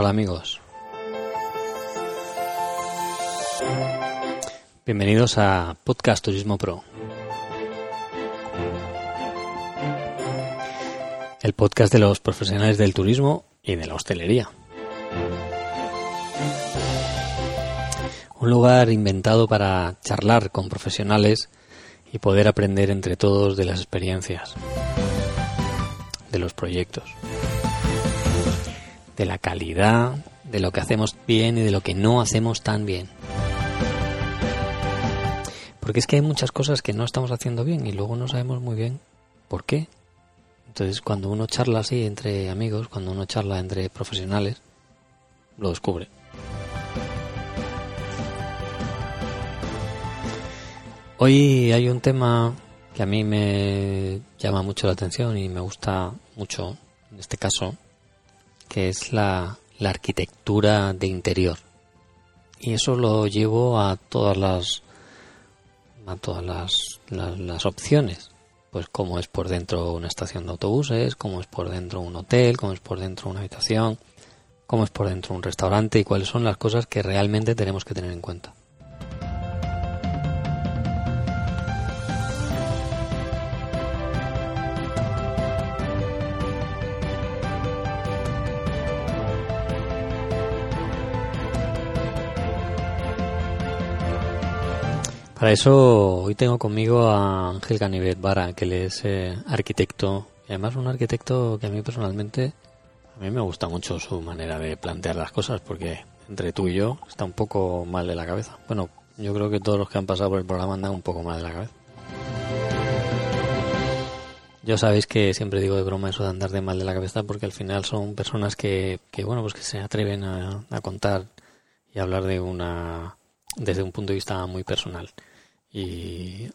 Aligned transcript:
Hola 0.00 0.08
amigos. 0.08 0.62
Bienvenidos 4.86 5.36
a 5.36 5.76
Podcast 5.84 6.24
Turismo 6.24 6.56
Pro. 6.56 6.82
El 11.42 11.52
podcast 11.52 11.92
de 11.92 11.98
los 11.98 12.18
profesionales 12.18 12.78
del 12.78 12.94
turismo 12.94 13.44
y 13.62 13.76
de 13.76 13.86
la 13.86 13.94
hostelería. 13.94 14.48
Un 18.40 18.48
lugar 18.48 18.88
inventado 18.88 19.48
para 19.48 19.96
charlar 20.02 20.50
con 20.50 20.70
profesionales 20.70 21.50
y 22.10 22.20
poder 22.20 22.48
aprender 22.48 22.90
entre 22.90 23.18
todos 23.18 23.54
de 23.54 23.66
las 23.66 23.80
experiencias, 23.80 24.54
de 26.32 26.38
los 26.38 26.54
proyectos 26.54 27.04
de 29.20 29.26
la 29.26 29.36
calidad, 29.36 30.14
de 30.44 30.60
lo 30.60 30.72
que 30.72 30.80
hacemos 30.80 31.14
bien 31.26 31.58
y 31.58 31.60
de 31.60 31.70
lo 31.70 31.82
que 31.82 31.92
no 31.92 32.22
hacemos 32.22 32.62
tan 32.62 32.86
bien. 32.86 33.06
Porque 35.78 36.00
es 36.00 36.06
que 36.06 36.16
hay 36.16 36.22
muchas 36.22 36.52
cosas 36.52 36.80
que 36.80 36.94
no 36.94 37.04
estamos 37.04 37.30
haciendo 37.30 37.62
bien 37.62 37.86
y 37.86 37.92
luego 37.92 38.16
no 38.16 38.28
sabemos 38.28 38.62
muy 38.62 38.76
bien 38.76 38.98
por 39.46 39.64
qué. 39.64 39.88
Entonces 40.68 41.02
cuando 41.02 41.28
uno 41.28 41.46
charla 41.46 41.80
así 41.80 42.06
entre 42.06 42.48
amigos, 42.48 42.88
cuando 42.88 43.10
uno 43.10 43.26
charla 43.26 43.58
entre 43.58 43.90
profesionales, 43.90 44.62
lo 45.58 45.68
descubre. 45.68 46.08
Hoy 51.18 51.72
hay 51.72 51.90
un 51.90 52.00
tema 52.00 52.54
que 52.94 53.02
a 53.02 53.06
mí 53.06 53.22
me 53.22 54.22
llama 54.38 54.62
mucho 54.62 54.86
la 54.86 54.94
atención 54.94 55.36
y 55.36 55.50
me 55.50 55.60
gusta 55.60 56.10
mucho, 56.36 56.78
en 57.12 57.18
este 57.18 57.36
caso, 57.36 57.76
que 58.70 58.88
es 58.88 59.12
la, 59.12 59.58
arquitectura 59.84 60.92
de 60.92 61.06
interior. 61.06 61.58
Y 62.60 62.74
eso 62.74 62.94
lo 62.94 63.26
llevo 63.26 63.80
a 63.80 63.96
todas 63.96 64.36
las 64.36 64.82
a 66.06 66.16
todas 66.16 66.44
las, 66.44 66.72
las, 67.08 67.66
opciones. 67.66 68.30
Pues 68.70 68.86
cómo 68.88 69.18
es 69.18 69.26
por 69.26 69.48
dentro 69.48 69.92
una 69.92 70.06
estación 70.06 70.44
de 70.44 70.52
autobuses, 70.52 71.16
cómo 71.16 71.40
es 71.40 71.46
por 71.46 71.70
dentro 71.70 72.00
un 72.00 72.14
hotel, 72.14 72.56
cómo 72.56 72.72
es 72.72 72.80
por 72.80 73.00
dentro 73.00 73.30
una 73.30 73.40
habitación, 73.40 73.98
cómo 74.66 74.84
es 74.84 74.90
por 74.90 75.08
dentro 75.08 75.34
un 75.34 75.42
restaurante 75.42 75.98
y 75.98 76.04
cuáles 76.04 76.28
son 76.28 76.44
las 76.44 76.56
cosas 76.56 76.86
que 76.86 77.02
realmente 77.02 77.54
tenemos 77.54 77.84
que 77.84 77.94
tener 77.94 78.12
en 78.12 78.20
cuenta. 78.20 78.54
Para 95.40 95.52
eso 95.52 96.18
hoy 96.18 96.34
tengo 96.34 96.58
conmigo 96.58 97.08
a 97.08 97.48
Ángel 97.48 97.78
Ganivet 97.78 98.20
Vara, 98.20 98.52
que 98.52 98.66
él 98.66 98.74
es 98.74 99.00
eh, 99.06 99.34
arquitecto, 99.46 100.26
y 100.46 100.52
además 100.52 100.76
un 100.76 100.86
arquitecto 100.86 101.58
que 101.58 101.66
a 101.66 101.70
mí 101.70 101.80
personalmente, 101.80 102.52
a 103.16 103.24
mí 103.24 103.30
me 103.30 103.40
gusta 103.40 103.66
mucho 103.66 103.98
su 103.98 104.20
manera 104.20 104.58
de 104.58 104.76
plantear 104.76 105.16
las 105.16 105.32
cosas, 105.32 105.62
porque 105.62 106.04
entre 106.28 106.52
tú 106.52 106.68
y 106.68 106.74
yo 106.74 106.98
está 107.08 107.24
un 107.24 107.32
poco 107.32 107.86
mal 107.86 108.06
de 108.06 108.16
la 108.16 108.26
cabeza. 108.26 108.58
Bueno, 108.68 108.90
yo 109.16 109.32
creo 109.32 109.48
que 109.48 109.60
todos 109.60 109.78
los 109.78 109.88
que 109.88 109.96
han 109.96 110.04
pasado 110.04 110.28
por 110.28 110.40
el 110.40 110.44
programa 110.44 110.74
andan 110.74 110.92
un 110.92 111.00
poco 111.00 111.22
mal 111.22 111.38
de 111.38 111.42
la 111.42 111.52
cabeza. 111.54 111.72
Yo 114.62 114.76
sabéis 114.76 115.06
que 115.06 115.32
siempre 115.32 115.62
digo 115.62 115.74
de 115.74 115.84
broma 115.84 116.10
eso 116.10 116.22
de 116.22 116.28
andar 116.28 116.50
de 116.50 116.60
mal 116.60 116.78
de 116.78 116.84
la 116.84 116.92
cabeza 116.92 117.22
porque 117.22 117.46
al 117.46 117.52
final 117.52 117.86
son 117.86 118.14
personas 118.14 118.56
que, 118.56 119.00
que 119.10 119.24
bueno, 119.24 119.40
pues 119.40 119.54
que 119.54 119.62
se 119.62 119.78
atreven 119.78 120.22
a, 120.22 120.66
a 120.68 120.80
contar 120.82 121.28
y 121.94 121.98
hablar 121.98 122.24
de 122.24 122.40
una 122.40 123.16
desde 123.56 123.82
un 123.82 123.90
punto 123.90 124.12
de 124.12 124.16
vista 124.16 124.44
muy 124.44 124.64
personal. 124.64 125.08
Y 125.72 126.50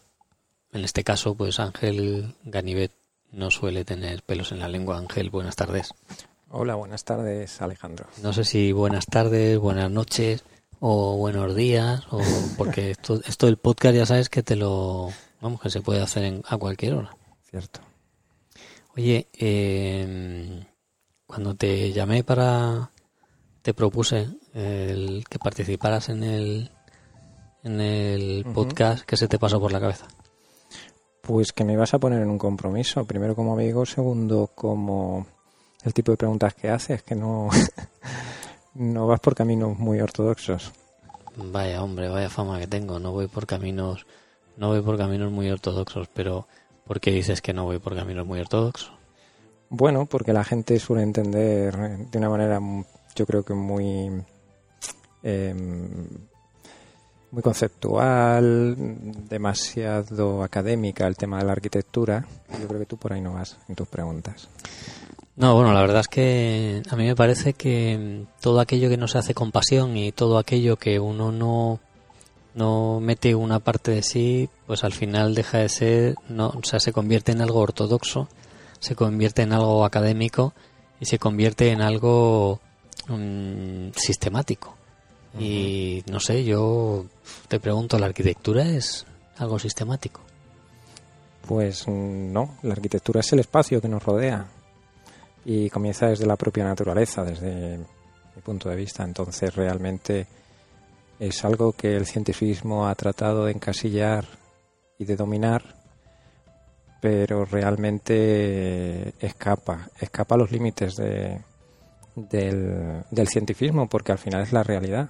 en 0.71 0.83
este 0.83 1.03
caso, 1.03 1.35
pues 1.35 1.59
Ángel 1.59 2.35
Ganivet 2.43 2.91
no 3.31 3.51
suele 3.51 3.85
tener 3.85 4.23
pelos 4.23 4.51
en 4.51 4.59
la 4.59 4.67
lengua. 4.67 4.97
Ángel, 4.97 5.29
buenas 5.29 5.55
tardes. 5.55 5.93
Hola, 6.49 6.75
buenas 6.75 7.03
tardes, 7.03 7.61
Alejandro. 7.61 8.07
No 8.21 8.33
sé 8.33 8.43
si 8.43 8.71
buenas 8.71 9.05
tardes, 9.05 9.57
buenas 9.57 9.91
noches 9.91 10.43
o 10.79 11.17
buenos 11.17 11.55
días, 11.55 12.03
o 12.11 12.21
porque 12.57 12.91
esto, 12.91 13.19
esto 13.25 13.45
del 13.45 13.57
podcast 13.57 13.95
ya 13.95 14.05
sabes 14.05 14.29
que 14.29 14.43
te 14.43 14.55
lo, 14.55 15.09
vamos, 15.41 15.61
que 15.61 15.69
se 15.69 15.81
puede 15.81 16.01
hacer 16.01 16.41
a 16.47 16.57
cualquier 16.57 16.93
hora. 16.93 17.15
Cierto. 17.49 17.79
Oye, 18.95 19.27
em, 19.33 20.63
cuando 21.25 21.55
te 21.55 21.91
llamé 21.91 22.23
para, 22.23 22.91
te 23.61 23.73
propuse 23.73 24.27
el 24.53 25.25
que 25.29 25.39
participaras 25.39 26.09
en 26.09 26.23
el 26.23 26.71
en 27.65 27.81
el 27.81 28.45
podcast 28.53 29.03
que 29.05 29.17
se 29.17 29.27
te 29.27 29.39
pasó 29.39 29.59
por 29.59 29.71
la 29.71 29.79
cabeza? 29.79 30.05
Pues 31.21 31.51
que 31.51 31.65
me 31.65 31.73
ibas 31.73 31.93
a 31.95 31.99
poner 31.99 32.21
en 32.21 32.29
un 32.29 32.37
compromiso, 32.37 33.03
primero 33.05 33.35
como 33.35 33.53
amigo, 33.53 33.85
segundo 33.87 34.51
como 34.53 35.25
el 35.83 35.93
tipo 35.93 36.11
de 36.11 36.17
preguntas 36.17 36.53
que 36.53 36.69
haces, 36.69 37.01
que 37.01 37.15
no, 37.15 37.49
no 38.75 39.07
vas 39.07 39.19
por 39.19 39.33
caminos 39.33 39.77
muy 39.79 39.99
ortodoxos. 39.99 40.71
Vaya 41.37 41.83
hombre, 41.83 42.07
vaya 42.07 42.29
fama 42.29 42.59
que 42.59 42.67
tengo, 42.67 42.99
no 42.99 43.11
voy 43.11 43.27
por 43.27 43.47
caminos, 43.47 44.05
no 44.57 44.69
voy 44.69 44.81
por 44.81 44.97
caminos 44.97 45.31
muy 45.31 45.49
ortodoxos, 45.49 46.07
pero 46.13 46.47
¿por 46.85 46.99
qué 46.99 47.11
dices 47.11 47.41
que 47.41 47.53
no 47.53 47.65
voy 47.65 47.79
por 47.79 47.95
caminos 47.95 48.27
muy 48.27 48.39
ortodoxos? 48.39 48.93
Bueno, 49.69 50.05
porque 50.05 50.33
la 50.33 50.43
gente 50.43 50.79
suele 50.79 51.01
entender 51.01 51.75
de 52.11 52.17
una 52.19 52.29
manera, 52.29 52.61
yo 53.15 53.25
creo 53.25 53.43
que 53.43 53.55
muy 53.55 54.23
eh, 55.23 55.55
muy 57.35 57.43
conceptual, 57.43 58.77
demasiado 59.27 60.41
académica 60.41 61.05
el 61.05 61.17
tema 61.17 61.39
de 61.39 61.43
la 61.43 61.51
arquitectura. 61.51 62.25
Yo 62.61 62.65
creo 62.65 62.79
que 62.79 62.85
tú 62.85 62.95
por 62.95 63.11
ahí 63.11 63.19
no 63.19 63.33
vas 63.33 63.57
en 63.67 63.75
tus 63.75 63.89
preguntas. 63.89 64.47
No, 65.35 65.53
bueno, 65.53 65.73
la 65.73 65.81
verdad 65.81 65.99
es 65.99 66.07
que 66.07 66.81
a 66.89 66.95
mí 66.95 67.03
me 67.03 67.15
parece 67.15 67.51
que 67.51 68.23
todo 68.39 68.61
aquello 68.61 68.87
que 68.87 68.95
no 68.95 69.09
se 69.09 69.17
hace 69.17 69.33
con 69.33 69.51
pasión 69.51 69.97
y 69.97 70.13
todo 70.13 70.37
aquello 70.37 70.77
que 70.77 70.97
uno 70.97 71.33
no, 71.33 71.81
no 72.53 73.01
mete 73.01 73.35
una 73.35 73.59
parte 73.59 73.91
de 73.91 74.01
sí, 74.01 74.47
pues 74.65 74.85
al 74.85 74.93
final 74.93 75.35
deja 75.35 75.57
de 75.57 75.67
ser, 75.67 76.15
no, 76.29 76.47
o 76.47 76.63
sea, 76.63 76.79
se 76.79 76.93
convierte 76.93 77.33
en 77.33 77.41
algo 77.41 77.59
ortodoxo, 77.59 78.29
se 78.79 78.95
convierte 78.95 79.41
en 79.41 79.51
algo 79.51 79.83
académico 79.83 80.53
y 81.01 81.05
se 81.05 81.19
convierte 81.19 81.69
en 81.69 81.81
algo 81.81 82.61
mm, 83.09 83.89
sistemático. 83.93 84.77
Y 85.39 86.03
no 86.09 86.19
sé, 86.19 86.43
yo 86.45 87.05
te 87.47 87.59
pregunto, 87.59 87.99
¿la 87.99 88.05
arquitectura 88.05 88.63
es 88.63 89.05
algo 89.37 89.59
sistemático? 89.59 90.21
Pues 91.47 91.87
no, 91.87 92.55
la 92.63 92.73
arquitectura 92.73 93.19
es 93.19 93.33
el 93.33 93.39
espacio 93.39 93.81
que 93.81 93.89
nos 93.89 94.03
rodea 94.03 94.45
y 95.43 95.69
comienza 95.69 96.07
desde 96.07 96.25
la 96.25 96.37
propia 96.37 96.63
naturaleza, 96.63 97.23
desde 97.23 97.77
mi 97.77 98.41
punto 98.43 98.69
de 98.69 98.75
vista. 98.75 99.03
Entonces 99.03 99.53
realmente 99.55 100.25
es 101.19 101.45
algo 101.45 101.73
que 101.73 101.95
el 101.95 102.05
cientifismo 102.05 102.87
ha 102.87 102.95
tratado 102.95 103.45
de 103.45 103.51
encasillar 103.51 104.25
y 104.97 105.05
de 105.05 105.15
dominar, 105.15 105.75
pero 107.01 107.45
realmente 107.45 109.13
escapa, 109.19 109.89
escapa 109.99 110.35
a 110.35 110.37
los 110.39 110.51
límites 110.51 110.95
de, 110.95 111.41
del, 112.15 113.03
del 113.11 113.27
cientifismo, 113.27 113.87
porque 113.87 114.13
al 114.13 114.17
final 114.17 114.41
es 114.41 114.53
la 114.53 114.63
realidad. 114.63 115.09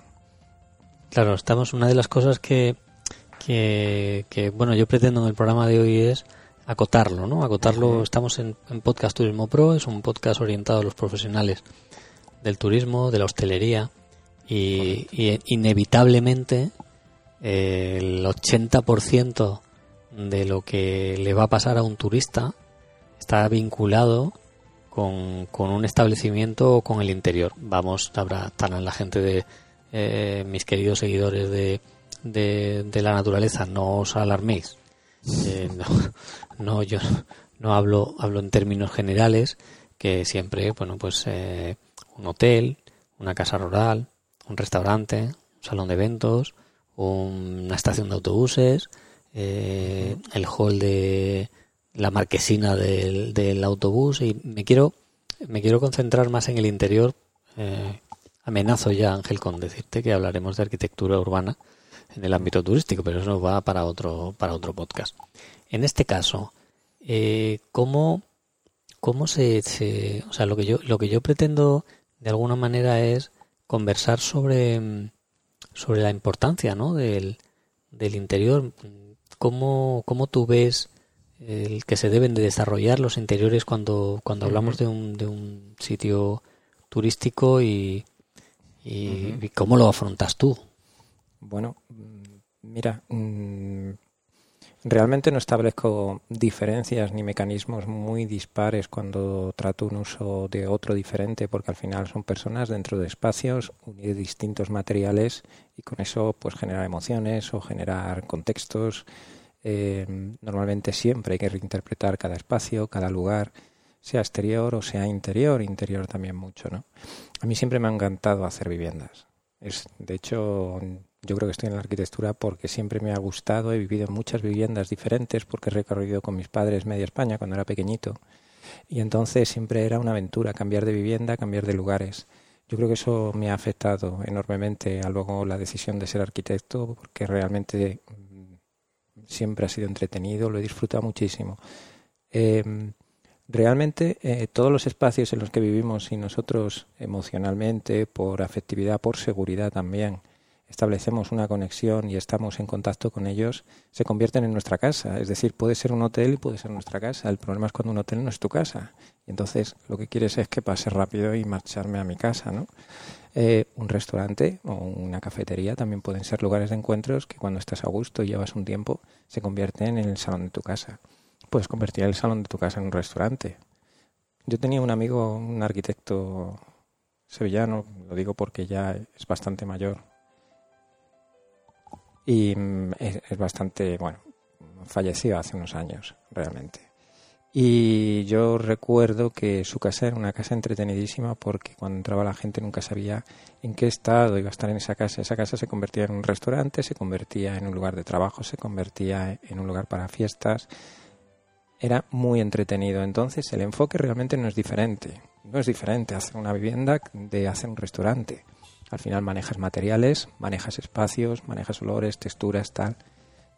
Claro, 1.15 1.33
estamos. 1.33 1.71
Una 1.71 1.87
de 1.87 1.95
las 1.95 2.09
cosas 2.09 2.39
que, 2.39 2.75
que, 3.39 4.51
bueno, 4.53 4.75
yo 4.75 4.85
pretendo 4.85 5.21
en 5.21 5.29
el 5.29 5.33
programa 5.33 5.65
de 5.65 5.79
hoy 5.79 6.01
es 6.01 6.25
acotarlo, 6.65 7.25
¿no? 7.25 7.45
Acotarlo. 7.45 8.03
Estamos 8.03 8.37
en, 8.37 8.57
Podcast 8.83 9.15
Turismo 9.15 9.47
Pro, 9.47 9.75
es 9.75 9.87
un 9.87 10.01
podcast 10.01 10.41
orientado 10.41 10.81
a 10.81 10.83
los 10.83 10.93
profesionales 10.93 11.63
del 12.43 12.57
turismo, 12.57 13.11
de 13.11 13.19
la 13.19 13.23
hostelería 13.23 13.91
y, 14.49 15.07
inevitablemente 15.45 16.71
el 17.41 18.25
80% 18.25 19.61
de 20.17 20.43
lo 20.43 20.63
que 20.63 21.17
le 21.17 21.33
va 21.33 21.43
a 21.43 21.47
pasar 21.47 21.77
a 21.77 21.83
un 21.83 21.95
turista 21.95 22.55
está 23.17 23.47
vinculado 23.47 24.33
con, 24.89 25.45
con 25.45 25.69
un 25.69 25.85
establecimiento 25.85 26.75
o 26.75 26.81
con 26.81 27.01
el 27.01 27.09
interior. 27.09 27.53
Vamos, 27.55 28.11
habrá, 28.15 28.47
estarán 28.47 28.83
la 28.83 28.91
gente 28.91 29.21
de 29.21 29.45
eh, 29.97 30.43
mis 30.45 30.65
queridos 30.65 30.99
seguidores 30.99 31.49
de, 31.49 31.79
de, 32.21 33.01
la 33.01 33.13
naturaleza, 33.13 33.65
no 33.65 33.99
os 33.99 34.17
alarméis. 34.17 34.75
Eh, 35.45 35.69
no, 36.59 36.83
yo 36.83 36.99
no 37.59 37.73
hablo, 37.73 38.13
hablo 38.19 38.41
en 38.41 38.49
términos 38.49 38.91
generales, 38.91 39.57
que 39.97 40.25
siempre, 40.25 40.71
bueno, 40.71 40.97
pues 40.97 41.23
eh, 41.27 41.77
un 42.17 42.27
hotel, 42.27 42.79
una 43.19 43.33
casa 43.35 43.57
rural, 43.57 44.09
un 44.49 44.57
restaurante, 44.57 45.29
un 45.29 45.63
salón 45.63 45.87
de 45.87 45.93
eventos, 45.93 46.55
una 46.97 47.75
estación 47.75 48.09
de 48.09 48.15
autobuses, 48.15 48.89
el 49.33 50.45
hall 50.45 50.77
de 50.77 51.49
la 51.93 52.11
marquesina 52.11 52.75
del, 52.75 53.33
del, 53.33 53.63
autobús 53.63 54.19
y 54.19 54.41
me 54.43 54.65
quiero 54.65 54.93
me 55.47 55.61
quiero 55.61 55.79
concentrar 55.79 56.29
más 56.29 56.49
en 56.49 56.57
el 56.57 56.65
interior 56.65 57.15
amenazo 58.45 58.91
ya, 58.91 59.13
Ángel, 59.13 59.39
con 59.39 59.59
decirte 59.59 60.01
que 60.01 60.13
hablaremos 60.13 60.55
de 60.55 60.63
arquitectura 60.63 61.19
urbana 61.19 61.57
en 62.15 62.23
el 62.23 62.33
ámbito 62.33 62.63
turístico, 62.63 63.03
pero 63.03 63.19
eso 63.19 63.41
va 63.41 63.59
para 63.61 63.85
otro, 63.85 64.33
para 64.37 64.53
otro 64.53 64.73
podcast. 64.73 65.15
En 65.69 65.83
este 65.83 66.05
caso, 66.05 66.53
eh, 67.01 67.59
¿cómo, 67.71 68.21
cómo 68.99 69.27
se, 69.27 69.61
se, 69.63 70.23
o 70.29 70.33
sea, 70.33 70.45
lo 70.45 70.55
que 70.55 70.65
yo, 70.65 70.79
lo 70.83 70.97
que 70.99 71.09
yo 71.09 71.21
pretendo 71.21 71.85
de 72.19 72.29
alguna 72.29 72.55
manera 72.55 73.01
es 73.01 73.31
conversar 73.67 74.19
sobre, 74.19 75.09
sobre 75.73 76.01
la 76.01 76.11
importancia, 76.11 76.75
¿no? 76.75 76.93
del, 76.93 77.37
del 77.89 78.15
interior. 78.15 78.71
¿Cómo, 79.39 80.03
¿Cómo 80.05 80.27
tú 80.27 80.45
ves 80.45 80.89
el 81.39 81.83
que 81.83 81.97
se 81.97 82.09
deben 82.09 82.35
de 82.35 82.43
desarrollar 82.43 82.99
los 82.99 83.17
interiores 83.17 83.65
cuando, 83.65 84.21
cuando 84.23 84.45
hablamos 84.45 84.77
de 84.77 84.87
un, 84.87 85.17
de 85.17 85.25
un 85.25 85.75
sitio 85.79 86.43
turístico 86.89 87.61
y, 87.61 88.05
y, 88.85 89.49
cómo 89.49 89.77
lo 89.77 89.89
afrontas 89.89 90.37
tú? 90.37 90.55
Bueno, 91.39 91.75
mm, 91.89 92.71
mira, 92.71 93.01
mm, 93.09 93.89
realmente 94.83 95.31
no 95.31 95.39
establezco 95.39 96.21
diferencias 96.29 97.11
ni 97.11 97.23
mecanismos 97.23 97.87
muy 97.87 98.25
dispares 98.25 98.87
cuando 98.87 99.53
trato 99.55 99.87
un 99.87 99.97
uso 99.97 100.47
de 100.49 100.67
otro 100.67 100.93
diferente, 100.93 101.47
porque 101.47 101.71
al 101.71 101.75
final 101.75 102.07
son 102.07 102.23
personas 102.23 102.69
dentro 102.69 102.99
de 102.99 103.07
espacios, 103.07 103.73
unir 103.87 104.15
distintos 104.15 104.69
materiales 104.69 105.41
y 105.75 105.81
con 105.81 105.99
eso 105.99 106.35
pues 106.37 106.53
generar 106.53 106.85
emociones 106.85 107.55
o 107.55 107.61
generar 107.61 108.27
contextos. 108.27 109.05
Eh, 109.63 110.05
normalmente 110.41 110.93
siempre 110.93 111.33
hay 111.33 111.39
que 111.39 111.49
reinterpretar 111.49 112.19
cada 112.19 112.35
espacio, 112.35 112.87
cada 112.87 113.09
lugar, 113.09 113.51
sea 114.05 114.21
exterior 114.21 114.75
o 114.75 114.83
sea 114.83 115.07
interior, 115.07 115.63
interior 115.63 116.05
también 116.05 116.35
mucho, 116.35 116.69
¿no? 116.69 116.85
A 117.41 117.47
mí 117.47 117.55
siempre 117.55 117.79
me 117.79 117.87
ha 117.87 117.91
encantado 117.91 118.45
hacer 118.45 118.69
viviendas. 118.69 119.25
Es, 119.59 119.85
de 119.97 120.13
hecho, 120.13 120.79
yo 121.23 121.35
creo 121.35 121.47
que 121.47 121.53
estoy 121.53 121.67
en 121.69 121.73
la 121.73 121.79
arquitectura 121.79 122.33
porque 122.35 122.67
siempre 122.67 122.99
me 122.99 123.13
ha 123.13 123.17
gustado, 123.17 123.73
he 123.73 123.79
vivido 123.79 124.05
en 124.05 124.13
muchas 124.13 124.43
viviendas 124.43 124.89
diferentes 124.89 125.45
porque 125.45 125.71
he 125.71 125.73
recorrido 125.73 126.21
con 126.21 126.35
mis 126.35 126.49
padres 126.49 126.85
media 126.85 127.03
España 127.03 127.39
cuando 127.39 127.55
era 127.55 127.65
pequeñito 127.65 128.13
y 128.87 128.99
entonces 128.99 129.49
siempre 129.49 129.87
era 129.87 129.99
una 129.99 130.11
aventura 130.11 130.53
cambiar 130.53 130.85
de 130.85 130.93
vivienda, 130.93 131.35
cambiar 131.35 131.65
de 131.65 131.73
lugares. 131.73 132.27
Yo 132.67 132.77
creo 132.77 132.87
que 132.87 132.93
eso 132.93 133.31
me 133.33 133.49
ha 133.49 133.55
afectado 133.55 134.19
enormemente 134.23 135.01
a 135.01 135.09
luego 135.09 135.45
la 135.45 135.57
decisión 135.57 135.97
de 135.97 136.05
ser 136.05 136.21
arquitecto 136.21 136.93
porque 136.93 137.25
realmente 137.25 138.01
mm, 138.07 138.53
siempre 139.25 139.65
ha 139.65 139.69
sido 139.69 139.87
entretenido, 139.87 140.51
lo 140.51 140.59
he 140.59 140.61
disfrutado 140.61 141.01
muchísimo. 141.01 141.57
Em, 142.29 142.93
realmente 143.47 144.17
eh, 144.21 144.47
todos 144.47 144.71
los 144.71 144.87
espacios 144.87 145.33
en 145.33 145.39
los 145.39 145.49
que 145.49 145.59
vivimos 145.59 146.11
y 146.11 146.17
nosotros 146.17 146.87
emocionalmente, 146.99 148.07
por 148.07 148.41
afectividad, 148.41 148.99
por 148.99 149.17
seguridad 149.17 149.71
también, 149.71 150.21
establecemos 150.67 151.31
una 151.31 151.47
conexión 151.47 152.09
y 152.09 152.15
estamos 152.15 152.59
en 152.59 152.65
contacto 152.65 153.11
con 153.11 153.27
ellos, 153.27 153.63
se 153.91 154.03
convierten 154.03 154.43
en 154.43 154.51
nuestra 154.51 154.77
casa. 154.77 155.19
Es 155.19 155.27
decir, 155.27 155.53
puede 155.53 155.75
ser 155.75 155.91
un 155.91 156.01
hotel 156.01 156.33
y 156.33 156.37
puede 156.37 156.57
ser 156.57 156.71
nuestra 156.71 156.99
casa. 156.99 157.29
El 157.29 157.37
problema 157.37 157.67
es 157.67 157.71
cuando 157.71 157.91
un 157.91 157.97
hotel 157.99 158.23
no 158.23 158.29
es 158.29 158.39
tu 158.39 158.49
casa. 158.49 158.93
Y 159.27 159.31
entonces 159.31 159.75
lo 159.87 159.97
que 159.97 160.07
quieres 160.07 160.37
es 160.37 160.47
que 160.47 160.61
pase 160.61 160.89
rápido 160.89 161.35
y 161.35 161.45
marcharme 161.45 161.99
a 161.99 162.03
mi 162.03 162.15
casa, 162.15 162.51
¿no? 162.51 162.67
Eh, 163.37 163.65
un 163.75 163.89
restaurante 163.89 164.59
o 164.63 164.73
una 164.73 165.19
cafetería 165.19 165.75
también 165.75 166.01
pueden 166.01 166.23
ser 166.23 166.41
lugares 166.41 166.69
de 166.69 166.77
encuentros 166.77 167.27
que 167.27 167.37
cuando 167.37 167.59
estás 167.59 167.83
a 167.83 167.89
gusto 167.89 168.23
y 168.23 168.27
llevas 168.27 168.55
un 168.55 168.63
tiempo 168.63 169.01
se 169.27 169.41
convierten 169.41 169.97
en 169.97 170.07
el 170.07 170.17
salón 170.17 170.45
de 170.45 170.49
tu 170.51 170.61
casa. 170.61 170.99
Puedes 171.55 171.69
convertir 171.69 172.03
el 172.03 172.15
salón 172.15 172.43
de 172.43 172.49
tu 172.49 172.57
casa 172.57 172.81
en 172.81 172.87
un 172.87 172.91
restaurante. 172.91 173.55
Yo 174.45 174.59
tenía 174.59 174.81
un 174.81 174.91
amigo, 174.91 175.37
un 175.37 175.63
arquitecto 175.63 176.59
sevillano, 177.25 177.85
lo 178.09 178.13
digo 178.13 178.33
porque 178.33 178.67
ya 178.67 178.91
es 178.91 179.25
bastante 179.25 179.65
mayor, 179.65 180.03
y 182.25 182.53
mm, 182.53 182.91
es, 182.99 183.37
bastante, 183.37 183.97
bueno, 183.97 184.19
falleció 184.83 185.39
hace 185.39 185.55
unos 185.55 185.75
años, 185.75 186.17
realmente. 186.29 186.81
Y 187.53 188.25
yo 188.25 188.57
recuerdo 188.57 189.29
que 189.29 189.63
su 189.63 189.79
casa 189.79 190.07
era 190.07 190.17
una 190.17 190.33
casa 190.33 190.55
entretenidísima 190.55 191.35
porque 191.35 191.73
cuando 191.79 191.95
entraba 191.95 192.25
la 192.25 192.33
gente 192.33 192.59
nunca 192.59 192.81
sabía 192.81 193.23
en 193.61 193.73
qué 193.75 193.87
estado 193.87 194.37
iba 194.37 194.49
a 194.49 194.51
estar 194.51 194.69
en 194.69 194.75
esa 194.75 194.95
casa. 194.95 195.21
Esa 195.21 195.37
casa 195.37 195.55
se 195.55 195.67
convertía 195.67 196.03
en 196.03 196.11
un 196.11 196.23
restaurante, 196.23 196.83
se 196.83 196.95
convertía 196.95 197.57
en 197.57 197.65
un 197.65 197.73
lugar 197.73 197.95
de 197.95 198.03
trabajo, 198.03 198.43
se 198.43 198.57
convertía 198.57 199.39
en 199.41 199.57
un 199.57 199.67
lugar 199.67 199.87
para 199.87 200.09
fiestas. 200.09 200.67
Era 201.85 202.03
muy 202.09 202.41
entretenido. 202.41 203.03
Entonces 203.03 203.45
el 203.53 203.61
enfoque 203.61 203.99
realmente 203.99 204.37
no 204.37 204.47
es 204.47 204.55
diferente. 204.55 205.21
No 205.43 205.59
es 205.59 205.67
diferente 205.67 206.15
hacer 206.15 206.35
una 206.35 206.51
vivienda 206.51 206.99
de 207.13 207.47
hacer 207.47 207.69
un 207.69 207.77
restaurante. 207.77 208.43
Al 208.89 208.97
final 208.97 209.21
manejas 209.21 209.59
materiales, 209.59 210.27
manejas 210.39 210.79
espacios, 210.79 211.47
manejas 211.47 211.83
olores, 211.83 212.17
texturas, 212.17 212.73
tal. 212.73 212.97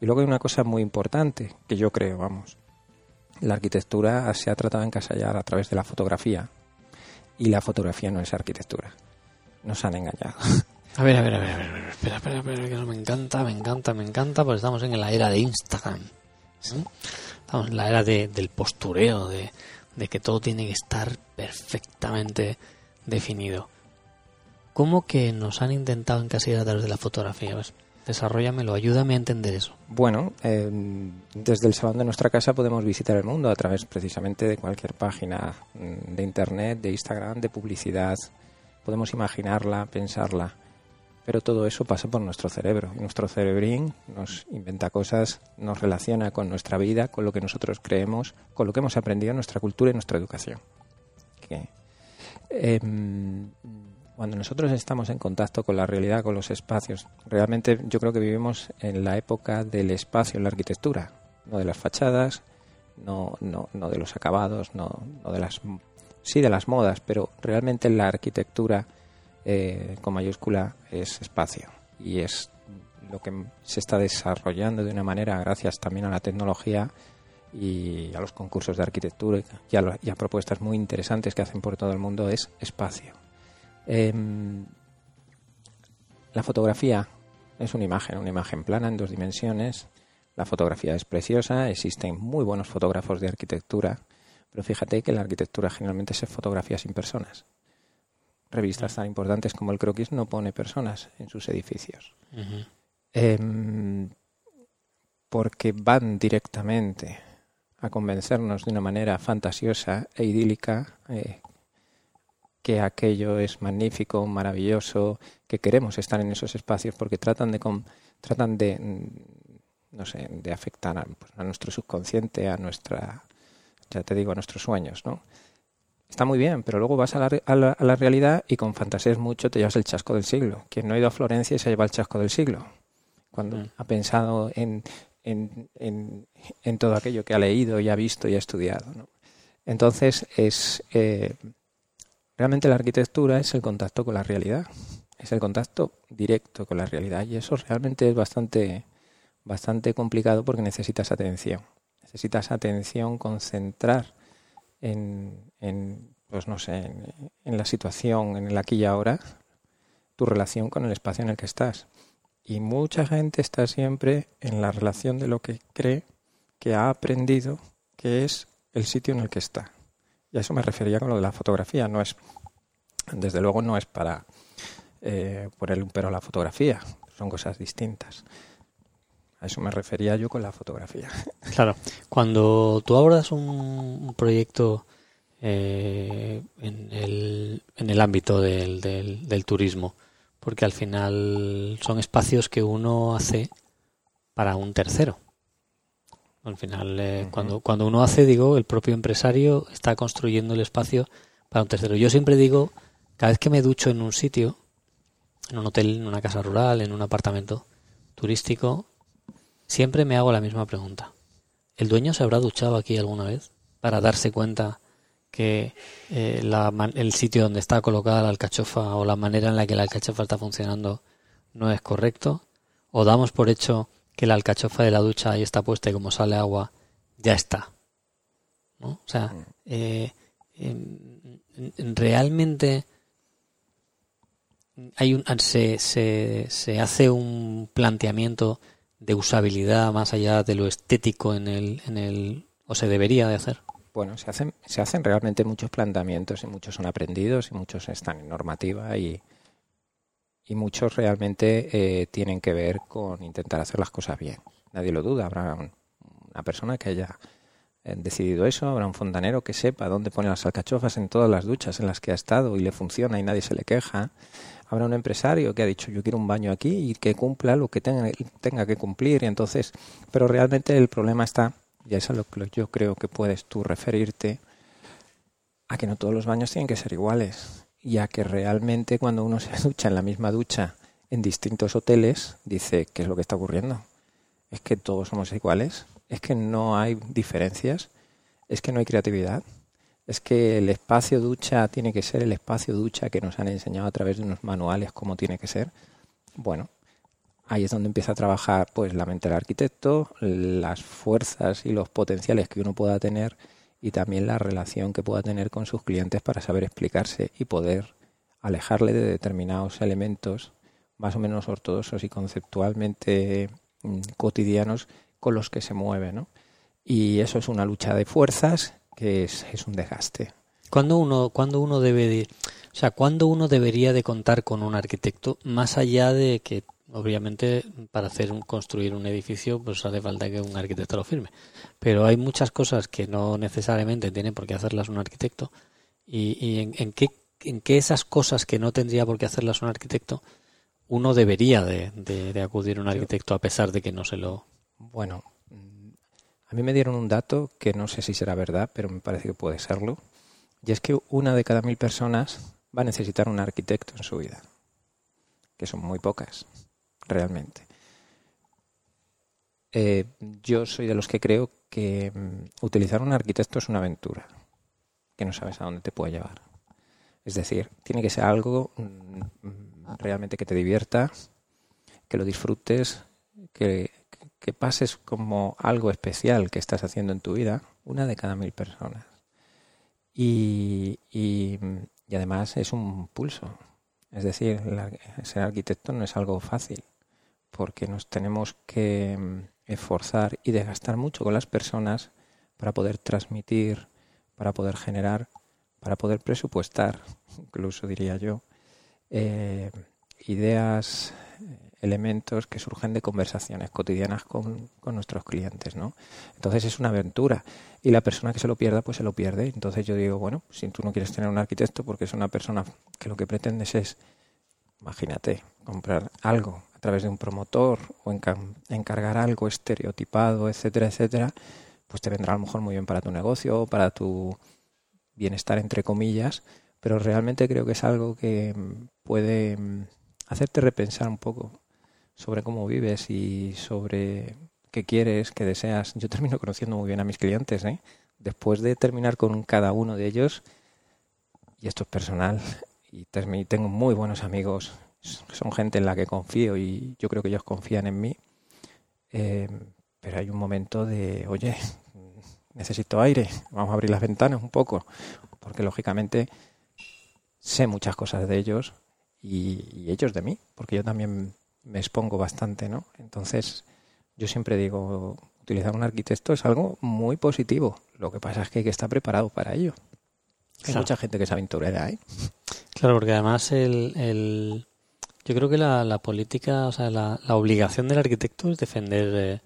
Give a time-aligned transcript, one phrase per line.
[0.02, 2.58] Y luego hay una cosa muy importante que yo creo, vamos.
[3.40, 6.50] La arquitectura se ha tratado de encasillar a través de la fotografía.
[7.38, 8.92] Y la fotografía no es arquitectura.
[9.64, 10.36] Nos han engañado.
[10.98, 13.52] A ver, a ver, a ver, a ver, espera, espera, espera, que me encanta, me
[13.52, 16.00] encanta, me encanta, porque estamos en la era de Instagram.
[17.48, 19.52] Estamos en la era del postureo, de,
[19.96, 22.58] de que todo tiene que estar perfectamente
[23.06, 23.70] definido.
[24.74, 27.54] ¿Cómo que nos han intentado encasillar a través de la fotografía?
[27.54, 27.74] Pues,
[28.06, 29.76] desarrollamelo, ayúdame a entender eso.
[29.88, 30.70] Bueno, eh,
[31.34, 34.94] desde el salón de nuestra casa podemos visitar el mundo a través precisamente de cualquier
[34.94, 38.18] página mm, de internet, de Instagram, de publicidad.
[38.84, 40.54] Podemos imaginarla, pensarla.
[41.28, 42.94] Pero todo eso pasa por nuestro cerebro.
[42.96, 48.34] Nuestro cerebrín nos inventa cosas, nos relaciona con nuestra vida, con lo que nosotros creemos,
[48.54, 50.62] con lo que hemos aprendido en nuestra cultura y nuestra educación.
[51.42, 51.68] Que,
[52.50, 53.52] em,
[54.16, 58.22] cuando nosotros estamos en contacto con la realidad, con los espacios, realmente yo creo que
[58.22, 61.12] vivimos en la época del espacio en la arquitectura,
[61.46, 62.42] no de las fachadas,
[62.96, 65.60] no, no, no de los acabados, no, no de las
[66.22, 68.88] sí de las modas, pero realmente la arquitectura
[69.50, 71.70] eh, con mayúscula es espacio
[72.02, 72.50] y es
[73.10, 73.32] lo que
[73.64, 76.92] se está desarrollando de una manera gracias también a la tecnología
[77.54, 81.94] y a los concursos de arquitectura y a propuestas muy interesantes que hacen por todo
[81.94, 83.14] el mundo es espacio.
[83.86, 84.66] Em,
[86.34, 87.08] la fotografía
[87.58, 89.88] es una imagen, una imagen plana en dos dimensiones.
[90.36, 93.98] La fotografía es preciosa, existen muy buenos fotógrafos de arquitectura,
[94.52, 97.46] pero fíjate que la arquitectura generalmente se fotografía sin personas.
[98.52, 102.14] Revistas tan importantes como el Croquis no pone personas en sus edificios.
[103.14, 104.10] Em,
[105.30, 107.20] porque van directamente
[107.80, 111.42] a convencernos de una manera fantasiosa e idílica eh,
[112.62, 117.60] que aquello es magnífico, maravilloso, que queremos estar en esos espacios porque tratan de
[118.22, 123.24] tratan de mm, no sé, de afectar pues, a, nuestro subconsciente, a nuestra
[123.90, 125.22] ya te digo, a nuestros sueños, ¿no?
[126.10, 129.52] Está muy bien, pero luego vas a la, a la, realidad y con fantasías mucho
[129.52, 130.64] te llevas el chasco del siglo.
[130.70, 132.66] Quien no ha ido a Florencia y se lleva el chasco del siglo.
[133.30, 133.70] Cuando mm.
[133.76, 134.84] ha pensado en,
[135.24, 136.28] en, en,
[136.64, 138.86] en, todo aquello que ha leído y ha visto y ha estudiado.
[138.96, 139.10] ¿no?
[139.66, 141.36] Entonces es, eh,
[142.38, 144.66] realmente la arquitectura es el contacto con la realidad,
[145.20, 148.86] es el contacto directo con la realidad y eso realmente es bastante,
[149.44, 151.62] bastante complicado porque necesitas atención.
[152.02, 154.17] Necesitas atención, concentrar
[154.82, 156.92] en, en pues no sé,
[157.46, 159.20] en, la situación, en el aquí y ahora,
[160.16, 161.88] tu relación con el espacio en el que estás.
[162.44, 166.04] Y mucha gente está siempre en la relación de lo que cree
[166.60, 167.60] que ha aprendido
[167.96, 169.72] que es el sitio en el que está.
[170.32, 171.88] Y a eso me refería con lo de la fotografía.
[171.88, 172.16] No es,
[173.12, 174.26] desde luego, no es para
[175.02, 176.80] eh, ponerle un pero a la fotografía.
[177.18, 178.24] Son cosas distintas.
[179.40, 181.10] A eso me refería yo con la fotografía.
[181.56, 181.76] Claro,
[182.10, 184.86] cuando tú abordas un, proyecto
[185.42, 189.96] eh, en, el, en, el, ámbito del, del, turismo,
[190.40, 193.50] porque al final son espacios que uno hace
[194.34, 195.18] para un tercero.
[196.44, 201.08] Al final, eh, cuando, cuando uno hace, digo, el propio empresario está construyendo el espacio
[201.50, 201.96] para un tercero.
[201.96, 202.72] Yo siempre digo,
[203.16, 204.58] cada vez que me ducho en un sitio,
[205.50, 207.66] en un hotel, en una casa rural, en un apartamento
[208.16, 208.86] turístico,
[209.68, 211.14] siempre me hago la misma pregunta.
[211.76, 214.80] ¿El dueño se habrá duchado aquí alguna vez para darse cuenta
[215.30, 215.74] que
[216.10, 216.42] eh,
[216.96, 220.24] el sitio donde está colocada la alcachofa o la manera en la que la alcachofa
[220.24, 221.04] está funcionando
[221.54, 222.42] no es correcto?
[222.92, 226.12] ¿O damos por hecho que la alcachofa de la ducha ahí está puesta y como
[226.12, 226.72] sale agua
[227.18, 227.72] ya está?
[228.80, 228.90] ¿No?
[228.90, 229.46] O sea, mm.
[229.66, 230.14] eh,
[231.78, 232.86] realmente
[234.96, 238.60] hay un, se, se, se hace un planteamiento
[239.00, 243.36] de usabilidad más allá de lo estético en el, en el o se debería de
[243.36, 243.62] hacer?
[243.94, 248.20] Bueno, se hacen, se hacen realmente muchos planteamientos y muchos son aprendidos y muchos están
[248.20, 249.22] en normativa y,
[250.46, 254.38] y muchos realmente eh, tienen que ver con intentar hacer las cosas bien.
[254.74, 257.18] Nadie lo duda, habrá una persona que haya
[257.84, 261.46] eh, decidido eso, habrá un fontanero que sepa dónde pone las alcachofas en todas las
[261.46, 264.12] duchas en las que ha estado y le funciona y nadie se le queja
[264.70, 267.68] habrá un empresario que ha dicho yo quiero un baño aquí y que cumpla lo
[267.68, 268.10] que tenga,
[268.42, 269.24] tenga que cumplir.
[269.24, 269.72] Y entonces,
[270.12, 271.54] pero realmente el problema está,
[271.90, 274.40] y eso es lo que yo creo que puedes tú referirte,
[275.70, 277.66] a que no todos los baños tienen que ser iguales.
[277.82, 280.76] Y a que realmente cuando uno se ducha en la misma ducha
[281.10, 283.82] en distintos hoteles, dice, ¿qué es lo que está ocurriendo?
[284.52, 285.86] ¿Es que todos somos iguales?
[286.10, 287.90] ¿Es que no hay diferencias?
[288.48, 289.44] ¿Es que no hay creatividad?
[290.08, 293.88] Es que el espacio ducha tiene que ser el espacio ducha que nos han enseñado
[293.88, 295.72] a través de unos manuales cómo tiene que ser.
[296.36, 296.70] Bueno,
[297.46, 301.90] ahí es donde empieza a trabajar pues la mente del arquitecto, las fuerzas y los
[301.90, 303.38] potenciales que uno pueda tener
[303.82, 307.96] y también la relación que pueda tener con sus clientes para saber explicarse y poder
[308.42, 310.54] alejarle de determinados elementos
[310.98, 313.50] más o menos ortodoxos y conceptualmente
[313.84, 314.88] mm, cotidianos
[315.20, 316.28] con los que se mueve, ¿no?
[316.84, 320.34] Y eso es una lucha de fuerzas que es, es un desgaste.
[320.72, 322.28] ¿Cuándo uno, cuando uno debe de,
[322.74, 327.64] o sea, cuándo uno debería de contar con un arquitecto más allá de que obviamente
[327.92, 331.30] para hacer un, construir un edificio pues hace falta que un arquitecto lo firme.
[331.80, 335.52] Pero hay muchas cosas que no necesariamente tiene por qué hacerlas un arquitecto.
[336.08, 337.10] Y, y en, en, qué
[337.42, 340.24] en qué esas cosas que no tendría por qué hacerlas un arquitecto
[340.88, 344.18] uno debería de, de, de acudir a un arquitecto a pesar de que no se
[344.18, 344.46] lo
[344.80, 345.24] bueno
[346.50, 349.28] a mí me dieron un dato que no sé si será verdad, pero me parece
[349.28, 349.98] que puede serlo.
[350.66, 354.18] Y es que una de cada mil personas va a necesitar un arquitecto en su
[354.18, 354.42] vida.
[355.58, 356.46] Que son muy pocas,
[357.08, 357.66] realmente.
[359.72, 360.06] Eh,
[360.42, 364.28] yo soy de los que creo que mm, utilizar un arquitecto es una aventura,
[365.16, 366.42] que no sabes a dónde te puede llevar.
[367.26, 371.12] Es decir, tiene que ser algo mm, realmente que te divierta,
[372.08, 373.04] que lo disfrutes,
[373.52, 373.92] que
[374.40, 378.52] que pases como algo especial que estás haciendo en tu vida, una de cada mil
[378.52, 379.06] personas.
[380.14, 381.60] Y, y,
[382.16, 383.58] además es un pulso.
[384.12, 384.62] Es decir,
[385.24, 386.84] ser arquitecto no es algo fácil,
[387.52, 392.12] porque nos tenemos que mm, esforzar y desgastar mucho con las personas
[392.56, 393.90] para poder transmitir,
[394.36, 395.30] para poder generar,
[395.80, 397.02] para poder presupuestar,
[397.38, 398.44] incluso diría yo,
[399.10, 399.72] eh,
[400.20, 401.14] ideas
[401.82, 405.94] elementos que surgen de conversaciones cotidianas con, nuestros clientes, ¿no?
[406.36, 407.44] Entonces es una aventura
[407.84, 409.52] y la persona que se lo pierda, pues se lo pierde.
[409.54, 412.66] Entonces yo digo, bueno, si tú no quieres tener un arquitecto porque es una persona
[412.98, 413.98] que lo que pretendes es,
[414.82, 418.12] imagínate, comprar algo a través de un promotor o
[418.70, 421.34] encargar algo estereotipado, etcétera, etcétera,
[421.88, 424.38] pues te vendrá a lo mejor muy bien para tu negocio, para tu
[425.16, 426.44] bienestar, entre comillas,
[426.80, 428.54] pero realmente creo que es algo que
[429.04, 429.58] puede
[430.28, 431.52] hacerte repensar un poco
[432.18, 434.36] sobre cómo vives y sobre
[434.72, 435.94] qué quieres, qué deseas.
[435.96, 437.64] Yo termino conociendo muy bien a mis clientes.
[437.64, 437.80] ¿eh?
[438.20, 440.44] Después de terminar con cada uno de ellos,
[441.62, 442.42] y esto es personal,
[442.92, 443.06] y
[443.46, 447.44] tengo muy buenos amigos, son gente en la que confío y yo creo que ellos
[447.44, 448.18] confían en mí,
[449.12, 449.48] eh,
[450.00, 451.56] pero hay un momento de, oye,
[452.54, 454.86] necesito aire, vamos a abrir las ventanas un poco,
[455.40, 456.28] porque lógicamente
[457.40, 458.74] sé muchas cosas de ellos
[459.22, 461.34] y, ellos de mí, porque yo también
[461.68, 462.86] me expongo bastante, ¿no?
[462.98, 463.64] Entonces,
[464.16, 467.80] yo siempre digo, utilizar un arquitecto es algo muy positivo.
[467.98, 469.74] Lo que pasa es que hay que estar preparado para ello.
[470.66, 472.00] Hay mucha gente que es aventurera, ¿eh?
[472.74, 474.66] Claro, porque además el, el
[475.26, 479.14] yo creo que la, la política, o sea, la, la, obligación del arquitecto es defender,
[479.16, 479.42] eh,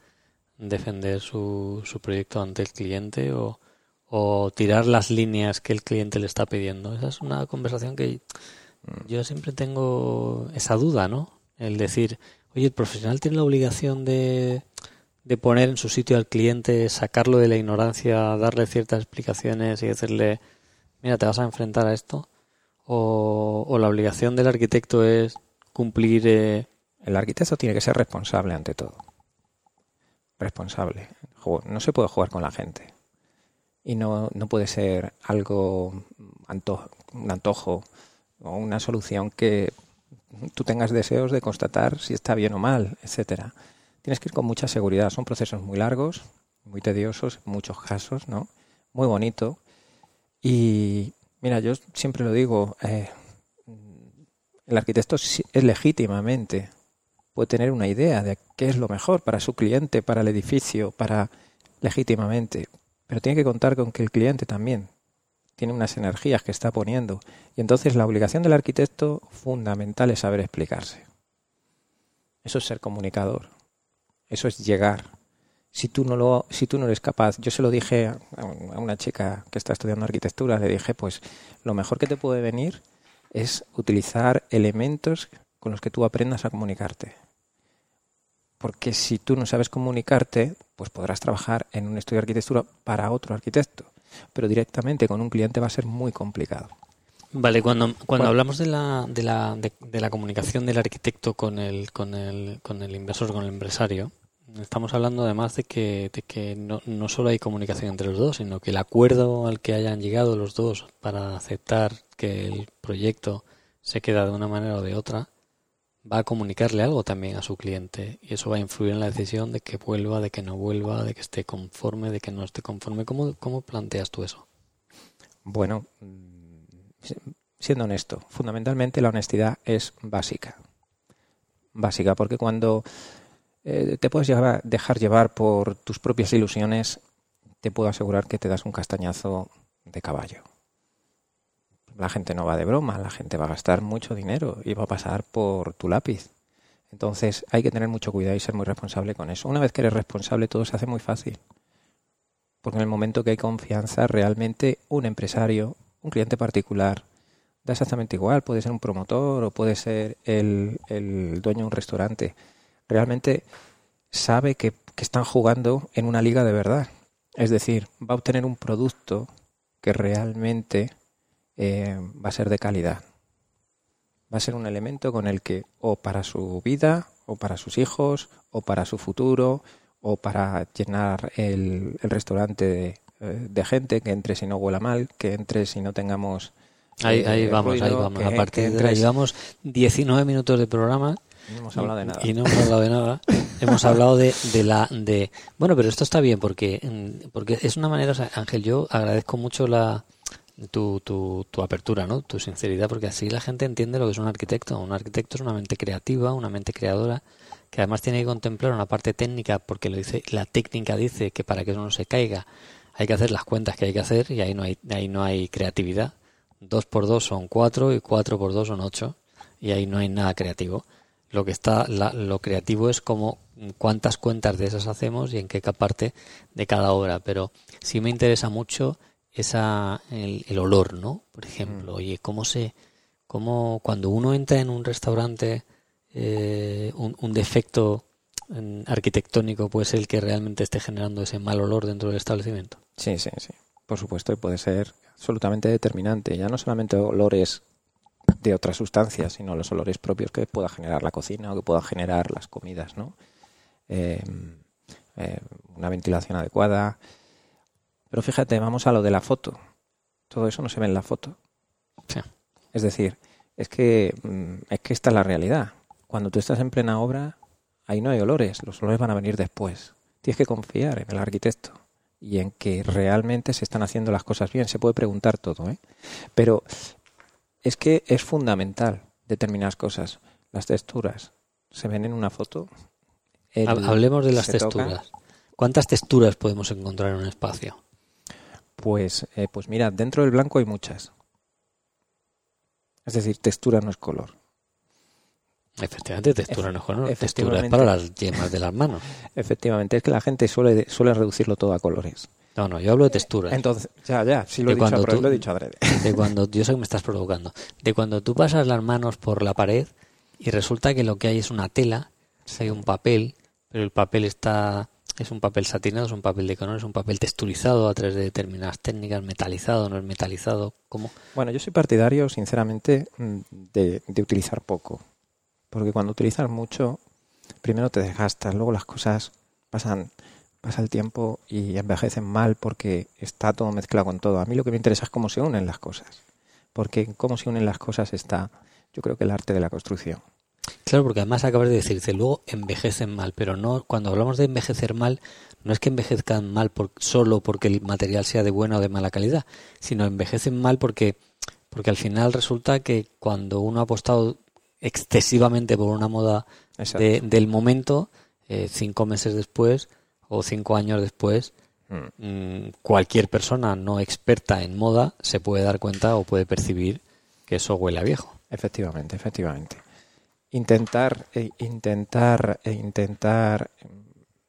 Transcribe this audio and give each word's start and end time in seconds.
defender 0.57 1.19
su, 1.19 1.81
su 1.85 1.99
proyecto 1.99 2.41
ante 2.41 2.61
el 2.61 2.71
cliente 2.71 3.33
o, 3.33 3.59
o 4.07 4.51
tirar 4.51 4.85
las 4.85 5.11
líneas 5.11 5.59
que 5.59 5.73
el 5.73 5.83
cliente 5.83 6.19
le 6.19 6.27
está 6.27 6.45
pidiendo. 6.45 6.95
Esa 6.95 7.07
es 7.07 7.21
una 7.21 7.45
conversación 7.45 7.95
que 7.95 8.21
Mm. 8.83 9.07
Yo 9.07 9.23
siempre 9.23 9.51
tengo 9.51 10.47
esa 10.55 10.75
duda, 10.75 11.07
¿no? 11.07 11.29
El 11.62 11.77
decir, 11.77 12.18
oye, 12.56 12.65
el 12.65 12.72
profesional 12.72 13.20
tiene 13.20 13.38
la 13.38 13.44
obligación 13.44 14.03
de, 14.03 14.63
de 15.24 15.38
poner 15.38 15.70
en 15.70 15.77
su 15.77 15.89
sitio 15.89 16.18
al 16.18 16.27
cliente, 16.27 16.89
sacarlo 16.89 17.38
de 17.38 17.48
la 17.48 17.56
ignorancia, 17.56 18.36
darle 18.38 18.65
ciertas 18.65 19.01
explicaciones 19.01 19.84
y 19.84 19.88
decirle, 19.88 20.39
mira, 21.03 21.20
te 21.20 21.27
vas 21.27 21.38
a 21.38 21.44
enfrentar 21.44 21.86
a 21.86 21.94
esto. 21.94 22.27
O, 22.86 23.77
la 23.80 23.88
obligación 23.88 24.36
del 24.36 24.48
arquitecto 24.48 25.06
es 25.06 25.36
cumplir. 25.72 26.24
Eh... 26.25 26.68
El 27.03 27.15
arquitecto 27.15 27.58
tiene 27.58 27.75
que 27.75 27.82
ser 27.82 27.96
responsable 27.96 28.56
ante 28.56 28.74
todo. 28.74 28.96
Responsable. 30.39 31.10
No 31.65 31.80
se 31.80 31.94
puede 31.94 32.08
jugar 32.08 32.30
con 32.30 32.41
la 32.41 32.51
gente. 32.51 32.94
Y 33.84 33.96
no, 33.96 34.30
no 34.34 34.48
puede 34.48 34.65
ser 34.65 35.13
algo, 35.24 36.03
un 36.48 37.32
antojo 37.32 37.84
o 38.39 38.56
una 38.56 38.80
solución 38.80 39.30
que 39.30 39.72
tú 40.53 40.63
tengas 40.63 40.91
deseos 40.91 41.31
de 41.31 41.41
constatar 41.41 42.00
si 42.00 42.13
está 42.13 42.35
bien 42.35 42.53
o 42.53 42.59
mal, 42.59 42.97
etcétera. 43.03 43.53
Tienes 44.01 44.19
que 44.19 44.29
ir 44.29 44.33
con 44.33 44.45
mucha 44.45 44.67
seguridad. 44.67 45.09
Son 45.09 45.25
procesos 45.25 45.61
muy 45.61 45.77
largos, 45.77 46.21
muy 46.65 46.81
tediosos 46.81 47.39
en 47.45 47.53
muchos 47.53 47.81
casos, 47.81 48.27
¿no? 48.27 48.47
Muy 48.93 49.07
bonito. 49.07 49.59
Y 50.41 51.13
mira, 51.41 51.59
yo 51.59 51.73
siempre 51.93 52.25
lo 52.25 52.33
digo, 52.33 52.77
eh, 52.81 53.09
el 54.65 54.77
arquitecto 54.77 55.15
es 55.15 55.63
legítimamente 55.63 56.69
puede 57.33 57.47
tener 57.47 57.71
una 57.71 57.88
idea 57.88 58.23
de 58.23 58.38
qué 58.55 58.69
es 58.69 58.77
lo 58.77 58.88
mejor 58.88 59.21
para 59.21 59.39
su 59.39 59.53
cliente, 59.53 60.01
para 60.01 60.21
el 60.21 60.27
edificio, 60.27 60.91
para 60.91 61.29
legítimamente, 61.81 62.67
pero 63.07 63.21
tiene 63.21 63.35
que 63.35 63.43
contar 63.43 63.75
con 63.75 63.91
que 63.91 64.03
el 64.03 64.11
cliente 64.11 64.45
también 64.45 64.88
tiene 65.62 65.74
unas 65.75 65.96
energías 65.96 66.41
que 66.41 66.50
está 66.50 66.72
poniendo. 66.72 67.20
Y 67.56 67.62
entonces 67.62 67.94
la 67.94 68.08
obligación 68.08 68.41
del 68.41 68.53
arquitecto 68.53 69.22
fundamental 69.30 70.10
es 70.10 70.22
saber 70.22 70.39
explicarse. 70.39 71.06
Eso 72.44 72.58
es 72.58 72.65
ser 72.65 72.80
comunicador. 72.80 73.50
Eso 74.27 74.48
es 74.48 74.58
llegar. 74.58 75.12
Si 75.70 75.88
tú 75.88 76.03
no 76.03 76.15
lo, 76.15 76.48
si 76.50 76.65
tú 76.65 76.80
no 76.80 76.86
eres 76.86 77.00
capaz, 77.00 77.38
yo 77.38 77.51
se 77.51 77.62
lo 77.62 77.70
dije 77.70 78.08
a 78.08 78.80
una 78.80 78.97
chica 78.97 79.45
que 79.52 79.60
está 79.60 79.74
estudiando 79.74 80.04
arquitectura, 80.04 80.58
le 80.58 80.67
dije, 80.67 80.95
pues 80.95 81.21
lo 81.63 81.76
mejor 81.76 82.00
que 82.00 82.08
te 82.08 82.17
puede 82.17 82.41
venir 82.41 82.82
es 83.30 83.63
utilizar 83.76 84.41
elementos 84.50 85.30
con 85.60 85.71
los 85.71 85.80
que 85.80 85.91
tú 85.91 86.06
aprendas 86.06 86.43
a 86.43 86.50
comunicarte. 86.50 87.13
Porque 88.58 88.93
si 88.95 89.19
tú 89.19 89.36
no 89.36 89.45
sabes 89.45 89.69
comunicarte, 89.69 90.56
pues 90.76 90.89
podrás 90.89 91.19
trabajar 91.19 91.67
en 91.71 91.88
un 91.88 92.00
estudio 92.00 92.17
de 92.17 92.24
arquitectura 92.24 92.63
para 92.84 93.12
otro 93.12 93.36
arquitecto 93.36 93.90
pero 94.34 94.47
directamente 94.47 95.08
con 95.08 95.21
un 95.21 95.30
cliente 95.30 95.60
va 95.60 95.67
a 95.67 95.71
ser 95.71 95.86
muy 95.86 96.12
complicado. 96.12 96.69
Vale, 97.34 97.62
cuando, 97.62 97.93
cuando 98.06 98.28
hablamos 98.28 98.58
de 98.58 98.65
la, 98.65 99.06
de, 99.08 99.24
la, 99.24 99.56
de, 99.56 100.02
la 100.02 100.10
comunicación 100.10 100.65
del 100.65 100.78
arquitecto 100.78 101.34
con 101.34 101.60
el, 101.60 101.91
con, 101.91 102.13
el, 102.13 102.60
con 102.62 102.84
el 102.84 102.93
inversor, 102.93 103.32
con 103.32 103.43
el 103.43 103.50
empresario, 103.50 104.12
estamos 104.60 104.93
hablando 104.93 105.24
además 105.24 105.56
de 105.56 105.63
que, 105.63 106.12
de 106.13 106.24
que 106.24 106.58
no, 106.58 106.82
no 106.86 107.08
solo 107.08 107.30
hay 107.30 107.39
comunicación 107.39 107.89
entre 107.89 108.08
los 108.08 108.17
dos, 108.17 108.38
sino 108.38 108.60
que 108.60 108.71
el 108.71 108.78
acuerdo 108.78 109.47
al 109.47 109.62
que 109.62 109.74
hayan 109.74 110.02
llegado 110.02 110.36
los 110.36 110.56
dos 110.56 110.88
para 111.00 111.38
aceptar 111.38 111.93
que 112.17 112.47
el 112.47 112.67
proyecto 112.82 113.45
se 113.82 114.02
queda 114.02 114.26
de 114.26 114.32
una 114.32 114.50
manera 114.50 114.76
o 114.76 114.82
de 114.82 114.95
otra, 114.95 115.30
va 116.09 116.19
a 116.19 116.23
comunicarle 116.23 116.83
algo 116.83 117.03
también 117.03 117.37
a 117.37 117.41
su 117.41 117.57
cliente 117.57 118.19
y 118.21 118.33
eso 118.33 118.49
va 118.49 118.55
a 118.55 118.59
influir 118.59 118.93
en 118.93 118.99
la 118.99 119.07
decisión 119.07 119.51
de 119.51 119.61
que 119.61 119.77
vuelva, 119.77 120.19
de 120.19 120.31
que 120.31 120.41
no 120.41 120.55
vuelva, 120.57 121.03
de 121.03 121.13
que 121.13 121.21
esté 121.21 121.45
conforme, 121.45 122.09
de 122.09 122.19
que 122.19 122.31
no 122.31 122.43
esté 122.43 122.61
conforme. 122.61 123.05
¿Cómo, 123.05 123.35
cómo 123.35 123.61
planteas 123.61 124.09
tú 124.09 124.23
eso? 124.23 124.47
Bueno, 125.43 125.85
siendo 127.59 127.85
honesto, 127.85 128.21
fundamentalmente 128.29 129.01
la 129.01 129.09
honestidad 129.09 129.57
es 129.65 129.93
básica. 130.01 130.57
Básica, 131.73 132.15
porque 132.15 132.37
cuando 132.37 132.83
eh, 133.63 133.97
te 133.99 134.09
puedes 134.09 134.27
dejar 134.63 134.99
llevar 134.99 135.33
por 135.33 135.75
tus 135.75 135.99
propias 135.99 136.33
ilusiones, 136.33 136.99
te 137.61 137.71
puedo 137.71 137.89
asegurar 137.89 138.27
que 138.27 138.39
te 138.39 138.49
das 138.49 138.65
un 138.65 138.71
castañazo 138.71 139.49
de 139.85 140.01
caballo 140.01 140.50
la 141.97 142.10
gente 142.10 142.34
no 142.34 142.45
va 142.45 142.58
de 142.58 142.65
broma, 142.65 142.97
la 142.97 143.10
gente 143.10 143.38
va 143.38 143.45
a 143.45 143.49
gastar 143.49 143.82
mucho 143.82 144.15
dinero 144.15 144.58
y 144.63 144.73
va 144.73 144.84
a 144.84 144.88
pasar 144.88 145.23
por 145.23 145.73
tu 145.73 145.89
lápiz. 145.89 146.30
Entonces 146.91 147.45
hay 147.51 147.63
que 147.63 147.71
tener 147.71 147.88
mucho 147.88 148.12
cuidado 148.12 148.36
y 148.36 148.39
ser 148.39 148.56
muy 148.56 148.65
responsable 148.65 149.15
con 149.15 149.30
eso. 149.30 149.47
Una 149.47 149.60
vez 149.60 149.71
que 149.71 149.82
eres 149.82 149.93
responsable 149.93 150.47
todo 150.47 150.65
se 150.65 150.75
hace 150.75 150.88
muy 150.88 150.99
fácil. 150.99 151.39
Porque 152.62 152.77
en 152.77 152.82
el 152.82 152.88
momento 152.88 153.23
que 153.23 153.32
hay 153.32 153.38
confianza, 153.38 154.08
realmente 154.08 154.77
un 154.88 155.06
empresario, 155.06 155.75
un 156.01 156.12
cliente 156.12 156.38
particular, 156.38 157.04
da 157.63 157.73
exactamente 157.73 158.15
igual. 158.15 158.41
Puede 158.41 158.62
ser 158.62 158.71
un 158.71 158.80
promotor 158.80 159.43
o 159.43 159.51
puede 159.51 159.75
ser 159.75 160.17
el, 160.25 160.80
dueño 161.41 161.60
de 161.60 161.65
un 161.65 161.71
restaurante. 161.71 162.36
Realmente 162.88 163.43
sabe 164.12 164.56
que, 164.56 164.73
están 164.97 165.23
jugando 165.23 165.89
en 165.95 166.06
una 166.06 166.21
liga 166.21 166.43
de 166.43 166.51
verdad. 166.51 166.88
Es 167.34 167.49
decir, 167.49 167.88
va 167.99 168.13
a 168.13 168.17
obtener 168.17 168.45
un 168.45 168.56
producto 168.56 169.27
que 169.82 169.93
realmente 169.93 170.91
eh, 171.57 171.97
va 172.23 172.29
a 172.29 172.33
ser 172.33 172.49
de 172.49 172.59
calidad. 172.59 173.03
Va 174.33 174.37
a 174.37 174.39
ser 174.39 174.55
un 174.55 174.65
elemento 174.65 175.11
con 175.11 175.27
el 175.27 175.41
que 175.41 175.63
o 175.79 175.97
para 175.97 176.23
su 176.23 176.61
vida, 176.63 177.07
o 177.25 177.35
para 177.35 177.57
sus 177.57 177.77
hijos, 177.77 178.29
o 178.51 178.61
para 178.61 178.85
su 178.85 178.97
futuro, 178.97 179.63
o 180.01 180.17
para 180.17 180.67
llenar 180.73 181.31
el, 181.35 181.97
restaurante 182.01 183.01
eh, 183.19 183.47
de, 183.49 183.65
gente, 183.65 184.01
que 184.01 184.11
entre 184.11 184.35
si 184.35 184.47
no 184.47 184.57
huela 184.57 184.79
mal, 184.79 185.09
que 185.17 185.33
entre 185.33 185.65
si 185.65 185.81
no 185.81 185.93
tengamos... 185.93 186.53
Ahí, 187.03 187.23
ahí 187.25 187.43
eh, 187.43 187.49
vamos, 187.49 187.81
ahí 187.81 187.93
vamos. 187.93 188.23
a 188.23 188.31
partir 188.31 188.71
de 188.71 188.87
ahí 188.87 188.95
llevamos 188.95 189.33
19 189.63 190.25
minutos 190.25 190.59
de 190.59 190.67
programa. 190.67 191.15
Y 191.49 191.53
no 191.53 191.59
hemos 191.59 191.77
hablado 191.77 191.99
de 191.99 192.05
nada. 192.05 192.19
Y 192.23 192.33
no 192.33 192.45
hemos 192.45 192.57
hablado 192.57 192.81
de 192.81 192.89
nada. 192.89 193.21
hemos 193.59 193.85
hablado 193.85 194.17
de, 194.17 194.33
de, 194.53 194.63
la... 194.63 194.87
de 194.91 195.31
Bueno, 195.57 195.75
pero 195.75 195.89
esto 195.89 196.03
está 196.03 196.21
bien 196.21 196.39
porque, 196.39 196.79
mm, 196.81 197.29
porque 197.29 197.57
es 197.61 197.77
una 197.77 197.89
manera... 197.89 198.13
Ángel, 198.35 198.63
yo 198.63 198.87
agradezco 198.89 199.37
mucho 199.37 199.67
la 199.67 200.05
tu, 200.69 201.00
tu, 201.02 201.45
tu 201.50 201.62
apertura, 201.62 202.08
¿no? 202.08 202.21
Tu 202.21 202.39
sinceridad, 202.39 202.89
porque 202.89 203.08
así 203.08 203.30
la 203.30 203.41
gente 203.41 203.65
entiende 203.65 204.00
lo 204.00 204.06
que 204.06 204.12
es 204.12 204.17
un 204.17 204.28
arquitecto. 204.28 204.80
Un 204.80 204.91
arquitecto 204.91 205.38
es 205.38 205.41
una 205.41 205.54
mente 205.54 205.78
creativa, 205.78 206.34
una 206.34 206.50
mente 206.50 206.74
creadora, 206.74 207.24
que 207.69 207.82
además 207.82 208.02
tiene 208.02 208.19
que 208.19 208.26
contemplar 208.26 208.74
una 208.74 208.86
parte 208.86 209.13
técnica, 209.13 209.60
porque 209.60 209.89
lo 209.89 209.97
dice, 209.97 210.24
la 210.32 210.45
técnica 210.45 210.95
dice 210.95 211.32
que 211.32 211.43
para 211.43 211.63
que 211.63 211.71
eso 211.71 211.82
no 211.82 211.91
se 211.91 212.06
caiga 212.06 212.45
hay 212.93 213.08
que 213.08 213.13
hacer 213.13 213.32
las 213.32 213.43
cuentas 213.43 213.76
que 213.76 213.86
hay 213.86 213.93
que 213.93 214.00
hacer 214.00 214.32
y 214.32 214.41
ahí 214.41 214.54
no 214.54 214.63
hay, 214.63 214.78
ahí 214.89 215.08
no 215.08 215.24
hay 215.24 215.47
creatividad. 215.47 216.13
Dos 216.60 216.86
por 216.86 217.08
dos 217.08 217.26
son 217.26 217.47
cuatro 217.47 217.93
y 217.93 218.00
cuatro 218.00 218.38
por 218.38 218.54
dos 218.54 218.67
son 218.67 218.82
ocho 218.82 219.15
y 219.60 219.71
ahí 219.71 219.86
no 219.86 219.97
hay 219.97 220.10
nada 220.10 220.34
creativo. 220.34 220.86
Lo 221.30 221.45
que 221.45 221.52
está, 221.52 221.88
lo 221.88 222.39
creativo 222.39 222.89
es 222.89 223.02
como 223.02 223.39
cuántas 223.78 224.17
cuentas 224.17 224.58
de 224.58 224.65
esas 224.65 224.88
hacemos 224.88 225.34
y 225.34 225.39
en 225.39 225.47
qué 225.47 225.62
parte 225.62 226.13
de 226.54 226.67
cada 226.67 226.91
obra. 226.91 227.19
Pero 227.19 227.52
sí 227.80 228.02
me 228.02 228.10
interesa 228.10 228.50
mucho 228.50 229.00
esa 229.34 230.02
el, 230.12 230.60
olor, 230.60 230.94
¿no? 230.94 231.24
Por 231.32 231.46
ejemplo, 231.46 231.94
mm. 231.94 231.96
oye, 231.96 232.20
¿cómo 232.22 232.46
se, 232.46 232.74
cómo 233.28 233.80
cuando 233.84 234.10
uno 234.10 234.34
entra 234.34 234.60
en 234.60 234.70
un 234.70 234.84
restaurante, 234.84 235.63
eh, 236.13 236.91
un, 236.96 237.34
defecto 237.34 238.06
arquitectónico 238.86 239.70
puede 239.70 239.86
ser 239.86 240.02
el 240.02 240.08
que 240.08 240.20
realmente 240.20 240.63
esté 240.63 240.80
generando 240.80 241.24
ese 241.24 241.39
mal 241.39 241.62
olor 241.62 241.86
dentro 241.86 242.10
del 242.10 242.17
establecimiento? 242.17 242.78
Sí, 242.98 243.17
sí, 243.17 243.30
sí. 243.38 243.54
Por 243.86 243.98
supuesto, 243.98 244.36
puede 244.38 244.58
ser 244.58 244.94
absolutamente 245.13 245.70
determinante. 245.70 246.38
Ya 246.38 246.48
no 246.48 246.58
solamente 246.58 246.98
olores 246.98 247.62
de 248.41 248.54
otras 248.54 248.78
sustancias, 248.78 249.34
sino 249.34 249.56
los 249.56 249.72
olores 249.72 249.98
propios 249.98 250.32
que 250.32 250.46
pueda 250.46 250.70
generar 250.70 251.04
la 251.04 251.12
cocina 251.12 251.52
o 251.52 251.56
que 251.56 251.62
puedan 251.62 251.84
generar 251.84 252.32
las 252.32 252.48
comidas, 252.48 252.98
¿no? 252.98 253.15
Eh, 253.88 254.24
eh, 255.17 255.39
una 255.76 255.89
ventilación 255.89 256.38
adecuada, 256.38 256.98
pero 258.12 258.21
fíjate, 258.21 258.60
vamos 258.60 258.86
a 258.86 258.91
lo 258.91 259.02
de 259.02 259.10
la 259.10 259.21
foto. 259.21 259.58
Todo 260.28 260.47
eso 260.47 260.62
no 260.62 260.69
se 260.69 260.80
ve 260.80 260.86
en 260.86 260.93
la 260.93 261.02
foto. 261.02 261.36
Sí. 262.08 262.19
Es 262.74 262.84
decir, 262.84 263.17
es 263.58 263.67
que, 263.69 264.13
mm, 264.21 264.71
es 264.74 264.80
que 264.82 264.93
esta 264.93 265.10
es 265.10 265.13
la 265.15 265.24
realidad. 265.24 265.71
Cuando 266.08 266.30
tú 266.30 266.38
estás 266.38 266.60
en 266.60 266.69
plena 266.69 267.00
obra, 267.00 267.38
ahí 267.88 268.00
no 268.02 268.12
hay 268.12 268.19
olores, 268.19 268.62
los 268.63 268.82
olores 268.84 269.00
van 269.00 269.10
a 269.12 269.15
venir 269.15 269.36
después. 269.36 269.93
Tienes 270.21 270.38
que 270.38 270.45
confiar 270.45 271.00
en 271.00 271.10
el 271.10 271.17
arquitecto 271.17 271.71
y 272.19 272.38
en 272.39 272.52
que 272.52 272.84
realmente 272.84 273.54
se 273.54 273.65
están 273.65 273.82
haciendo 273.82 274.12
las 274.12 274.24
cosas 274.24 274.52
bien. 274.54 274.67
Se 274.67 274.78
puede 274.78 274.93
preguntar 274.93 275.38
todo, 275.39 275.67
¿eh? 275.69 275.78
Pero 276.36 276.63
es 277.63 277.76
que 277.78 278.04
es 278.08 278.24
fundamental 278.24 279.02
determinadas 279.28 279.76
cosas. 279.76 280.19
Las 280.52 280.65
texturas 280.67 281.32
se 281.71 281.88
ven 281.88 282.06
en 282.06 282.13
una 282.13 282.30
foto. 282.30 282.67
el- 283.54 283.67
Hablemos 283.67 284.26
de 284.26 284.32
las 284.34 284.45
toca. 284.47 284.58
texturas. 284.60 285.12
¿Cuántas 285.58 285.88
texturas 285.88 286.36
podemos 286.36 286.71
encontrar 286.71 287.10
en 287.12 287.15
un 287.17 287.28
espacio? 287.28 287.78
Pues, 288.82 289.28
eh, 289.36 289.48
pues 289.52 289.70
mira, 289.70 289.91
dentro 289.91 290.24
del 290.24 290.32
blanco 290.32 290.60
hay 290.60 290.65
muchas. 290.65 291.12
Es 293.06 293.13
decir, 293.13 293.38
textura 293.38 293.80
no 293.82 293.89
es 293.89 293.98
color. 293.98 294.36
Efectivamente, 295.82 296.34
textura 296.34 296.72
no 296.72 296.80
es 296.80 296.86
color, 296.86 297.10
textura 297.15 297.60
es 297.65 297.70
para 297.72 297.86
las 297.86 298.13
yemas 298.15 298.52
de 298.52 298.60
las 298.60 298.74
manos. 298.74 299.02
Efectivamente, 299.36 299.98
es 299.98 300.04
que 300.04 300.12
la 300.12 300.22
gente 300.22 300.48
suele, 300.48 300.86
suele 300.89 301.13
reducirlo 301.13 301.56
todo 301.56 301.74
a 301.74 301.80
colores. 301.80 302.28
No, 302.58 302.67
no, 302.67 302.80
yo 302.82 302.91
hablo 302.91 303.06
de 303.06 303.10
texturas. 303.12 303.54
Entonces, 303.54 303.89
ya, 304.06 304.24
ya, 304.26 304.46
sí 304.46 304.62
lo 304.62 304.72
he 304.72 304.76
dicho, 304.76 305.04
tú- 305.06 305.22
lo 305.22 305.28
he 305.30 305.32
dicho 305.32 305.52
adrede. 305.52 305.78
De 306.04 306.13
cuando, 306.13 306.50
yo 306.52 306.65
sé 306.65 306.74
que 306.74 306.78
me 306.78 306.84
estás 306.84 307.02
provocando. 307.02 307.54
De 307.82 307.94
cuando 307.94 308.22
tú 308.22 308.36
pasas 308.36 308.67
las 308.67 308.84
manos 308.84 309.15
por 309.17 309.41
la 309.41 309.54
pared 309.54 309.88
y 310.38 310.52
resulta 310.52 310.94
que 310.94 311.06
lo 311.06 311.15
que 311.15 311.30
hay 311.30 311.38
es 311.39 311.50
una 311.50 311.70
tela, 311.70 312.12
hay 312.60 312.70
un 312.70 312.84
papel, 312.84 313.36
pero 313.70 313.84
el 313.86 313.91
papel 313.91 314.26
está 314.26 314.89
es 315.21 315.31
un 315.31 315.39
papel 315.39 315.65
satinado, 315.65 316.05
es 316.05 316.12
un 316.12 316.21
papel 316.21 316.47
de 316.47 316.57
color, 316.57 316.77
es 316.77 316.84
un 316.84 316.93
papel 316.93 317.19
texturizado 317.19 317.88
a 317.88 317.93
través 317.93 318.15
de 318.15 318.21
determinadas 318.21 318.79
técnicas, 318.79 319.23
metalizado, 319.23 319.89
no 319.89 319.97
es 319.97 320.03
metalizado, 320.03 320.73
¿cómo? 320.89 321.12
Bueno, 321.36 321.51
yo 321.51 321.60
soy 321.60 321.71
partidario, 321.71 322.29
sinceramente, 322.29 323.07
mm, 323.17 323.39
de, 323.73 324.01
utilizar 324.07 324.62
poco. 324.62 325.01
Porque 325.69 325.93
cuando 325.93 326.12
utilizas 326.12 326.49
mucho, 326.49 326.99
primero 327.62 327.89
te 327.89 328.01
desgastas, 328.01 328.53
luego 328.55 328.71
las 328.71 328.86
cosas 328.86 329.31
pasan, 329.69 330.12
pasa 330.60 330.81
el 330.81 330.89
tiempo 330.89 331.39
y 331.47 331.77
envejecen 331.77 332.23
mal 332.23 332.55
porque 332.55 333.07
está 333.17 333.53
todo 333.53 333.71
mezclado 333.71 334.05
con 334.05 334.19
todo. 334.19 334.39
A 334.39 334.45
mí 334.45 334.55
lo 334.55 334.63
que 334.63 334.71
me 334.71 334.77
interesa 334.77 335.05
es 335.05 335.10
cómo 335.10 335.29
se 335.29 335.41
unen 335.41 335.65
las 335.65 335.79
cosas. 335.79 336.21
Porque 336.73 337.13
cómo 337.15 337.38
se 337.38 337.49
unen 337.49 337.65
las 337.65 337.77
cosas 337.77 338.13
está, 338.13 338.49
yo 338.93 339.01
creo 339.01 339.17
que 339.17 339.23
el 339.23 339.31
arte 339.31 339.53
de 339.53 339.60
la 339.60 339.69
construcción. 339.69 340.21
Claro, 340.84 341.03
porque 341.03 341.19
además 341.21 341.43
acabas 341.43 341.69
de 341.69 341.75
decirte, 341.75 342.13
luego 342.13 342.41
envejecen 342.47 343.15
mal, 343.15 343.34
pero 343.34 343.55
no 343.57 343.84
cuando 343.86 344.10
hablamos 344.10 344.38
de 344.38 344.45
envejecer 344.45 344.93
mal, 344.93 345.19
no 345.63 345.73
es 345.73 345.79
que 345.79 345.89
envejezcan 345.89 346.51
mal 346.51 346.69
por, 346.69 346.91
solo 346.97 347.41
porque 347.41 347.67
el 347.67 347.81
material 347.81 348.25
sea 348.25 348.43
de 348.43 348.51
buena 348.51 348.77
o 348.77 348.81
de 348.81 348.89
mala 348.89 349.12
calidad, 349.12 349.45
sino 349.79 350.05
envejecen 350.05 350.60
mal 350.60 350.77
porque, 350.79 351.15
porque 351.69 351.89
al 351.89 351.97
final 351.97 352.34
resulta 352.34 352.79
que 352.79 353.07
cuando 353.19 353.60
uno 353.60 353.79
ha 353.79 353.84
apostado 353.84 354.38
excesivamente 354.79 355.77
por 355.77 355.89
una 355.95 356.07
moda 356.07 356.45
de- 356.99 357.21
del 357.21 357.47
momento, 357.47 358.10
eh, 358.49 358.67
cinco 358.69 359.05
meses 359.05 359.36
después 359.36 359.88
o 360.27 360.43
cinco 360.43 360.75
años 360.75 361.01
después, 361.01 361.53
Mm. 361.89 362.25
mm, 362.25 362.71
cualquier 362.81 363.27
persona 363.29 363.75
no 363.75 363.99
experta 363.99 364.63
en 364.63 364.77
moda 364.77 365.13
se 365.21 365.39
puede 365.41 365.63
dar 365.63 365.77
cuenta 365.79 366.15
o 366.15 366.23
puede 366.23 366.45
percibir 366.45 367.01
que 367.45 367.57
eso 367.57 367.75
huele 367.75 367.99
a 367.99 368.03
viejo. 368.03 368.34
Efectivamente, 368.49 369.15
efectivamente. 369.17 369.75
Intentar, 370.51 371.27
eh, 371.33 371.49
intentar, 371.59 372.59
eh, 372.63 372.73
intentar 372.73 373.71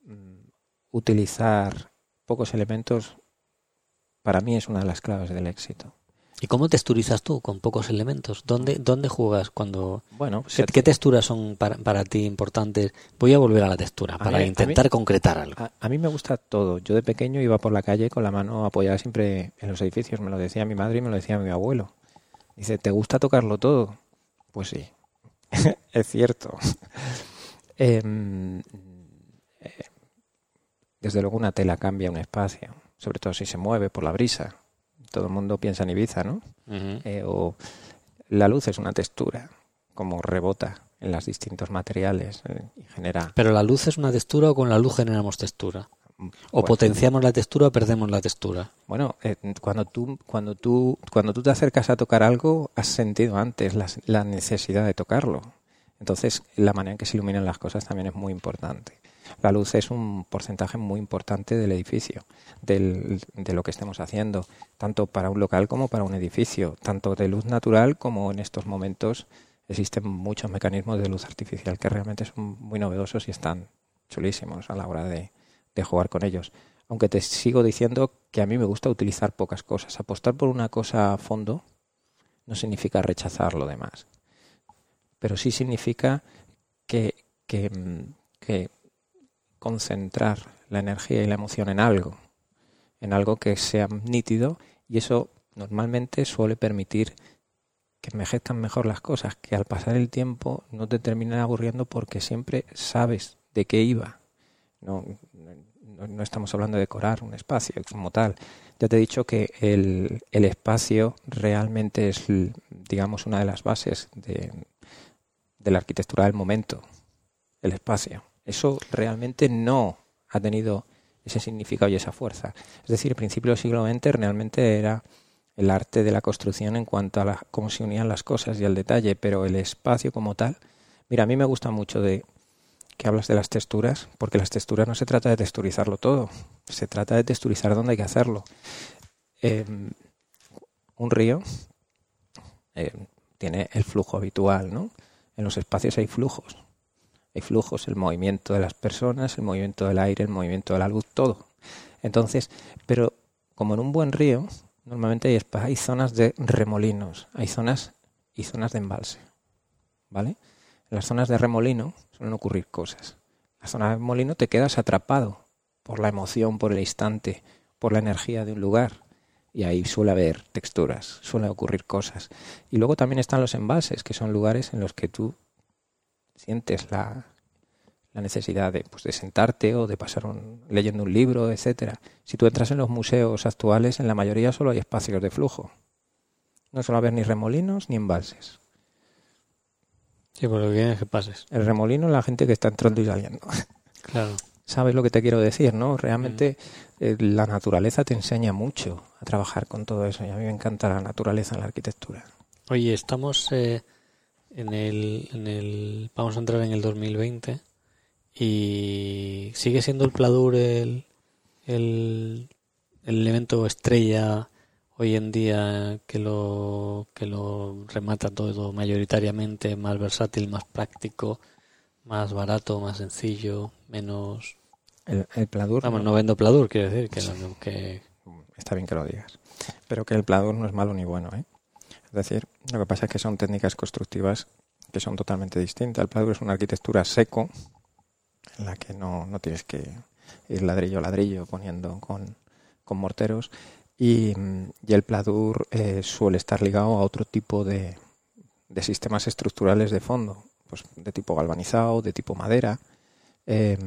mm, 0.04 0.48
utilizar 0.90 1.92
pocos 2.26 2.54
elementos 2.54 3.16
para 4.22 4.40
mí 4.40 4.56
es 4.56 4.68
una 4.68 4.80
de 4.80 4.86
las 4.86 5.00
claves 5.00 5.30
del 5.30 5.46
éxito. 5.46 5.92
¿Y 6.40 6.48
cómo 6.48 6.68
texturizas 6.68 7.22
tú 7.22 7.40
con 7.40 7.60
pocos 7.60 7.88
elementos? 7.88 8.42
¿Dónde, 8.44 8.74
dónde 8.80 9.08
juegas 9.08 9.50
cuando... 9.50 10.02
Bueno, 10.18 10.44
¿Qué, 10.56 10.64
qué 10.64 10.82
texturas 10.82 11.24
son 11.24 11.54
para, 11.56 11.76
para 11.76 12.02
ti 12.02 12.24
importantes? 12.24 12.92
Voy 13.20 13.32
a 13.32 13.38
volver 13.38 13.62
a 13.62 13.68
la 13.68 13.76
textura 13.76 14.16
A 14.16 14.18
para 14.18 14.38
mí- 14.38 14.46
intentar 14.46 14.86
mí- 14.86 14.90
concretar 14.90 15.38
algo. 15.38 15.62
a, 15.62 15.70
a 15.78 15.88
mí 15.88 15.98
me 15.98 16.08
gusta 16.08 16.36
todo. 16.36 16.78
Yo 16.78 16.96
de 16.96 17.02
pequeño 17.04 17.40
iba 17.40 17.58
por 17.58 17.70
la 17.70 17.82
calle 17.82 18.10
con 18.10 18.24
la 18.24 18.32
mano 18.32 18.66
apoyada 18.66 18.98
siempre 18.98 19.52
en 19.60 19.68
los 19.70 19.80
edificios. 19.82 20.18
Me 20.20 20.30
lo 20.32 20.38
decía 20.38 20.64
mi 20.64 20.74
madre 20.74 20.98
y 20.98 21.00
me 21.00 21.10
lo 21.10 21.14
decía 21.16 21.38
mi 21.38 21.50
abuelo. 21.50 21.92
Dice, 22.56 22.76
¿te 22.76 22.90
gusta 22.90 23.20
tocarlo 23.20 23.58
todo? 23.58 23.96
Pues 24.50 24.68
sí, 24.68 24.84
es 25.92 26.06
cierto. 26.06 26.56
Em, 27.74 28.60
eh, 29.60 29.84
desde 31.00 31.20
luego 31.20 31.36
una 31.36 31.50
tela 31.50 31.76
cambia 31.78 32.10
un 32.10 32.18
espacio, 32.18 32.74
sobre 32.96 33.18
todo 33.18 33.34
si 33.34 33.44
se 33.44 33.56
mueve 33.56 33.90
por 33.90 34.04
la 34.04 34.12
brisa. 34.12 34.54
Todo 35.10 35.24
el 35.24 35.32
mundo 35.32 35.58
piensa 35.58 35.82
en 35.82 35.90
Ibiza, 35.90 36.22
¿no? 36.22 36.42
Eh, 36.68 37.22
o 37.26 37.56
la 38.28 38.46
luz 38.46 38.68
es 38.68 38.78
una 38.78 38.92
textura, 38.92 39.50
como 39.94 40.22
rebota 40.22 40.82
en 41.00 41.10
los 41.10 41.26
distintos 41.26 41.70
materiales 41.70 42.42
eh, 42.48 42.62
y 42.76 42.82
genera... 42.84 43.32
¿Pero 43.34 43.50
la 43.50 43.62
luz 43.62 43.88
es 43.88 43.98
una 43.98 44.12
textura 44.12 44.50
o 44.50 44.54
con 44.54 44.68
la 44.68 44.78
luz 44.78 44.96
generamos 44.96 45.36
textura? 45.36 45.88
¿O 46.50 46.60
Bueno, 46.60 46.66
potenciamos 46.66 47.22
la 47.22 47.32
textura 47.32 47.66
o 47.68 47.72
perdemos 47.72 48.10
la 48.10 48.20
textura? 48.20 48.70
Bueno, 48.86 49.16
eh, 49.22 49.36
cuando 49.60 49.84
tú 49.84 50.18
cuando 50.26 50.54
tú 50.54 50.98
cuando 51.10 51.32
tú 51.32 51.42
te 51.42 51.50
acercas 51.50 51.90
a 51.90 51.96
tocar 51.96 52.22
algo, 52.22 52.70
has 52.76 52.86
sentido 52.88 53.36
antes 53.36 53.74
la, 53.74 53.86
la 54.06 54.24
necesidad 54.24 54.84
de 54.86 54.94
tocarlo. 54.94 55.42
Entonces, 56.00 56.42
la 56.56 56.72
manera 56.72 56.92
en 56.92 56.98
que 56.98 57.06
se 57.06 57.16
iluminan 57.16 57.44
las 57.44 57.58
cosas 57.58 57.84
también 57.84 58.08
es 58.08 58.14
muy 58.14 58.32
importante. 58.32 58.98
La 59.40 59.52
luz 59.52 59.74
es 59.76 59.90
un 59.90 60.24
porcentaje 60.28 60.76
muy 60.78 60.98
importante 60.98 61.54
del 61.56 61.70
edificio, 61.72 62.22
del- 62.60 63.20
de 63.34 63.52
lo 63.52 63.62
que 63.62 63.70
estemos 63.70 64.00
haciendo, 64.00 64.44
tanto 64.78 65.06
para 65.06 65.30
un 65.30 65.38
local 65.38 65.68
como 65.68 65.86
para 65.88 66.02
un 66.04 66.14
edificio, 66.14 66.76
tanto 66.82 67.14
de 67.14 67.28
luz 67.28 67.44
natural 67.44 67.96
como 67.98 68.32
en 68.32 68.40
estos 68.40 68.66
momentos 68.66 69.26
existen 69.68 70.06
muchos 70.08 70.50
mecanismos 70.50 70.98
de 70.98 71.08
luz 71.08 71.24
artificial 71.24 71.78
que 71.78 71.88
realmente 71.88 72.24
son 72.24 72.56
muy 72.60 72.78
novedosos 72.80 73.28
y 73.28 73.30
están 73.30 73.68
chulísimos 74.10 74.68
a 74.70 74.74
la 74.74 74.86
hora 74.88 75.04
de, 75.04 75.30
de 75.74 75.82
jugar 75.82 76.08
con 76.08 76.24
ellos. 76.24 76.52
Aunque 76.88 77.08
te 77.08 77.20
sigo 77.20 77.62
diciendo 77.62 78.12
que 78.30 78.42
a 78.42 78.46
mí 78.46 78.58
me 78.58 78.64
gusta 78.64 78.90
utilizar 78.90 79.34
pocas 79.34 79.62
cosas. 79.62 79.98
Apostar 79.98 80.34
por 80.34 80.48
una 80.48 80.68
cosa 80.68 81.14
a 81.14 81.18
fondo 81.18 81.64
no 82.46 82.54
significa 82.54 83.02
rechazar 83.02 83.54
lo 83.54 83.66
demás. 83.66 84.06
Pero 85.18 85.36
sí 85.36 85.50
significa 85.50 86.22
que, 86.86 87.14
que, 87.46 88.68
concentrar 89.58 90.38
la 90.68 90.80
energía 90.80 91.22
y 91.22 91.26
la 91.26 91.34
emoción 91.34 91.68
en 91.68 91.78
algo, 91.78 92.16
en 93.00 93.12
algo 93.12 93.36
que 93.36 93.56
sea 93.56 93.88
nítido 93.88 94.58
y 94.88 94.98
eso 94.98 95.30
normalmente 95.54 96.24
suele 96.24 96.56
permitir 96.56 97.14
que 98.00 98.10
envejezcan 98.12 98.60
mejor 98.60 98.84
las 98.84 99.00
cosas, 99.00 99.36
que 99.36 99.54
al 99.54 99.64
pasar 99.64 99.96
el 99.96 100.10
tiempo 100.10 100.64
no 100.72 100.88
te 100.88 100.98
terminen 100.98 101.38
aburriendo 101.38 101.84
porque 101.86 102.20
siempre 102.20 102.66
sabes 102.74 103.38
de 103.54 103.64
qué 103.64 103.82
iba. 103.82 104.20
No, 104.80 105.04
no, 106.08 106.22
estamos 106.22 106.52
hablando 106.54 106.76
de 106.76 106.82
decorar 106.82 107.22
un 107.22 107.34
espacio 107.34 107.80
como 107.90 108.10
tal. 108.10 108.34
Ya 108.78 108.88
te 108.88 108.96
he 108.96 109.00
dicho 109.00 109.24
que 109.24 109.50
el, 109.60 110.20
el 110.32 110.44
espacio 110.44 111.14
realmente 111.26 112.08
es, 112.08 112.24
digamos, 112.88 113.26
una 113.26 113.38
de 113.38 113.44
las 113.44 113.62
bases 113.62 114.08
de, 114.14 114.50
la 115.64 115.78
arquitectura 115.78 116.24
del 116.24 116.34
momento. 116.34 116.82
El 117.62 117.72
espacio. 117.72 118.22
Eso 118.44 118.78
realmente 118.90 119.48
no 119.48 119.96
ha 120.28 120.40
tenido 120.40 120.84
ese 121.24 121.38
significado 121.38 121.88
y 121.88 121.94
esa 121.94 122.10
fuerza. 122.12 122.54
Es 122.82 122.88
decir, 122.88 123.12
a 123.12 123.14
principios 123.14 123.58
del 123.58 123.62
siglo 123.62 123.84
XX 123.84 124.12
realmente 124.12 124.78
era 124.78 125.04
el 125.56 125.70
arte 125.70 126.02
de 126.02 126.10
la 126.10 126.20
construcción 126.20 126.74
en 126.76 126.84
cuanto 126.84 127.20
a 127.20 127.24
la- 127.24 127.46
cómo 127.50 127.70
se 127.70 127.84
unían 127.84 128.08
las 128.08 128.24
cosas 128.24 128.60
y 128.60 128.64
al 128.64 128.74
detalle, 128.74 129.14
pero 129.14 129.44
el 129.46 129.54
espacio 129.56 130.10
como 130.10 130.34
tal. 130.34 130.56
Mira, 131.08 131.24
a 131.24 131.26
mí 131.26 131.36
me 131.36 131.44
gusta 131.44 131.70
mucho 131.70 132.00
de 132.00 132.24
que 132.96 133.08
hablas 133.08 133.28
de 133.28 133.34
las 133.34 133.48
texturas, 133.48 134.08
porque 134.18 134.38
las 134.38 134.50
texturas 134.50 134.86
no 134.86 134.94
se 134.94 135.06
trata 135.06 135.28
de 135.28 135.36
texturizarlo 135.36 135.96
todo, 135.96 136.30
se 136.66 136.86
trata 136.86 137.16
de 137.16 137.24
texturizar 137.24 137.74
dónde 137.74 137.92
hay 137.92 137.96
que 137.96 138.02
hacerlo. 138.02 138.44
Eh, 139.40 139.64
un 140.96 141.10
río 141.10 141.42
eh, 142.74 142.92
tiene 143.38 143.68
el 143.72 143.84
flujo 143.84 144.16
habitual, 144.16 144.72
¿no? 144.72 144.90
En 145.36 145.44
los 145.44 145.56
espacios 145.56 145.98
hay 145.98 146.06
flujos. 146.06 146.56
Hay 147.34 147.40
flujos, 147.40 147.88
el 147.88 147.96
movimiento 147.96 148.54
de 148.54 148.60
las 148.60 148.74
personas, 148.74 149.38
el 149.38 149.44
movimiento 149.44 149.88
del 149.88 149.98
aire, 149.98 150.24
el 150.24 150.30
movimiento 150.30 150.74
de 150.74 150.78
la 150.78 150.88
luz, 150.88 151.06
todo. 151.14 151.46
Entonces, 152.02 152.50
pero 152.86 153.14
como 153.54 153.74
en 153.74 153.80
un 153.80 153.92
buen 153.92 154.12
río, 154.12 154.46
normalmente 154.84 155.28
hay, 155.28 155.40
hay 155.60 155.76
zonas 155.76 156.14
de 156.14 156.34
remolinos, 156.36 157.28
hay 157.32 157.48
zonas 157.48 157.92
y 158.34 158.44
zonas 158.44 158.72
de 158.72 158.78
embalse. 158.78 159.18
¿Vale? 160.10 160.36
Las 160.90 161.06
zonas 161.06 161.28
de 161.28 161.38
remolino 161.38 161.94
suelen 162.22 162.34
ocurrir 162.34 162.68
cosas. 162.68 163.16
La 163.60 163.66
zona 163.66 163.88
de 163.88 163.94
remolino 163.96 164.36
te 164.36 164.46
quedas 164.46 164.78
atrapado 164.78 165.40
por 165.82 165.98
la 165.98 166.06
emoción, 166.06 166.58
por 166.58 166.70
el 166.70 166.78
instante, 166.78 167.42
por 167.80 167.92
la 167.92 167.98
energía 167.98 168.44
de 168.44 168.52
un 168.52 168.60
lugar. 168.60 169.02
Y 169.52 169.64
ahí 169.64 169.84
suele 169.84 170.12
haber 170.12 170.42
texturas, 170.52 171.18
suelen 171.22 171.50
ocurrir 171.50 171.84
cosas. 171.84 172.28
Y 172.70 172.76
luego 172.76 172.94
también 172.94 173.18
están 173.18 173.40
los 173.40 173.54
embalses, 173.54 174.04
que 174.04 174.14
son 174.14 174.32
lugares 174.32 174.72
en 174.72 174.78
los 174.78 174.92
que 174.92 175.08
tú 175.08 175.34
sientes 176.36 176.92
la, 176.92 177.26
la 178.12 178.20
necesidad 178.20 178.72
de, 178.72 178.84
pues, 178.84 179.02
de 179.02 179.10
sentarte 179.10 179.74
o 179.74 179.88
de 179.88 179.96
pasar 179.96 180.24
un, 180.24 180.62
leyendo 180.70 181.02
un 181.02 181.12
libro, 181.12 181.50
etcétera. 181.50 182.00
Si 182.22 182.36
tú 182.36 182.46
entras 182.46 182.70
en 182.70 182.78
los 182.78 182.88
museos 182.88 183.46
actuales, 183.46 183.98
en 183.98 184.06
la 184.06 184.14
mayoría 184.14 184.52
solo 184.52 184.70
hay 184.70 184.78
espacios 184.78 185.20
de 185.20 185.30
flujo. 185.30 185.72
No 186.70 186.84
suele 186.84 186.98
haber 186.98 187.14
ni 187.14 187.24
remolinos 187.24 187.90
ni 187.90 187.96
embalses. 187.96 188.61
Sí, 190.32 190.48
por 190.48 190.60
lo 190.60 190.70
que 190.70 190.96
que 190.98 191.06
pases. 191.06 191.46
El 191.50 191.64
remolino 191.64 192.06
es 192.06 192.12
la 192.12 192.22
gente 192.22 192.46
que 192.46 192.52
está 192.52 192.68
entrando 192.68 193.00
y 193.00 193.06
saliendo. 193.06 193.40
Claro. 194.02 194.32
¿Sabes 194.64 194.96
lo 194.96 195.02
que 195.04 195.10
te 195.10 195.22
quiero 195.22 195.38
decir, 195.38 195.74
no? 195.74 195.96
Realmente 195.96 196.56
eh, 196.98 197.16
la 197.20 197.46
naturaleza 197.46 198.02
te 198.02 198.14
enseña 198.14 198.52
mucho 198.52 199.04
a 199.20 199.24
trabajar 199.24 199.68
con 199.68 199.86
todo 199.86 200.06
eso 200.06 200.24
y 200.24 200.28
a 200.28 200.34
mí 200.34 200.44
me 200.44 200.50
encanta 200.50 200.88
la 200.88 201.00
naturaleza 201.00 201.54
en 201.54 201.60
la 201.60 201.68
arquitectura. 201.68 202.24
Oye, 202.68 202.94
estamos 202.94 203.52
eh, 203.52 203.82
en, 204.50 204.74
el, 204.74 205.28
en 205.32 205.46
el... 205.46 206.10
Vamos 206.16 206.36
a 206.36 206.40
entrar 206.40 206.62
en 206.62 206.72
el 206.72 206.82
2020 206.82 207.60
y 208.34 209.52
sigue 209.54 209.82
siendo 209.82 210.04
el 210.04 210.10
Pladur 210.10 210.56
el, 210.56 211.04
el, 211.66 212.48
el 213.04 213.20
elemento 213.20 213.66
estrella 213.66 214.48
hoy 215.02 215.16
en 215.16 215.32
día 215.32 215.98
que 216.06 216.18
lo 216.20 217.08
que 217.12 217.26
lo 217.26 217.84
remata 217.88 218.30
todo 218.30 218.72
mayoritariamente 218.72 219.74
más 219.76 219.98
versátil 219.98 220.48
más 220.48 220.64
práctico 220.64 221.40
más 222.04 222.32
barato 222.32 222.78
más 222.80 222.98
sencillo 222.98 223.72
menos 223.88 224.56
El, 225.06 225.26
el 225.34 225.46
pladur... 225.48 225.82
vamos 225.82 226.02
no 226.04 226.12
vendo 226.12 226.36
pladur 226.36 226.68
quiero 226.68 226.88
decir 226.90 227.10
que, 227.10 227.20
lo- 227.22 227.58
que 227.58 228.02
Está 228.56 228.76
bien 228.76 228.86
que 228.86 228.94
lo 228.94 229.04
digas. 229.04 229.38
Pero 229.88 230.04
que 230.04 230.14
el 230.14 230.22
pladur 230.22 230.54
no 230.54 230.66
es 230.66 230.72
malo 230.72 230.94
ni 230.94 231.04
bueno, 231.04 231.30
¿eh? 231.34 231.44
Es 232.06 232.12
decir, 232.12 232.44
lo 232.72 232.78
que 232.78 232.86
pasa 232.86 233.06
es 233.06 233.12
que 233.12 233.18
son 233.18 233.36
técnicas 233.36 233.74
constructivas 233.74 234.46
que 234.92 235.00
son 235.00 235.16
totalmente 235.16 235.58
distintas. 235.58 236.02
El 236.02 236.08
pladur 236.08 236.32
es 236.32 236.40
una 236.42 236.52
arquitectura 236.52 237.04
seco 237.04 237.48
en 238.58 238.66
la 238.66 238.76
que 238.76 238.94
no, 238.94 239.26
no 239.26 239.38
tienes 239.40 239.64
que 239.64 239.82
ir 240.48 240.62
ladrillo 240.62 240.98
a 240.98 241.02
ladrillo 241.02 241.46
poniendo 241.46 241.98
con, 241.98 242.36
con 242.84 242.98
morteros 242.98 243.50
y, 244.06 244.34
el 244.88 245.02
pladur 245.02 245.66
eh, 245.70 246.02
suele 246.02 246.36
estar 246.38 246.60
ligado 246.62 246.98
a 246.98 247.02
otro 247.02 247.24
tipo 247.24 247.64
de, 247.64 247.96
de 248.68 248.82
sistemas 248.82 249.26
estructurales 249.28 249.90
de 249.90 250.00
fondo, 250.00 250.44
pues 250.68 250.84
de 250.96 251.12
tipo 251.12 251.34
galvanizado, 251.36 252.02
de 252.02 252.12
tipo 252.12 252.34
madera. 252.34 252.78
Eh, 253.46 253.78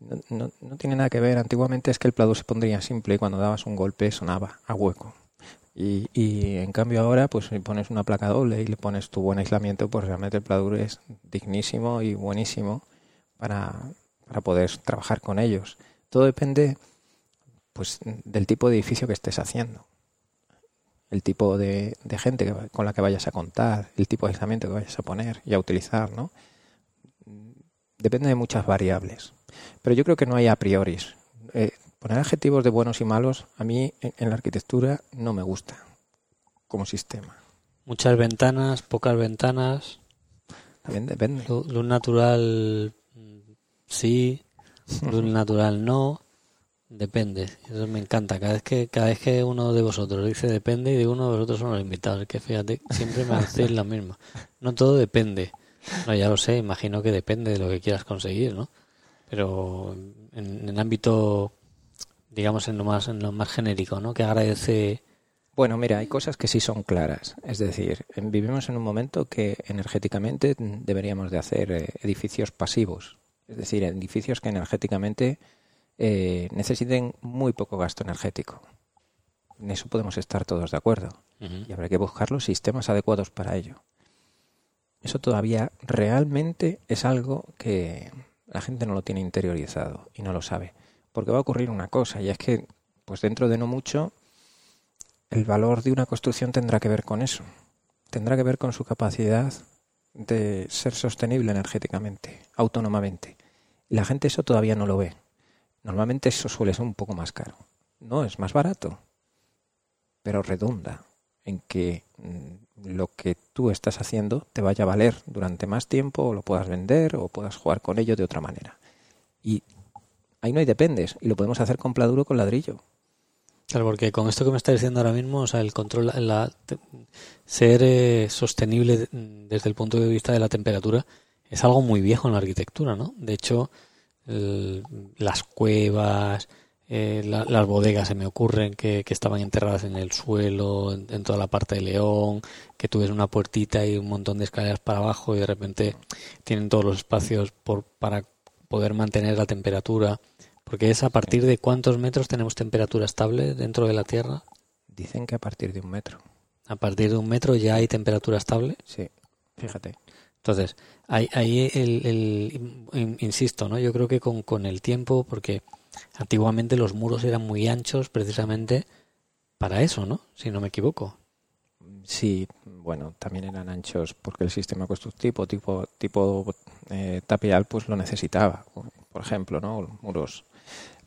no, 0.00 0.16
no- 0.30 0.50
no 0.60 0.76
tiene 0.76 0.96
nada 0.96 1.10
que 1.10 1.20
ver. 1.20 1.38
Antiguamente 1.38 1.90
es 1.90 1.98
que 1.98 2.08
el 2.08 2.12
pladur 2.14 2.36
se 2.36 2.44
pondría 2.44 2.80
simple 2.80 3.14
y 3.14 3.18
cuando 3.18 3.38
dabas 3.38 3.66
un 3.66 3.76
golpe 3.76 4.10
sonaba 4.10 4.60
a 4.66 4.74
hueco. 4.74 5.14
Y, 5.74 6.08
y 6.12 6.56
en 6.58 6.72
cambio 6.72 7.00
ahora, 7.02 7.28
pues 7.28 7.46
si 7.46 7.58
pones 7.60 7.90
una 7.90 8.04
placa 8.04 8.28
doble 8.28 8.62
y 8.62 8.66
le 8.66 8.76
pones 8.76 9.10
tu 9.10 9.22
buen 9.22 9.38
aislamiento, 9.38 9.88
pues 9.88 10.04
realmente 10.06 10.38
el 10.38 10.42
pladur 10.42 10.76
es 10.76 11.00
dignísimo 11.30 12.02
y 12.02 12.14
buenísimo 12.14 12.82
para, 13.38 13.74
para 14.26 14.40
poder 14.42 14.76
trabajar 14.78 15.20
con 15.20 15.38
ellos. 15.38 15.78
Todo 16.10 16.24
depende 16.24 16.78
pues 17.78 17.98
del 18.02 18.46
tipo 18.46 18.68
de 18.68 18.76
edificio 18.76 19.06
que 19.06 19.14
estés 19.14 19.38
haciendo. 19.38 19.86
El 21.10 21.22
tipo 21.22 21.56
de, 21.56 21.96
de 22.04 22.18
gente 22.18 22.44
que 22.44 22.52
con 22.70 22.84
la 22.84 22.92
que 22.92 23.00
vayas 23.00 23.26
a 23.26 23.30
contar, 23.32 23.88
el 23.96 24.06
tipo 24.06 24.26
de 24.26 24.34
aislamiento 24.34 24.68
que 24.68 24.74
vayas 24.74 24.98
a 24.98 25.02
poner 25.02 25.40
y 25.46 25.54
a 25.54 25.58
utilizar, 25.58 26.10
¿no? 26.12 26.30
Depende 27.98 28.28
de 28.28 28.34
muchas 28.34 28.66
variables. 28.66 29.32
Pero 29.82 29.94
yo 29.94 30.04
creo 30.04 30.16
que 30.16 30.26
no 30.26 30.36
hay 30.36 30.46
a 30.48 30.56
priori. 30.56 30.98
Eh, 31.54 31.70
poner 31.98 32.18
adjetivos 32.18 32.62
de 32.62 32.70
buenos 32.70 33.00
y 33.00 33.04
malos 33.04 33.46
a 33.56 33.64
mí 33.64 33.92
en, 34.00 34.12
en 34.18 34.28
la 34.28 34.34
arquitectura 34.36 35.00
no 35.12 35.32
me 35.32 35.42
gusta 35.42 35.78
como 36.68 36.84
sistema. 36.84 37.36
muchas 37.86 38.16
ventanas 38.18 38.82
pocas 38.82 39.16
ventanas 39.16 40.00
También 40.82 41.06
depende. 41.06 41.42
Lu- 41.48 41.64
luz 41.64 41.84
natural 41.86 42.92
mm, 43.14 43.38
sí 43.86 44.44
luz 45.10 45.24
natural 45.24 45.82
no 45.84 46.20
depende 46.88 47.44
eso 47.70 47.86
me 47.86 47.98
encanta. 47.98 48.40
Cada 48.40 48.54
vez 48.54 48.62
que 48.62 48.88
cada 48.88 49.06
vez 49.08 49.18
que 49.18 49.44
uno 49.44 49.72
de 49.72 49.82
vosotros 49.82 50.26
dice 50.26 50.46
depende 50.46 50.92
y 50.92 50.96
de 50.96 51.06
uno 51.06 51.30
de 51.30 51.36
vosotros 51.36 51.58
son 51.60 51.72
los 51.72 51.80
invitados 51.80 52.22
es 52.22 52.28
que 52.28 52.40
fíjate 52.40 52.80
siempre 52.90 53.24
me 53.24 53.34
hacéis 53.34 53.70
la 53.70 53.84
misma. 53.84 54.18
No 54.60 54.74
todo 54.74 54.96
depende. 54.96 55.52
No 56.06 56.14
ya 56.14 56.28
lo 56.28 56.36
sé 56.36 56.56
imagino 56.58 57.02
que 57.02 57.12
depende 57.12 57.52
de 57.52 57.58
lo 57.58 57.68
que 57.68 57.80
quieras 57.80 58.04
conseguir 58.04 58.54
no 58.54 58.68
pero 59.30 59.94
en, 59.94 60.14
en 60.32 60.68
el 60.68 60.78
ámbito 60.78 61.52
digamos 62.30 62.68
en 62.68 62.78
lo 62.78 62.84
más 62.84 63.08
en 63.08 63.20
lo 63.20 63.32
más 63.32 63.48
genérico 63.50 64.00
no 64.00 64.14
que 64.14 64.24
agradece 64.24 65.02
Bueno, 65.58 65.76
mira, 65.76 65.98
hay 65.98 66.06
cosas 66.06 66.36
que 66.36 66.46
sí 66.46 66.60
son 66.60 66.84
claras. 66.84 67.34
Es 67.42 67.58
decir, 67.58 68.06
vivimos 68.16 68.68
en 68.68 68.76
un 68.76 68.82
momento 68.84 69.24
que 69.24 69.56
energéticamente 69.66 70.54
deberíamos 70.56 71.32
de 71.32 71.38
hacer 71.38 71.72
eh, 71.72 71.88
edificios 72.00 72.52
pasivos. 72.52 73.18
Es 73.48 73.56
decir, 73.56 73.82
edificios 73.82 74.40
que 74.40 74.50
energéticamente 74.50 75.40
eh, 75.98 76.48
necesiten 76.52 77.14
muy 77.20 77.52
poco 77.52 77.76
gasto 77.76 78.04
energético. 78.04 78.62
En 79.58 79.70
eso 79.70 79.88
podemos 79.88 80.16
estar 80.16 80.44
todos 80.44 80.70
de 80.70 80.76
acuerdo. 80.76 81.08
Y 81.40 81.72
habrá 81.72 81.88
que 81.88 81.96
buscar 81.96 82.32
los 82.32 82.44
sistemas 82.44 82.88
adecuados 82.88 83.30
para 83.30 83.54
ello. 83.54 83.84
Eso 85.00 85.20
todavía 85.20 85.70
realmente 85.82 86.80
es 86.88 87.04
algo 87.04 87.54
que 87.58 88.10
la 88.46 88.60
gente 88.60 88.86
no 88.86 88.94
lo 88.94 89.02
tiene 89.02 89.20
interiorizado 89.20 90.08
y 90.14 90.22
no 90.22 90.32
lo 90.32 90.42
sabe. 90.42 90.74
Porque 91.12 91.30
va 91.30 91.38
a 91.38 91.42
ocurrir 91.42 91.70
una 91.70 91.88
cosa, 91.88 92.20
y 92.20 92.28
es 92.28 92.38
que, 92.38 92.66
pues 93.04 93.20
dentro 93.20 93.48
de 93.48 93.58
no 93.58 93.66
mucho, 93.66 94.12
el 95.30 95.44
valor 95.44 95.82
de 95.82 95.92
una 95.92 96.06
construcción 96.06 96.52
tendrá 96.52 96.80
que 96.80 96.88
ver 96.88 97.04
con 97.04 97.22
eso. 97.22 97.44
Tendrá 98.10 98.36
que 98.36 98.42
ver 98.42 98.58
con 98.58 98.72
su 98.72 98.84
capacidad 98.84 99.52
de 100.14 100.66
ser 100.68 100.94
sostenible 100.94 101.52
energéticamente, 101.52 102.42
autónomamente. 102.56 103.36
Y 103.88 103.94
la 103.94 104.04
gente 104.04 104.28
eso 104.28 104.42
todavía 104.42 104.74
no 104.74 104.86
lo 104.86 104.96
ve. 104.96 105.14
Normalmente 105.88 106.28
eso 106.28 106.48
suele 106.48 106.74
ser 106.74 106.84
un 106.90 106.94
poco 107.00 107.14
más 107.20 107.32
caro. 107.32 107.54
No, 108.00 108.24
es 108.24 108.38
más 108.38 108.52
barato, 108.52 108.98
pero 110.22 110.42
redunda 110.42 111.02
en 111.44 111.60
que 111.66 112.02
mm, 112.18 112.88
lo 112.96 113.08
que 113.08 113.36
tú 113.52 113.70
estás 113.70 114.00
haciendo 114.00 114.46
te 114.52 114.60
vaya 114.62 114.84
a 114.84 114.86
valer 114.92 115.14
durante 115.26 115.66
más 115.66 115.86
tiempo 115.86 116.22
o 116.24 116.34
lo 116.34 116.42
puedas 116.42 116.68
vender 116.68 117.16
o 117.16 117.28
puedas 117.28 117.56
jugar 117.56 117.80
con 117.80 117.98
ello 117.98 118.16
de 118.16 118.24
otra 118.24 118.40
manera. 118.40 118.76
Y 119.42 119.62
ahí 120.42 120.52
no 120.52 120.60
hay 120.60 120.66
dependes 120.66 121.16
y 121.20 121.28
lo 121.28 121.36
podemos 121.36 121.60
hacer 121.60 121.78
con 121.78 121.94
pladuro 121.94 122.24
con 122.24 122.36
ladrillo. 122.36 122.80
Claro, 123.68 123.86
porque 123.86 124.12
con 124.12 124.28
esto 124.28 124.44
que 124.44 124.50
me 124.50 124.56
está 124.56 124.72
diciendo 124.72 125.00
ahora 125.00 125.12
mismo, 125.12 125.40
o 125.42 125.46
sea, 125.46 125.60
el 125.60 125.74
control, 125.74 126.12
la, 126.16 126.50
ser 127.44 127.82
eh, 127.82 128.28
sostenible 128.30 128.96
de- 128.98 129.08
desde 129.12 129.68
el 129.68 129.74
punto 129.74 130.00
de 130.00 130.08
vista 130.08 130.32
de 130.32 130.38
la 130.38 130.48
temperatura 130.48 131.06
es 131.50 131.64
algo 131.64 131.80
muy 131.82 132.00
viejo 132.00 132.28
en 132.28 132.32
la 132.32 132.38
arquitectura, 132.38 132.96
¿no? 132.96 133.14
De 133.16 133.34
hecho, 133.34 133.70
el- 134.28 134.84
las 135.16 135.42
cuevas, 135.42 136.48
eh, 136.88 137.22
la- 137.24 137.44
las 137.44 137.66
bodegas 137.66 138.08
se 138.08 138.14
me 138.14 138.26
ocurren 138.26 138.74
que, 138.74 139.04
que 139.04 139.12
estaban 139.14 139.40
enterradas 139.40 139.84
en 139.84 139.96
el 139.96 140.12
suelo, 140.12 140.92
en, 140.92 141.06
en 141.10 141.22
toda 141.24 141.38
la 141.38 141.46
parte 141.48 141.74
de 141.76 141.80
León, 141.82 142.40
que 142.76 142.88
tú 142.88 143.00
ves 143.00 143.10
una 143.10 143.26
puertita 143.26 143.84
y 143.86 143.96
un 143.98 144.08
montón 144.08 144.38
de 144.38 144.44
escaleras 144.44 144.78
para 144.80 144.98
abajo 144.98 145.34
y 145.36 145.40
de 145.40 145.46
repente 145.46 145.96
tienen 146.44 146.68
todos 146.68 146.84
los 146.84 146.96
espacios 146.98 147.50
por, 147.52 147.84
para 147.84 148.22
poder 148.68 148.94
mantener 148.94 149.36
la 149.36 149.46
temperatura. 149.46 150.20
Porque 150.64 150.90
es 150.90 151.02
a 151.02 151.08
partir 151.10 151.46
de 151.46 151.56
cuántos 151.58 151.96
metros 151.98 152.28
tenemos 152.28 152.54
temperatura 152.54 153.06
estable 153.06 153.54
dentro 153.54 153.86
de 153.86 153.94
la 153.94 154.04
Tierra. 154.04 154.42
Dicen 154.86 155.26
que 155.26 155.34
a 155.34 155.38
partir 155.38 155.72
de 155.72 155.80
un 155.80 155.90
metro. 155.90 156.18
A 156.66 156.76
partir 156.76 157.10
de 157.10 157.16
un 157.16 157.26
metro 157.28 157.54
ya 157.56 157.76
hay 157.76 157.88
temperatura 157.88 158.36
estable. 158.36 158.76
Sí, 158.84 159.08
fíjate. 159.56 159.94
Entonces, 160.36 160.76
ahí, 161.08 161.28
ahí 161.32 161.70
el, 161.74 162.06
el- 162.06 162.78
in- 162.92 163.16
insisto, 163.20 163.68
¿no? 163.68 163.78
Yo 163.78 163.92
creo 163.92 164.08
que 164.08 164.20
con, 164.20 164.42
con 164.42 164.66
el 164.66 164.82
tiempo, 164.82 165.24
porque 165.24 165.62
antiguamente 166.16 166.76
los 166.76 166.94
muros 166.94 167.24
eran 167.24 167.42
muy 167.46 167.68
anchos 167.68 168.08
precisamente 168.10 168.86
para 169.58 169.82
eso, 169.82 170.06
¿no? 170.06 170.20
Si 170.36 170.50
no 170.50 170.60
me 170.60 170.68
equivoco. 170.68 171.18
Sí, 172.04 172.46
bueno, 172.64 173.14
también 173.18 173.44
eran 173.44 173.68
anchos 173.68 174.14
porque 174.14 174.44
el 174.44 174.50
sistema 174.50 174.86
constructivo 174.86 175.46
tipo 175.46 175.86
tipo 175.98 176.54
eh, 176.90 177.20
tapial 177.26 177.66
pues 177.66 177.88
lo 177.88 177.96
necesitaba, 177.96 178.64
por 179.12 179.22
ejemplo, 179.22 179.60
¿no? 179.60 179.98
Muros. 180.02 180.44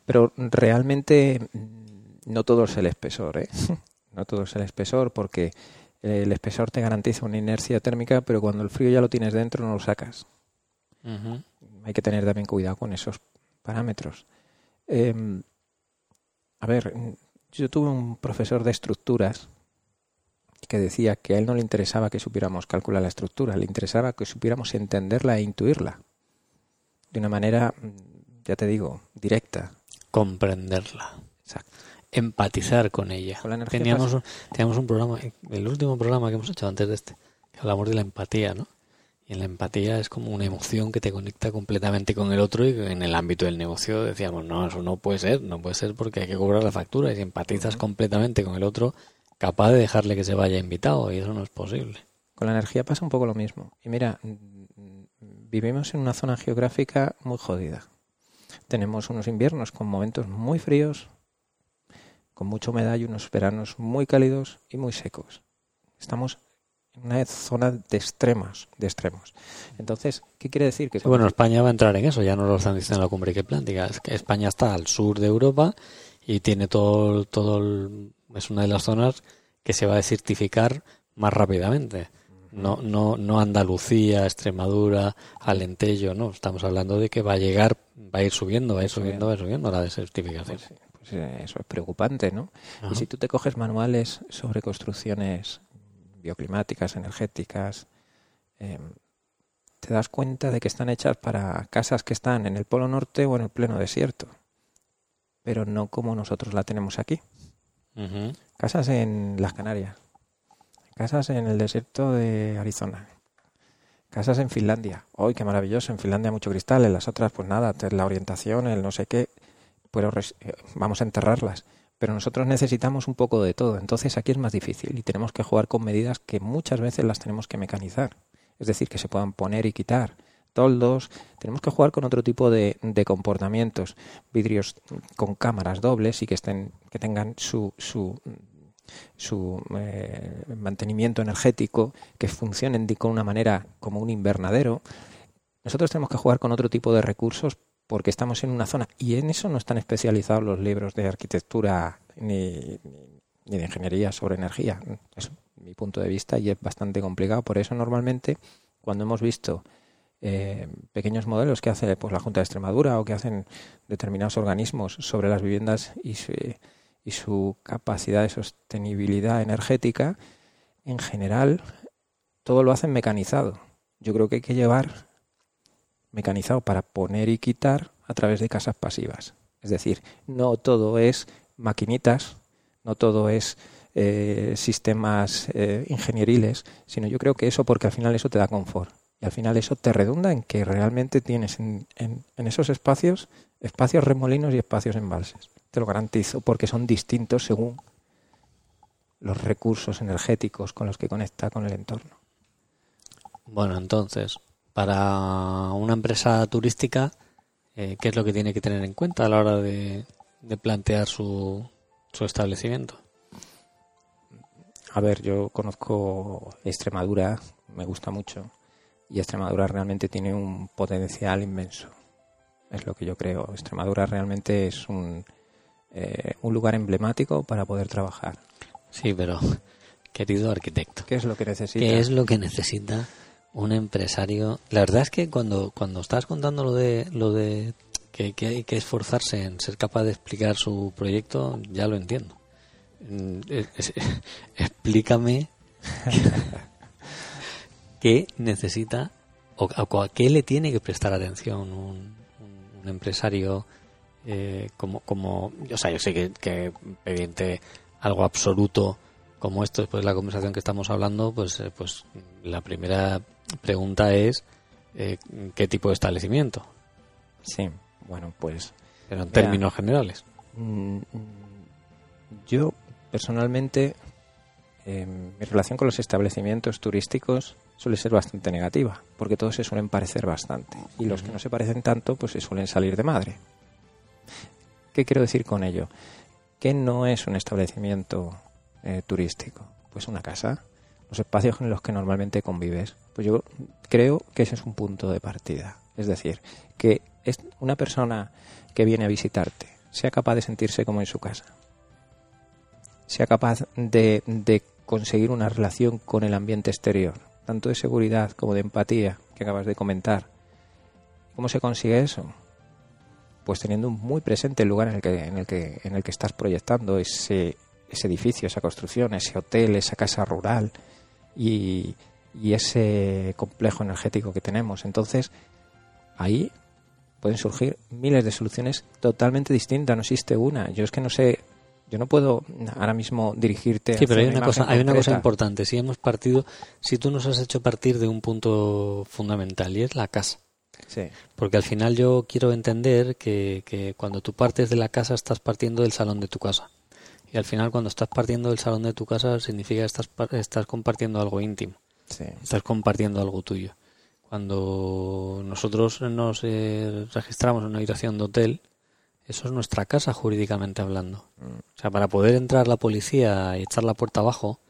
Pero 0.06 0.32
realmente 0.36 1.40
mm, 1.52 2.32
no 2.32 2.44
todo 2.44 2.64
es 2.64 2.76
el 2.76 2.86
espesor, 2.86 3.38
¿eh? 3.38 3.48
No 4.14 4.26
todo 4.26 4.42
es 4.42 4.54
el 4.56 4.62
espesor 4.62 5.10
porque 5.12 5.52
el 6.02 6.32
espesor 6.32 6.70
te 6.70 6.80
garantiza 6.80 7.26
una 7.26 7.38
inercia 7.38 7.80
térmica, 7.80 8.20
pero 8.20 8.40
cuando 8.40 8.62
el 8.62 8.70
frío 8.70 8.90
ya 8.90 9.00
lo 9.00 9.08
tienes 9.08 9.32
dentro 9.32 9.64
no 9.64 9.74
lo 9.74 9.80
sacas. 9.80 10.26
Hay 11.84 11.92
que 11.92 12.02
tener 12.02 12.24
también 12.24 12.46
cuidado 12.46 12.76
con 12.76 12.92
esos 12.92 13.20
parámetros. 13.62 14.26
Eh, 14.86 15.14
a 16.60 16.66
ver, 16.66 16.92
yo 17.52 17.68
tuve 17.68 17.88
un 17.88 18.16
profesor 18.16 18.62
de 18.64 18.70
estructuras 18.70 19.48
que 20.68 20.78
decía 20.78 21.16
que 21.16 21.34
a 21.34 21.38
él 21.38 21.46
no 21.46 21.54
le 21.54 21.60
interesaba 21.60 22.10
que 22.10 22.20
supiéramos 22.20 22.66
calcular 22.66 23.02
la 23.02 23.08
estructura, 23.08 23.56
le 23.56 23.64
interesaba 23.64 24.12
que 24.12 24.26
supiéramos 24.26 24.74
entenderla 24.74 25.38
e 25.38 25.42
intuirla 25.42 26.00
de 27.10 27.20
una 27.20 27.28
manera, 27.28 27.74
ya 28.44 28.56
te 28.56 28.66
digo, 28.66 29.02
directa. 29.14 29.72
Comprenderla. 30.10 31.14
Exacto. 31.44 31.76
Empatizar 32.12 32.90
con 32.90 33.10
ella. 33.10 33.38
Con 33.40 33.50
la 33.50 33.56
energía 33.56 33.78
Teníamos 33.78 34.12
un, 34.12 34.22
teníamos 34.52 34.76
un 34.76 34.86
programa, 34.86 35.18
el 35.50 35.66
último 35.66 35.96
programa 35.96 36.28
que 36.28 36.34
hemos 36.34 36.50
hecho 36.50 36.68
antes 36.68 36.86
de 36.86 36.94
este, 36.94 37.16
que 37.50 37.60
hablamos 37.60 37.88
de 37.88 37.94
la 37.94 38.02
empatía, 38.02 38.54
¿no? 38.54 38.68
Y 39.26 39.32
en 39.32 39.38
la 39.38 39.46
empatía 39.46 39.98
es 39.98 40.08
como 40.08 40.30
una 40.30 40.44
emoción 40.44 40.92
que 40.92 41.00
te 41.00 41.10
conecta 41.10 41.50
completamente 41.50 42.14
con 42.14 42.32
el 42.32 42.40
otro 42.40 42.66
y 42.66 42.70
en 42.70 43.02
el 43.02 43.14
ámbito 43.14 43.46
del 43.46 43.56
negocio 43.56 44.04
decíamos, 44.04 44.44
no, 44.44 44.66
eso 44.66 44.82
no 44.82 44.96
puede 44.96 45.18
ser, 45.18 45.40
no 45.40 45.60
puede 45.62 45.74
ser 45.74 45.94
porque 45.94 46.20
hay 46.20 46.26
que 46.26 46.36
cobrar 46.36 46.62
la 46.62 46.72
factura 46.72 47.12
y 47.12 47.16
si 47.16 47.22
empatizas 47.22 47.76
completamente 47.76 48.44
con 48.44 48.56
el 48.56 48.62
otro, 48.62 48.94
capaz 49.38 49.70
de 49.70 49.78
dejarle 49.78 50.16
que 50.16 50.24
se 50.24 50.34
vaya 50.34 50.58
invitado 50.58 51.10
y 51.12 51.18
eso 51.18 51.32
no 51.32 51.42
es 51.42 51.48
posible. 51.48 51.98
Con 52.34 52.46
la 52.46 52.52
energía 52.52 52.84
pasa 52.84 53.04
un 53.04 53.08
poco 53.08 53.24
lo 53.24 53.34
mismo. 53.34 53.72
Y 53.82 53.88
mira, 53.88 54.18
vivimos 55.20 55.94
en 55.94 56.00
una 56.00 56.12
zona 56.12 56.36
geográfica 56.36 57.14
muy 57.24 57.38
jodida. 57.38 57.84
Tenemos 58.68 59.10
unos 59.10 59.28
inviernos 59.28 59.70
con 59.70 59.86
momentos 59.86 60.26
muy 60.28 60.58
fríos, 60.58 61.08
con 62.42 62.48
mucha 62.48 62.72
humedad 62.72 62.96
y 62.96 63.04
unos 63.04 63.30
veranos 63.30 63.76
muy 63.78 64.04
cálidos 64.04 64.58
y 64.68 64.76
muy 64.76 64.92
secos. 64.92 65.42
Estamos 66.00 66.38
en 66.96 67.06
una 67.06 67.24
zona 67.24 67.70
de 67.70 67.96
extremos, 67.96 68.68
de 68.78 68.88
extremos. 68.88 69.32
Entonces, 69.78 70.22
¿qué 70.38 70.50
quiere 70.50 70.64
decir? 70.64 70.90
Que 70.90 70.98
bueno, 71.04 71.28
España 71.28 71.62
va 71.62 71.68
a 71.68 71.70
entrar 71.70 71.94
en 71.94 72.04
eso, 72.04 72.20
ya 72.20 72.34
no 72.34 72.44
lo 72.44 72.56
están 72.56 72.74
diciendo 72.74 72.96
en 72.96 73.02
la 73.02 73.08
cumbre 73.08 73.32
que 73.32 73.44
plántica. 73.44 73.86
Es 73.86 74.00
que 74.00 74.12
España 74.12 74.48
está 74.48 74.74
al 74.74 74.88
sur 74.88 75.20
de 75.20 75.28
Europa 75.28 75.76
y 76.26 76.40
tiene 76.40 76.66
todo, 76.66 77.24
todo 77.26 77.88
es 78.34 78.50
una 78.50 78.62
de 78.62 78.68
las 78.68 78.82
zonas 78.82 79.22
que 79.62 79.72
se 79.72 79.86
va 79.86 79.92
a 79.92 79.98
desertificar 79.98 80.82
más 81.14 81.32
rápidamente. 81.32 82.08
No, 82.50 82.80
no, 82.82 83.16
no 83.16 83.38
Andalucía, 83.38 84.24
Extremadura, 84.24 85.14
Alentejo, 85.38 86.12
no. 86.14 86.30
Estamos 86.30 86.64
hablando 86.64 86.98
de 86.98 87.08
que 87.08 87.22
va 87.22 87.34
a 87.34 87.38
llegar, 87.38 87.76
va 87.96 88.18
a 88.18 88.24
ir 88.24 88.32
subiendo, 88.32 88.74
va 88.74 88.80
a 88.80 88.84
ir 88.84 88.90
subiendo, 88.90 89.26
va 89.26 89.32
a 89.32 89.34
ir 89.36 89.40
subiendo 89.42 89.70
la 89.70 89.82
desertificación. 89.82 90.58
Pues, 90.58 90.91
pues 91.02 91.12
eso 91.12 91.58
es 91.58 91.66
preocupante, 91.66 92.30
¿no? 92.30 92.52
Y 92.90 92.94
si 92.94 93.06
tú 93.06 93.16
te 93.16 93.28
coges 93.28 93.56
manuales 93.56 94.20
sobre 94.28 94.62
construcciones 94.62 95.60
bioclimáticas, 96.22 96.94
energéticas, 96.94 97.88
em, 98.58 98.92
te 99.80 99.92
das 99.92 100.08
cuenta 100.08 100.52
de 100.52 100.60
que 100.60 100.68
están 100.68 100.88
hechas 100.88 101.16
para 101.16 101.66
casas 101.70 102.04
que 102.04 102.12
están 102.12 102.46
en 102.46 102.56
el 102.56 102.64
Polo 102.64 102.86
Norte 102.86 103.26
o 103.26 103.34
en 103.34 103.42
el 103.42 103.48
pleno 103.48 103.78
desierto, 103.78 104.28
pero 105.42 105.64
no 105.64 105.88
como 105.88 106.14
nosotros 106.14 106.54
la 106.54 106.62
tenemos 106.62 106.98
aquí. 107.00 107.20
Casas 108.56 108.88
en 108.88 109.36
las 109.40 109.52
Canarias, 109.52 109.96
casas 110.94 111.28
en 111.30 111.46
el 111.46 111.58
desierto 111.58 112.12
de 112.12 112.56
Arizona, 112.58 113.08
casas 114.08 114.38
en 114.38 114.48
Finlandia. 114.50 115.04
¡Ay, 115.18 115.34
qué 115.34 115.44
maravilloso! 115.44 115.92
En 115.92 115.98
Finlandia 115.98 116.30
mucho 116.30 116.50
cristal, 116.50 116.84
en 116.84 116.92
las 116.92 117.08
otras 117.08 117.32
pues 117.32 117.48
nada, 117.48 117.74
la 117.90 118.06
orientación, 118.06 118.68
el 118.68 118.82
no 118.82 118.92
sé 118.92 119.06
qué, 119.06 119.28
pero 119.92 120.10
eh, 120.40 120.52
vamos 120.74 121.00
a 121.00 121.04
enterrarlas 121.04 121.64
pero 122.02 122.14
nosotros 122.14 122.48
necesitamos 122.48 123.06
un 123.06 123.14
poco 123.14 123.44
de 123.44 123.54
todo. 123.54 123.78
Entonces 123.78 124.18
aquí 124.18 124.32
es 124.32 124.36
más 124.36 124.50
difícil 124.50 124.98
y 124.98 125.04
tenemos 125.04 125.30
que 125.30 125.44
jugar 125.44 125.68
con 125.68 125.84
medidas 125.84 126.18
que 126.18 126.40
muchas 126.40 126.80
veces 126.80 127.04
las 127.04 127.20
tenemos 127.20 127.46
que 127.46 127.58
mecanizar. 127.58 128.16
Es 128.58 128.66
decir, 128.66 128.88
que 128.88 128.98
se 128.98 129.06
puedan 129.06 129.32
poner 129.32 129.66
y 129.66 129.72
quitar 129.72 130.16
toldos. 130.52 131.10
Tenemos 131.38 131.60
que 131.60 131.70
jugar 131.70 131.92
con 131.92 132.02
otro 132.04 132.24
tipo 132.24 132.50
de, 132.50 132.76
comportamientos. 133.06 133.94
Vidrios 134.32 134.74
con 135.16 135.36
cámaras 135.36 135.80
dobles 135.80 136.22
y 136.22 136.26
que, 136.26 136.34
estén, 136.34 136.72
que 136.90 136.98
tengan 136.98 137.34
su, 137.36 137.72
su, 137.78 138.20
su 139.16 139.62
eh, 139.76 140.42
mantenimiento 140.56 141.22
energético, 141.22 141.94
que 142.18 142.26
funcionen 142.26 142.88
de, 142.88 142.96
una 143.02 143.22
manera 143.22 143.66
como 143.78 144.00
un 144.00 144.10
invernadero. 144.10 144.82
Nosotros 145.62 145.88
tenemos 145.88 146.10
que 146.10 146.16
jugar 146.16 146.40
con 146.40 146.50
otro 146.50 146.68
tipo 146.68 146.92
de 146.92 147.02
recursos 147.02 147.58
porque 147.92 148.08
estamos 148.08 148.42
en 148.42 148.48
una 148.48 148.64
zona 148.64 148.88
y 148.96 149.16
en 149.16 149.28
eso 149.28 149.50
no 149.50 149.58
están 149.58 149.76
especializados 149.76 150.42
los 150.42 150.58
libros 150.58 150.94
de 150.94 151.06
arquitectura 151.06 152.00
ni, 152.16 152.78
de 153.44 153.62
ingeniería 153.62 154.12
sobre 154.12 154.36
energía. 154.36 154.80
Es 155.14 155.30
mi 155.56 155.74
punto 155.74 156.00
de 156.00 156.08
vista 156.08 156.38
y 156.38 156.48
es 156.48 156.58
bastante 156.58 157.02
complicado. 157.02 157.42
Por 157.42 157.58
eso 157.58 157.74
normalmente 157.74 158.38
cuando 158.80 159.04
hemos 159.04 159.20
visto 159.20 159.62
eh, 160.22 160.68
pequeños 160.92 161.26
modelos 161.26 161.60
que 161.60 161.68
hace 161.68 161.94
pues, 161.98 162.14
la 162.14 162.18
Junta 162.18 162.40
de 162.40 162.44
Extremadura 162.44 162.98
o 162.98 163.04
que 163.04 163.12
hacen 163.12 163.44
determinados 163.88 164.38
organismos 164.38 164.94
sobre 164.94 165.28
las 165.28 165.42
viviendas 165.42 165.92
y 166.02 166.14
su, 166.14 166.32
y 167.04 167.10
su 167.10 167.58
capacidad 167.62 168.22
de 168.22 168.30
sostenibilidad 168.30 169.42
energética, 169.42 170.16
en 170.86 170.98
general 170.98 171.60
todo 172.42 172.62
lo 172.62 172.72
hacen 172.72 172.90
mecanizado. 172.90 173.60
Yo 174.00 174.14
creo 174.14 174.30
que 174.30 174.36
hay 174.36 174.40
que 174.40 174.54
llevar 174.54 175.11
mecanizado 176.12 176.60
para 176.60 176.82
poner 176.82 177.28
y 177.28 177.38
quitar 177.38 177.90
a 178.06 178.14
través 178.14 178.40
de 178.40 178.48
casas 178.48 178.76
pasivas. 178.76 179.34
Es 179.62 179.70
decir, 179.70 180.02
no 180.26 180.56
todo 180.56 180.98
es 180.98 181.26
maquinitas, 181.56 182.36
no 182.84 182.94
todo 182.94 183.28
es 183.28 183.56
eh, 183.94 184.54
sistemas 184.56 185.48
eh, 185.54 185.84
ingenieriles, 185.88 186.64
sino 186.86 187.06
yo 187.06 187.18
creo 187.18 187.34
que 187.34 187.46
eso 187.46 187.64
porque 187.64 187.86
al 187.86 187.92
final 187.92 188.14
eso 188.14 188.28
te 188.28 188.38
da 188.38 188.48
confort. 188.48 188.90
Y 189.20 189.24
al 189.24 189.32
final 189.32 189.56
eso 189.56 189.76
te 189.76 189.92
redunda 189.92 190.32
en 190.32 190.42
que 190.42 190.64
realmente 190.64 191.20
tienes 191.20 191.60
en, 191.60 191.86
en, 191.96 192.46
esos 192.46 192.70
espacios 192.70 193.28
espacios 193.60 194.02
remolinos 194.02 194.52
y 194.52 194.58
espacios 194.58 194.96
embalses. 194.96 195.50
Te 195.70 195.78
lo 195.78 195.86
garantizo 195.86 196.40
porque 196.40 196.66
son 196.66 196.86
distintos 196.86 197.44
según 197.44 197.76
los 199.20 199.40
recursos 199.40 200.00
energéticos 200.00 200.72
con 200.72 200.88
los 200.88 200.98
que 200.98 201.08
conecta 201.08 201.50
con 201.50 201.64
el 201.64 201.72
entorno. 201.72 202.18
Bueno, 203.46 203.76
entonces, 203.76 204.38
para 204.72 205.72
una 205.72 205.92
empresa 205.92 206.46
turística, 206.46 207.12
eh, 207.76 207.96
¿qué 208.00 208.08
es 208.08 208.16
lo 208.16 208.24
que 208.24 208.32
tiene 208.32 208.54
que 208.54 208.60
tener 208.60 208.82
en 208.84 208.94
cuenta 208.94 209.26
a 209.26 209.28
la 209.28 209.38
hora 209.38 209.56
de, 209.56 210.04
plantear 210.60 211.06
su, 211.06 211.68
su 212.12 212.24
establecimiento? 212.24 212.98
A 214.92 215.00
ver, 215.00 215.22
yo 215.22 215.48
conozco 215.48 216.54
Extremadura, 216.64 217.40
me 217.74 217.84
gusta 217.84 218.10
mucho, 218.10 218.50
y 219.08 219.18
Extremadura 219.18 219.66
realmente 219.66 220.08
tiene 220.08 220.34
un 220.34 220.68
potencial 220.68 221.42
inmenso. 221.42 221.88
Es 222.70 222.86
lo 222.86 222.94
que 222.94 223.04
yo 223.04 223.16
creo. 223.16 223.50
Extremadura 223.52 224.06
realmente 224.06 224.66
es 224.66 224.88
un, 224.88 225.24
eh, 225.92 226.32
un 226.40 226.54
lugar 226.54 226.74
emblemático 226.74 227.42
para 227.42 227.64
poder 227.66 227.88
trabajar. 227.88 228.38
Sí, 228.90 229.12
pero, 229.14 229.38
querido 230.12 230.50
arquitecto, 230.50 231.04
¿qué 231.06 231.16
es 231.16 231.24
lo 231.24 231.36
que 231.36 231.44
necesita? 231.44 231.84
¿Qué 231.84 231.98
es 231.98 232.10
lo 232.10 232.24
que 232.24 232.38
necesita 232.38 233.06
un 233.54 233.72
empresario. 233.72 234.60
La 234.70 234.80
verdad 234.80 235.02
es 235.02 235.10
que 235.10 235.28
cuando, 235.28 235.70
cuando 235.70 236.00
estabas 236.00 236.26
contando 236.26 236.64
lo 236.64 236.72
de, 236.72 237.06
lo 237.12 237.32
de 237.32 237.74
que, 238.10 238.34
hay 238.46 238.64
que 238.64 238.76
esforzarse 238.76 239.44
en 239.44 239.60
ser 239.60 239.76
capaz 239.76 240.04
de 240.04 240.10
explicar 240.10 240.56
su 240.56 240.92
proyecto, 240.96 241.60
ya 241.70 241.86
lo 241.86 241.96
entiendo. 241.96 242.36
Mm, 243.00 243.40
explícame 244.56 245.48
qué 248.00 248.26
necesita 248.36 249.10
o 249.56 250.00
a, 250.00 250.08
qué 250.08 250.30
le 250.30 250.42
tiene 250.42 250.72
que 250.72 250.80
prestar 250.80 251.12
atención 251.12 251.72
un, 251.72 252.14
un, 252.82 252.88
empresario 252.88 253.66
eh, 254.26 254.70
como, 254.76 255.00
como, 255.00 255.52
o 255.70 255.76
sea, 255.76 255.90
yo 255.90 255.98
sé 255.98 256.14
que, 256.14 256.32
que 256.32 256.72
evidente 257.04 257.60
algo 258.00 258.24
absoluto 258.24 258.98
como 259.38 259.64
esto 259.64 259.82
después 259.82 260.02
de 260.02 260.06
la 260.06 260.14
conversación 260.14 260.52
que 260.52 260.60
estamos 260.60 260.88
hablando, 260.90 261.32
pues, 261.32 261.58
eh, 261.60 261.72
pues 261.76 262.04
la 262.44 262.60
primera 262.60 263.20
pregunta 263.60 264.14
es 264.14 264.44
eh, 264.94 265.18
¿qué 265.54 265.68
tipo 265.68 265.88
de 265.88 265.94
establecimiento? 265.94 266.64
Sí, 267.42 267.68
bueno, 268.06 268.32
pues... 268.38 268.72
Pero 269.08 269.22
en 269.22 269.30
términos 269.30 269.74
generales. 269.74 270.24
Mm, 270.54 270.98
yo, 272.46 272.72
personalmente, 273.10 273.94
em, 274.86 275.32
mi 275.38 275.44
relación 275.44 275.76
con 275.76 275.86
los 275.86 275.98
establecimientos 275.98 276.80
turísticos 276.80 277.56
suele 277.76 277.96
ser 277.96 278.12
bastante 278.12 278.50
negativa, 278.50 279.02
porque 279.16 279.36
todos 279.36 279.56
se 279.56 279.64
suelen 279.64 279.88
parecer 279.88 280.24
bastante. 280.24 280.76
Y 280.98 281.06
los 281.06 281.22
que 281.22 281.32
no 281.32 281.38
se 281.38 281.50
parecen 281.50 281.82
tanto, 281.82 282.16
pues 282.16 282.32
se 282.32 282.40
suelen 282.40 282.66
salir 282.66 282.96
de 282.96 283.02
madre. 283.02 283.36
¿Qué 284.92 285.04
quiero 285.04 285.22
decir 285.22 285.44
con 285.44 285.64
ello? 285.64 285.88
Que 286.58 286.74
no 286.74 287.06
es 287.06 287.26
un 287.26 287.36
establecimiento 287.36 288.36
eh, 288.82 289.02
turístico. 289.06 289.66
Pues 289.92 290.08
una 290.08 290.22
casa, 290.22 290.62
los 291.12 291.18
espacios 291.18 291.60
en 291.60 291.68
los 291.68 291.82
que 291.82 291.92
normalmente 291.92 292.40
convives. 292.40 292.96
Pues 293.12 293.26
yo 293.26 293.44
creo 293.90 294.22
que 294.32 294.44
ese 294.44 294.54
es 294.54 294.64
un 294.64 294.72
punto 294.72 295.10
de 295.12 295.20
partida. 295.20 295.76
Es 295.94 296.06
decir, 296.06 296.40
que 296.78 297.02
es 297.22 297.36
una 297.60 297.76
persona 297.76 298.32
que 298.74 298.86
viene 298.86 299.04
a 299.04 299.08
visitarte 299.08 299.68
sea 299.90 300.10
capaz 300.10 300.34
de 300.36 300.40
sentirse 300.40 300.86
como 300.86 301.00
en 301.00 301.06
su 301.06 301.18
casa, 301.18 301.44
sea 303.06 303.26
capaz 303.26 303.66
de, 303.76 304.22
de 304.24 304.62
conseguir 304.86 305.30
una 305.30 305.50
relación 305.50 305.98
con 305.98 306.24
el 306.24 306.32
ambiente 306.32 306.70
exterior, 306.70 307.12
tanto 307.44 307.68
de 307.68 307.74
seguridad 307.74 308.30
como 308.32 308.54
de 308.54 308.60
empatía 308.60 309.18
que 309.34 309.44
acabas 309.44 309.66
de 309.66 309.74
comentar. 309.74 310.28
¿Cómo 311.36 311.50
se 311.50 311.60
consigue 311.60 312.00
eso? 312.00 312.24
Pues 313.44 313.60
teniendo 313.60 313.90
muy 313.90 314.22
presente 314.22 314.62
el 314.62 314.70
lugar 314.70 314.88
en 314.88 314.94
el 314.94 315.02
que, 315.02 315.24
en 315.26 315.36
el 315.36 315.46
que, 315.46 315.80
en 315.84 315.94
el 315.94 316.02
que 316.02 316.10
estás 316.10 316.32
proyectando 316.32 316.96
ese, 316.96 317.58
ese 317.90 318.06
edificio, 318.06 318.46
esa 318.46 318.62
construcción, 318.62 319.12
ese 319.12 319.38
hotel, 319.38 319.76
esa 319.76 319.94
casa 319.94 320.24
rural, 320.24 320.72
y, 321.36 321.94
ese 322.42 323.34
complejo 323.36 323.82
energético 323.82 324.32
que 324.32 324.40
tenemos. 324.40 324.84
Entonces, 324.84 325.30
ahí 326.16 326.50
pueden 327.20 327.38
surgir 327.38 327.76
miles 327.90 328.24
de 328.24 328.30
soluciones 328.30 328.84
totalmente 329.00 329.52
distintas, 329.52 329.96
no 329.96 330.00
existe 330.00 330.36
una. 330.36 330.70
Yo 330.70 330.84
es 330.84 330.90
que 330.90 331.00
no 331.00 331.10
sé, 331.10 331.40
yo 331.90 331.98
no 331.98 332.06
puedo 332.06 332.42
ahora 332.76 332.94
mismo 332.94 333.34
dirigirte. 333.36 333.98
Sí, 333.98 334.06
pero 334.06 334.20
hay 334.20 334.28
una, 334.28 334.40
cosa, 334.40 334.64
hay 334.66 334.80
una 334.80 334.94
cosa 334.94 335.12
importante. 335.12 335.64
Si 335.64 335.76
hemos 335.76 335.98
partido, 335.98 336.46
si 336.80 336.96
tú 336.96 337.10
nos 337.10 337.26
has 337.26 337.38
hecho 337.38 337.62
partir 337.62 337.98
de 337.98 338.08
un 338.08 338.20
punto 338.20 339.04
fundamental 339.08 339.76
y 339.76 339.82
es 339.82 339.94
la 339.94 340.08
casa. 340.08 340.38
Sí. 340.86 341.02
Porque 341.36 341.58
al 341.58 341.62
final 341.62 341.96
yo 341.96 342.26
quiero 342.26 342.52
entender 342.52 343.16
que, 343.16 343.62
que 343.66 343.94
cuando 343.94 344.22
tú 344.22 344.32
partes 344.32 344.70
de 344.70 344.76
la 344.76 344.88
casa 344.88 345.14
estás 345.14 345.38
partiendo 345.38 345.82
del 345.82 345.92
salón 345.92 346.18
de 346.18 346.28
tu 346.28 346.38
casa 346.38 346.70
Y 347.32 347.38
al 347.38 347.44
final 347.44 347.70
cuando 347.70 347.88
estás 347.88 348.08
partiendo 348.08 348.50
del 348.50 348.58
salón 348.58 348.82
de 348.82 348.92
tu 348.92 349.06
casa 349.06 349.40
significa 349.40 349.80
que 349.80 349.86
estás, 349.86 350.10
estás 350.32 350.66
compartiendo 350.66 351.20
algo 351.20 351.40
íntimo. 351.40 351.74
Estás 352.42 352.62
compartiendo 352.62 353.22
algo 353.22 353.40
tuyo. 353.40 353.74
Cuando 354.28 355.42
nosotros 355.44 356.02
nos 356.02 356.40
eh, 356.42 357.06
registramos 357.12 357.62
en 357.62 357.68
una 357.68 357.78
habitación 357.78 358.18
de 358.18 358.24
hotel, 358.24 358.60
eso 359.26 359.46
es 359.46 359.52
nuestra 359.52 359.86
casa 359.86 360.12
jurídicamente 360.12 360.82
hablando. 360.82 361.24
Mm. 361.38 361.58
O 361.58 361.80
sea, 361.80 361.90
para 361.90 362.08
poder 362.08 362.34
entrar 362.34 362.68
la 362.68 362.76
policía 362.76 363.56
y 363.56 363.62
echar 363.62 363.84
la 363.84 363.94
puerta 363.94 364.20
abajo, 364.20 364.60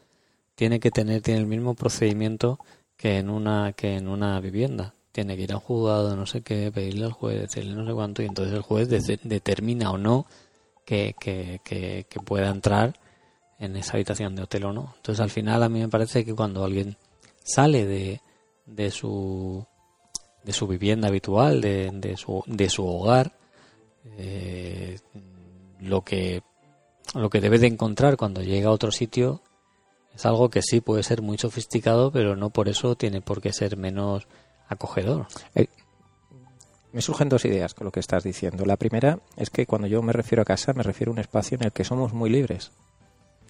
tiene 0.55 0.79
que 0.79 0.93
tener 0.93 1.21
tiene 1.21 1.41
el 1.41 1.47
mismo 1.47 1.75
procedimiento 1.75 2.61
que 2.97 3.19
en 3.19 3.29
una 3.29 3.73
que 3.73 3.97
en 3.97 4.09
una 4.09 4.39
vivienda. 4.41 4.95
Tiene 5.11 5.37
que 5.37 5.43
ir 5.43 5.53
a 5.53 5.57
un 5.57 5.63
juzgado, 5.63 6.17
no 6.17 6.27
sé 6.27 6.43
qué, 6.43 6.71
pedirle 6.73 7.05
al 7.05 7.13
juez, 7.13 7.41
decirle 7.41 7.75
no 7.75 7.85
sé 7.85 7.93
cuánto, 7.93 8.23
y 8.23 8.27
entonces 8.27 8.55
el 8.55 8.63
juez 8.63 8.89
determina 8.89 9.91
o 9.91 9.99
no 9.99 10.27
que, 10.85 11.15
que, 11.19 12.21
pueda 12.25 12.49
entrar 12.49 12.99
en 13.59 13.77
esa 13.77 13.95
habitación 13.95 14.35
de 14.35 14.43
hotel 14.43 14.65
o 14.65 14.73
no. 14.73 14.95
Entonces 14.97 15.21
al 15.21 15.31
final 15.31 15.63
a 15.63 15.69
mí 15.69 15.81
me 15.81 15.89
parece 15.89 16.25
que 16.25 16.35
cuando 16.35 16.65
alguien 16.65 16.97
sale 17.45 17.87
de, 17.87 18.21
de 18.67 18.91
su 18.91 19.65
de 20.45 20.53
su 20.53 20.67
vivienda 20.67 21.09
habitual, 21.09 21.61
de, 21.61 21.91
de, 21.93 22.17
su, 22.17 22.43
de 22.47 22.69
su 22.69 22.85
hogar, 22.85 23.33
eh, 24.19 24.99
lo 25.81 26.03
que 26.03 26.43
lo 27.15 27.31
que 27.31 27.41
debe 27.41 27.59
de 27.59 27.67
encontrar 27.67 28.17
cuando 28.17 28.43
llega 28.43 28.69
a 28.69 28.73
otro 28.73 28.91
sitio 28.91 29.43
es 30.15 30.27
algo 30.27 30.51
que 30.51 30.63
sí 30.63 30.81
puede 30.81 31.03
ser 31.03 31.23
muy 31.23 31.39
sofisticado, 31.39 32.11
pero 32.11 32.37
no 32.37 32.51
por 32.51 32.69
eso 32.69 32.97
tiene 32.97 33.21
por 33.21 33.41
qué 33.41 33.53
ser 33.53 33.77
menos 33.77 34.27
acogedor. 34.69 35.27
Me 36.93 37.01
surgen 37.01 37.31
dos 37.31 37.45
ideas 37.47 37.73
con 37.73 37.87
lo 37.87 37.91
que 37.91 38.01
estás 38.01 38.23
diciendo. 38.23 38.67
La 38.67 38.77
primera 38.77 39.19
es 39.37 39.49
que 39.49 39.67
cuando 39.67 39.87
yo 39.87 40.03
me 40.03 40.13
refiero 40.13 40.43
a 40.43 40.45
casa, 40.45 40.75
me 40.75 40.83
refiero 40.83 41.11
a 41.11 41.15
un 41.15 41.19
espacio 41.19 41.57
en 41.57 41.65
el 41.65 41.73
que 41.73 41.85
somos 41.85 42.13
muy 42.13 42.29
libres, 42.29 42.71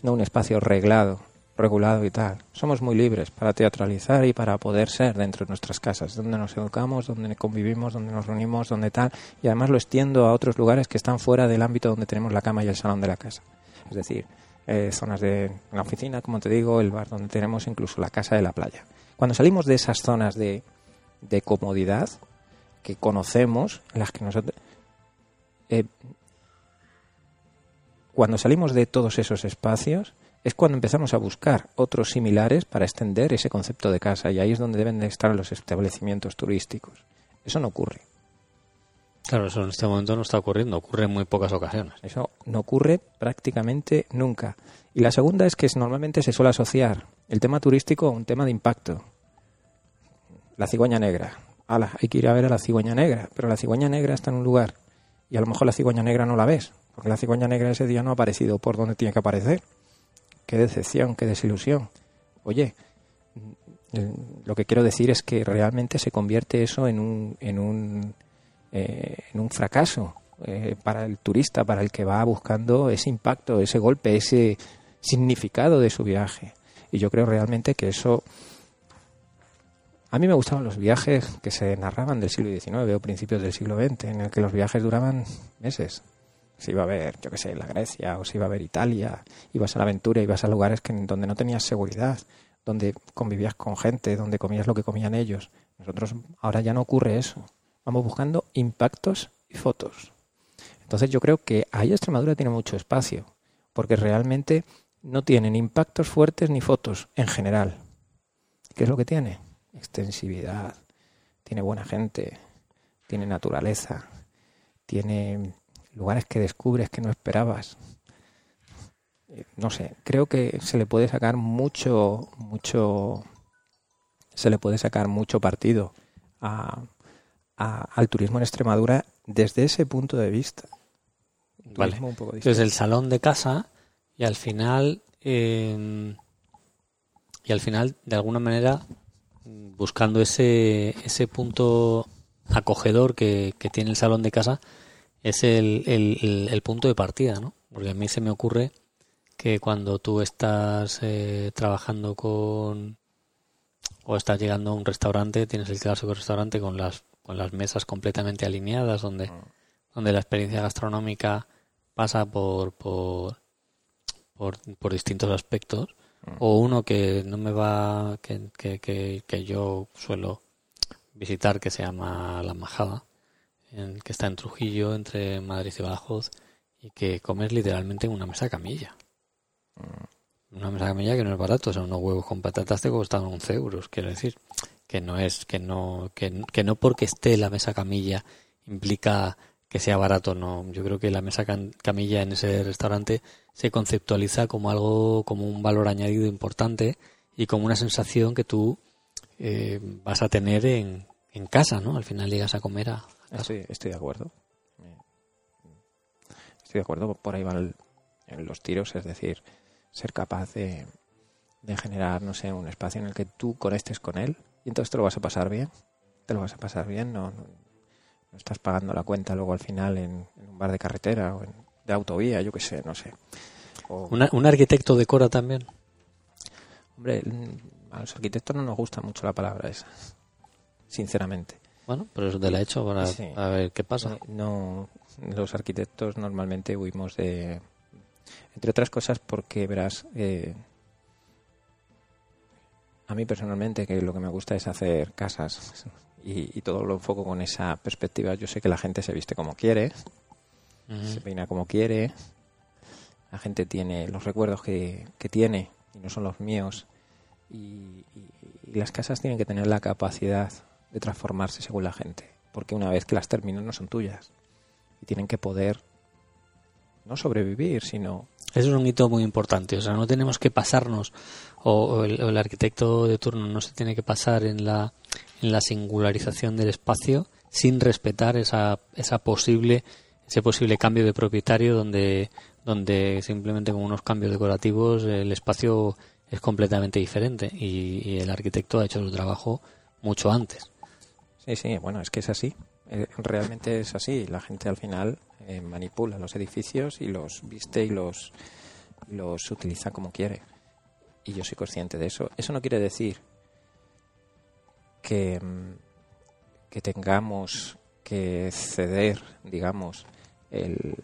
no 0.03 0.13
un 0.13 0.21
espacio 0.21 0.61
reglado, 0.61 1.21
regulado 1.57 2.05
y 2.05 2.11
tal. 2.11 2.39
Somos 2.53 2.83
muy 2.83 2.95
libres 2.95 3.31
para 3.31 3.53
teatralizar 3.53 4.25
y 4.25 4.33
para 4.33 4.59
poder 4.59 4.89
ser 4.89 5.17
dentro 5.17 5.45
de 5.45 5.51
nuestras 5.51 5.81
casas, 5.81 6.15
donde 6.15 6.39
nos 6.39 6.57
educamos, 6.57 7.09
donde 7.09 7.35
convivimos, 7.35 7.93
donde 7.93 8.13
nos 8.13 8.27
reunimos, 8.27 8.69
donde 8.69 8.93
tal. 8.93 9.13
Y 9.43 9.49
además 9.49 9.71
lo 9.71 9.77
extiendo 9.77 10.27
a 10.27 10.33
otros 10.33 10.57
lugares 10.57 10.87
que 10.87 10.97
están 10.97 11.19
fuera 11.19 11.49
del 11.49 11.63
ámbito 11.63 11.89
donde 11.89 12.07
tenemos 12.07 12.33
la 12.33 12.43
cama 12.43 12.63
y 12.63 12.69
el 12.69 12.77
salón 12.77 13.01
de 13.01 13.09
la 13.09 13.17
casa. 13.17 13.43
Es 13.91 13.97
decir, 13.97 14.25
eh, 14.69 14.91
zonas 14.93 15.21
de 15.21 15.51
la 15.73 15.83
oficina, 15.83 16.23
como 16.23 16.39
te 16.39 16.49
digo, 16.49 16.81
el 16.81 16.93
bar 16.93 17.09
donde 17.09 17.29
tenemos 17.29 17.67
incluso 17.67 18.01
la 18.01 18.11
casa 18.11 18.37
de 18.37 18.43
la 18.43 18.53
playa. 18.53 18.85
Cuando 19.17 19.35
salimos 19.35 19.67
de 19.67 19.75
esas 19.75 20.01
zonas 20.01 20.37
de, 20.37 20.63
de 21.21 21.43
comodidad 21.43 22.09
que 22.83 22.97
conocemos, 22.97 23.83
las 23.95 24.13
que 24.13 24.25
nosotros... 24.25 24.55
Eh, 25.69 25.85
cuando 28.13 28.37
salimos 28.37 28.75
de 28.75 28.87
todos 28.87 29.19
esos 29.19 29.45
espacios, 29.45 30.15
es 30.45 30.55
cuando 30.55 30.77
empezamos 30.77 31.15
a 31.15 31.19
buscar 31.19 31.71
otros 31.77 32.11
similares 32.11 32.65
para 32.65 32.85
extender 32.85 33.33
ese 33.33 33.49
concepto 33.49 33.91
de 33.91 34.01
casa 34.01 34.31
y 34.31 34.41
ahí 34.41 34.53
es 34.53 34.59
donde 34.59 34.79
deben 34.79 34.99
de 34.99 35.07
estar 35.07 35.35
los 35.35 35.53
establecimientos 35.53 36.37
turísticos. 36.37 37.05
Eso 37.45 37.61
no 37.61 37.69
ocurre. 37.69 38.03
Claro, 39.27 39.47
eso 39.47 39.63
en 39.63 39.69
este 39.69 39.87
momento 39.87 40.17
no 40.17 40.23
está 40.23 40.39
ocurriendo, 40.39 40.77
ocurre 40.77 41.05
en 41.05 41.13
muy 41.13 41.25
pocas 41.25 41.53
ocasiones. 41.53 41.95
Eso 42.03 42.31
no 42.45 42.59
ocurre 42.59 42.99
prácticamente 42.99 44.07
nunca. 44.13 44.57
Y 44.95 45.01
la 45.01 45.13
segunda 45.13 45.47
es 45.47 45.55
que 45.57 45.69
normalmente 45.77 46.23
se 46.23 46.33
suele 46.33 46.51
asociar 46.51 47.07
el 47.29 47.41
tema 47.41 47.61
turístico 47.61 48.09
a 48.09 48.11
un 48.11 48.25
tema 48.25 48.45
de 48.45 48.51
impacto. 48.51 49.05
La 50.57 50.67
cigüeña 50.67 50.99
negra. 50.99 51.39
Hay 52.01 52.09
que 52.09 52.19
ir 52.19 52.29
a 52.29 52.33
ver 52.33 52.45
a 52.45 52.49
la 52.49 52.59
cigüeña 52.59 52.95
negra, 52.95 53.29
pero 53.35 53.49
la 53.49 53.57
cigüeña 53.57 53.89
negra 53.89 54.15
está 54.15 54.31
en 54.31 54.39
un 54.39 54.45
lugar 54.45 54.75
y 55.31 55.37
a 55.39 55.41
lo 55.41 55.47
mejor 55.47 55.67
la 55.67 55.73
cigüeña 55.73 56.03
negra 56.03 56.27
no 56.27 56.37
la 56.37 56.45
ves, 56.45 56.73
porque 56.95 57.09
la 57.09 57.17
cigüeña 57.17 57.49
negra 57.49 57.71
ese 57.71 57.87
día 57.87 58.03
no 58.03 58.11
ha 58.11 58.13
aparecido 58.13 58.59
por 58.59 58.77
donde 58.77 58.95
tiene 58.95 59.13
que 59.13 59.19
aparecer 59.19 59.63
qué 60.45 60.59
decepción, 60.59 61.17
qué 61.17 61.25
desilusión. 61.25 61.89
Oye, 62.45 62.75
lo 64.45 64.55
que 64.55 64.67
quiero 64.67 64.83
decir 64.83 65.11
es 65.11 65.23
que 65.23 65.45
realmente 65.45 65.99
se 65.99 66.11
convierte 66.11 66.63
eso 66.63 66.87
en 66.87 66.99
un, 66.99 67.37
en 67.41 67.59
un, 67.59 68.15
eh, 68.73 69.17
en 69.33 69.41
un 69.41 69.49
fracaso 69.49 70.15
eh, 70.45 70.77
para 70.83 71.07
el 71.07 71.17
turista, 71.19 71.65
para 71.65 71.81
el 71.81 71.91
que 71.91 72.05
va 72.05 72.23
buscando 72.25 72.91
ese 72.91 73.09
impacto, 73.09 73.61
ese 73.61 73.79
golpe, 73.79 74.17
ese 74.17 74.59
significado 75.01 75.81
de 75.81 75.89
su 75.89 76.05
viaje. 76.05 76.53
Y 76.91 76.99
yo 76.99 77.11
creo 77.11 77.25
realmente 77.25 77.75
que 77.75 77.89
eso... 77.89 78.23
A 80.13 80.19
mí 80.19 80.29
me 80.29 80.35
gustaban 80.35 80.63
los 80.63 80.77
viajes 80.77 81.39
que 81.43 81.51
se 81.51 81.75
narraban 81.79 82.21
del 82.21 82.29
siglo 82.29 82.51
XIX 82.51 82.95
o 82.95 83.01
principios 83.01 83.41
del 83.41 83.55
siglo 83.55 83.77
XX, 83.77 84.05
en 84.05 84.21
el 84.21 84.31
que 84.31 84.43
los 84.43 84.53
viajes 84.53 84.83
duraban 84.83 85.25
meses, 85.59 86.03
se 86.59 86.71
iba 86.71 86.83
a 86.83 86.87
ver, 86.87 87.19
yo 87.23 87.31
qué 87.31 87.39
sé, 87.39 87.55
la 87.55 87.65
Grecia 87.65 88.19
o 88.19 88.25
se 88.27 88.37
iba 88.37 88.45
a 88.45 88.51
ver 88.51 88.61
Italia, 88.61 89.25
ibas 89.55 89.75
a 89.75 89.79
la 89.79 89.85
aventura, 89.85 90.21
ibas 90.21 90.45
a 90.45 90.49
lugares 90.49 90.83
que, 90.83 90.93
donde 90.93 91.27
no 91.27 91.35
tenías 91.35 91.63
seguridad, 91.63 92.21
donde 92.63 92.95
convivías 93.15 93.55
con 93.55 93.75
gente, 93.75 94.15
donde 94.17 94.39
comías 94.39 94.67
lo 94.67 94.75
que 94.75 94.83
comían 94.83 95.15
ellos. 95.15 95.49
Nosotros 95.79 96.15
ahora 96.43 96.61
ya 96.61 96.75
no 96.75 96.83
ocurre 96.83 97.17
eso. 97.17 97.47
Vamos 97.87 98.05
buscando 98.05 98.45
impactos 98.53 99.31
y 99.49 99.57
fotos. 99.57 100.13
Entonces 100.83 101.09
yo 101.09 101.21
creo 101.21 101.39
que 101.39 101.67
ahí 101.73 101.91
Extremadura 101.91 102.35
tiene 102.35 102.51
mucho 102.51 102.77
espacio, 102.77 103.25
porque 103.73 103.97
realmente 103.97 104.65
no 105.01 105.25
tienen 105.25 105.57
impactos 105.57 106.11
fuertes 106.11 106.51
ni 106.51 106.61
fotos 106.61 107.09
en 107.17 107.29
general. 107.29 107.79
¿Qué 108.77 108.85
es 108.85 108.91
lo 108.91 108.99
que 108.99 109.07
tiene? 109.07 109.52
Extensividad, 109.73 110.77
tiene 111.45 111.63
buena 111.63 111.85
gente, 111.85 112.39
tiene 113.07 113.27
naturaleza, 113.27 114.09
tiene 114.87 115.55
lugares 115.95 116.25
que 116.25 116.41
descubres 116.41 116.91
que 116.91 117.01
no 117.01 117.11
esperabas. 117.11 117.77
Eh, 119.29 119.45
no 119.57 119.71
sé, 119.71 119.97
creo 120.05 120.27
que 120.27 120.59
se 120.63 120.79
le 120.79 120.87
puede 120.87 121.09
sacar 121.09 121.37
mucho, 121.37 122.29
mucho, 122.37 123.25
se 124.35 124.51
le 124.51 124.59
puede 124.59 124.79
sacar 124.79 125.09
mucho 125.09 125.41
partido 125.41 125.95
a, 126.41 126.83
al 127.57 128.09
turismo 128.09 128.39
en 128.39 128.43
Extremadura 128.43 129.05
desde 129.27 129.65
ese 129.65 129.87
punto 129.87 130.17
de 130.17 130.31
vista. 130.31 130.69
Vale. 131.65 131.97
desde 132.43 132.63
el 132.63 132.73
salón 132.73 133.09
de 133.09 133.21
casa 133.21 133.67
y 134.17 134.25
al 134.25 134.35
final 134.35 135.03
em, 135.21 136.17
y 137.45 137.53
al 137.53 137.61
final 137.61 137.97
de 138.05 138.17
alguna 138.17 138.41
manera 138.41 138.83
buscando 139.83 140.21
ese, 140.21 140.95
ese 141.05 141.27
punto 141.27 142.07
acogedor 142.47 143.17
que, 143.17 143.53
que 143.59 143.69
tiene 143.69 143.91
el 143.91 143.97
salón 143.97 144.23
de 144.23 144.31
casa 144.31 144.61
es 145.25 145.43
el, 145.43 145.83
el, 145.89 146.63
punto 146.63 146.87
de 146.87 146.95
partida, 146.95 147.41
¿no? 147.41 147.53
Porque 147.69 147.91
a 147.91 147.95
mí 147.95 148.07
se 148.07 148.21
me 148.21 148.31
ocurre 148.31 148.71
que 149.37 149.59
cuando 149.59 149.99
tú 149.99 150.21
estás 150.21 151.01
eh, 151.03 151.51
trabajando 151.53 152.15
con 152.15 152.97
o 154.05 154.17
estás 154.17 154.39
llegando 154.39 154.71
a 154.71 154.75
un 154.75 154.85
restaurante, 154.85 155.49
tienes 155.49 155.69
el 155.69 155.81
clásico 155.81 156.15
restaurante 156.15 156.61
con 156.61 156.77
las 156.77 157.03
con 157.25 157.37
las 157.37 157.53
mesas 157.53 157.85
completamente 157.85 158.47
alineadas 158.47 159.03
donde 159.03 159.31
ah. 159.33 159.45
donde 159.97 160.13
la 160.13 160.21
experiencia 160.21 160.63
gastronómica 160.63 161.49
pasa 161.95 162.25
por 162.25 162.71
por 162.71 163.43
por, 164.79 164.93
distintos 164.93 165.31
aspectos. 165.31 165.89
O 166.39 166.59
uno 166.59 166.85
que 166.85 167.23
no 167.25 167.37
me 167.37 167.53
va 167.53 168.19
que, 168.23 168.49
que, 168.57 168.79
que, 168.79 169.25
que 169.27 169.45
yo 169.45 169.89
suelo 169.95 170.41
visitar 171.15 171.61
que 171.61 171.71
se 171.71 171.83
llama 171.83 172.43
la 172.43 172.55
majada 172.55 173.05
que 174.05 174.13
está 174.13 174.27
en 174.27 174.37
Trujillo, 174.37 174.95
entre 174.95 175.41
Madrid 175.41 175.73
y 175.79 175.83
Badajoz, 175.83 176.31
y 176.81 176.91
que 176.91 177.21
comes 177.21 177.53
literalmente 177.53 178.07
en 178.07 178.13
una 178.13 178.27
mesa 178.27 178.51
camilla. 178.51 178.95
Mm. 179.77 180.57
Una 180.57 180.71
mesa 180.71 180.87
camilla 180.87 181.17
que 181.17 181.25
no 181.25 181.33
es 181.33 181.39
barato, 181.39 181.71
o 181.71 181.73
sea, 181.73 181.83
unos 181.83 182.01
huevos 182.01 182.27
con 182.27 182.43
patatas 182.43 182.83
te 182.83 182.91
costan 182.91 183.25
11 183.25 183.55
euros, 183.55 183.89
quiero 183.89 184.11
decir, 184.11 184.37
que 184.87 185.01
no 185.01 185.19
es, 185.19 185.47
que 185.47 185.59
no, 185.59 186.11
que, 186.15 186.43
que 186.53 186.65
no 186.65 186.77
porque 186.77 187.07
esté 187.07 187.39
la 187.39 187.49
mesa 187.49 187.73
camilla 187.73 188.23
implica 188.67 189.39
que 189.73 189.79
sea 189.79 189.97
barato, 189.97 190.35
no. 190.35 190.71
Yo 190.71 190.85
creo 190.85 190.99
que 190.99 191.11
la 191.11 191.23
mesa 191.23 191.47
camilla 191.47 192.21
en 192.21 192.33
ese 192.33 192.63
restaurante 192.63 193.23
se 193.55 193.71
conceptualiza 193.71 194.47
como 194.47 194.71
algo, 194.71 195.25
como 195.25 195.49
un 195.49 195.63
valor 195.63 195.89
añadido 195.89 196.27
importante 196.27 196.99
y 197.37 197.47
como 197.47 197.65
una 197.65 197.75
sensación 197.75 198.35
que 198.35 198.45
tú 198.45 198.79
eh, 199.39 199.81
vas 200.05 200.21
a 200.21 200.29
tener 200.29 200.67
en, 200.67 201.07
en 201.33 201.47
casa, 201.47 201.81
¿no? 201.81 201.97
Al 201.97 202.05
final 202.05 202.29
llegas 202.29 202.55
a 202.55 202.61
comer 202.61 202.91
a, 202.91 203.07
Estoy, 203.31 203.65
estoy 203.67 203.93
de 203.93 203.97
acuerdo. 203.97 204.31
Estoy 206.63 206.75
de 206.75 206.81
acuerdo. 206.81 207.15
Por 207.15 207.35
ahí 207.35 207.43
van 207.43 207.75
los 208.29 208.61
tiros, 208.61 208.95
es 208.95 209.05
decir, 209.05 209.43
ser 209.91 210.13
capaz 210.13 210.53
de, 210.53 210.87
generar, 211.81 212.21
no 212.21 212.35
sé, 212.35 212.53
un 212.53 212.69
espacio 212.69 213.01
en 213.01 213.07
el 213.07 213.15
que 213.15 213.25
tú 213.25 213.57
conectes 213.57 214.01
con 214.01 214.19
él 214.19 214.37
y 214.67 214.69
entonces 214.69 214.91
te 214.91 214.99
lo 214.99 215.05
vas 215.05 215.17
a 215.17 215.21
pasar 215.21 215.49
bien. 215.49 215.71
Te 216.27 216.35
lo 216.35 216.41
vas 216.41 216.53
a 216.53 216.59
pasar 216.59 216.87
bien, 216.87 217.15
no, 217.15 217.33
estás 218.37 218.59
pagando 218.59 218.93
la 218.93 219.03
cuenta 219.03 219.35
luego 219.35 219.53
al 219.53 219.59
final 219.59 219.99
en, 219.99 220.27
un 220.37 220.59
bar 220.59 220.73
de 220.73 220.79
carretera 220.79 221.35
o 221.35 221.45
en, 221.45 221.53
de 221.85 221.93
autovía, 221.93 222.41
yo 222.43 222.53
qué 222.53 222.61
sé, 222.61 222.83
no 222.85 222.95
sé. 222.95 223.13
¿Un 223.89 224.47
arquitecto 224.47 224.97
decora 224.97 225.29
también? 225.29 225.67
Hombre, 226.97 227.23
a 227.91 228.01
los 228.01 228.15
arquitectos 228.15 228.57
no 228.57 228.63
nos 228.63 228.77
gusta 228.77 229.01
mucho 229.01 229.27
la 229.27 229.33
palabra 229.33 229.69
esa, 229.69 229.87
sinceramente. 230.89 231.61
Bueno, 231.87 232.07
pero 232.13 232.29
eso 232.29 232.39
te 232.39 232.51
la 232.51 232.61
he 232.61 232.63
hecho 232.63 232.87
para 232.87 233.49
ver 233.49 233.73
qué 233.73 233.85
pasa. 233.85 234.19
No, 234.29 234.89
los 235.35 235.55
arquitectos 235.55 236.17
normalmente 236.17 236.77
huimos 236.77 237.17
de, 237.17 237.61
Entre 238.55 238.71
otras 238.71 238.89
cosas 238.89 239.19
porque, 239.19 239.67
verás, 239.67 240.07
eh, 240.15 240.55
a 243.09 243.15
mí 243.15 243.27
personalmente 243.27 243.87
que 243.87 244.01
lo 244.01 244.13
que 244.13 244.21
me 244.21 244.29
gusta 244.29 244.55
es 244.55 244.69
hacer 244.69 245.13
casas 245.13 245.87
y, 246.25 246.61
todo 246.63 246.85
lo 246.85 246.95
enfoco 246.95 247.25
con 247.25 247.41
esa 247.43 247.77
perspectiva. 247.77 248.35
Yo 248.35 248.47
sé 248.47 248.61
que 248.61 248.69
la 248.69 248.79
gente 248.79 249.03
se 249.03 249.13
viste 249.13 249.35
como 249.35 249.55
quiere, 249.55 249.93
se 251.05 251.21
peina 251.21 251.47
como 251.47 251.67
quiere, 251.67 252.13
la 253.31 253.39
gente 253.39 253.65
tiene 253.67 254.09
los 254.09 254.25
recuerdos 254.25 254.63
que, 254.63 255.07
tiene 255.31 255.71
y 255.95 255.99
no 255.99 256.11
son 256.11 256.25
los 256.25 256.39
míos 256.39 256.87
y, 257.51 258.05
las 258.67 258.93
casas 258.93 259.21
tienen 259.21 259.37
que 259.37 259.45
tener 259.45 259.67
la 259.67 259.81
capacidad 259.81 260.51
de 260.93 261.01
transformarse 261.01 261.61
según 261.61 261.85
la 261.85 261.93
gente, 261.93 262.31
porque 262.53 262.75
una 262.75 262.89
vez 262.89 263.05
que 263.05 263.15
las 263.15 263.29
terminan 263.29 263.67
no 263.67 263.73
son 263.73 263.87
tuyas 263.87 264.31
y 265.03 265.07
tienen 265.07 265.27
que 265.27 265.37
poder 265.37 265.81
no 267.05 267.17
sobrevivir, 267.17 267.83
sino 267.83 268.29
eso 268.55 268.69
es 268.69 268.75
un 268.75 268.87
hito 268.87 269.09
muy 269.09 269.23
importante. 269.23 269.77
O 269.77 269.81
sea, 269.81 269.95
no 269.95 270.07
tenemos 270.07 270.39
que 270.39 270.51
pasarnos, 270.51 271.13
o, 271.65 272.05
el, 272.05 272.37
arquitecto 272.37 273.07
de 273.07 273.19
turno 273.19 273.47
no 273.47 273.61
se 273.61 273.73
tiene 273.73 273.95
que 273.95 274.03
pasar 274.03 274.45
en 274.45 274.65
la, 274.65 274.93
en 275.41 275.53
la 275.53 275.61
singularización 275.61 276.57
del 276.57 276.69
espacio 276.69 277.27
sin 277.51 277.81
respetar 277.81 278.37
esa, 278.37 278.79
esa 278.95 279.19
posible, 279.19 279.85
ese 280.27 280.43
posible 280.43 280.79
cambio 280.79 281.05
de 281.05 281.15
propietario 281.15 281.75
donde, 281.75 282.31
donde 282.65 283.21
simplemente 283.23 283.73
con 283.73 283.83
unos 283.83 284.03
cambios 284.03 284.33
decorativos 284.33 285.05
el 285.05 285.31
espacio 285.33 285.97
es 286.31 286.41
completamente 286.41 286.99
diferente 286.99 287.51
y, 287.53 288.19
el 288.19 288.31
arquitecto 288.31 288.81
ha 288.81 288.87
hecho 288.87 289.01
su 289.01 289.11
trabajo 289.11 289.61
mucho 290.01 290.31
antes. 290.31 290.71
Sí, 291.45 291.57
sí, 291.57 291.79
bueno, 291.79 292.01
es 292.01 292.11
que 292.11 292.21
es 292.21 292.29
así. 292.31 292.55
Eh, 292.95 293.07
realmente 293.17 293.81
es 293.81 293.95
así. 293.95 294.27
La 294.27 294.39
gente 294.39 294.69
al 294.69 294.77
final 294.77 295.19
eh, 295.49 295.63
manipula 295.63 296.19
los 296.19 296.37
edificios 296.37 297.01
y 297.01 297.09
los 297.09 297.41
viste 297.43 297.83
y 297.83 297.89
los, 297.89 298.33
los 299.09 299.51
utiliza 299.51 299.91
como 299.91 300.13
quiere. 300.13 300.43
Y 301.25 301.33
yo 301.33 301.43
soy 301.43 301.57
consciente 301.57 301.97
de 301.97 302.07
eso. 302.07 302.29
Eso 302.37 302.53
no 302.53 302.61
quiere 302.61 302.79
decir 302.79 303.17
que, 305.01 305.41
mm, 305.41 306.69
que 306.69 306.83
tengamos 306.83 307.79
que 308.05 308.51
ceder, 308.53 309.23
digamos, 309.43 310.05
el, 310.51 310.95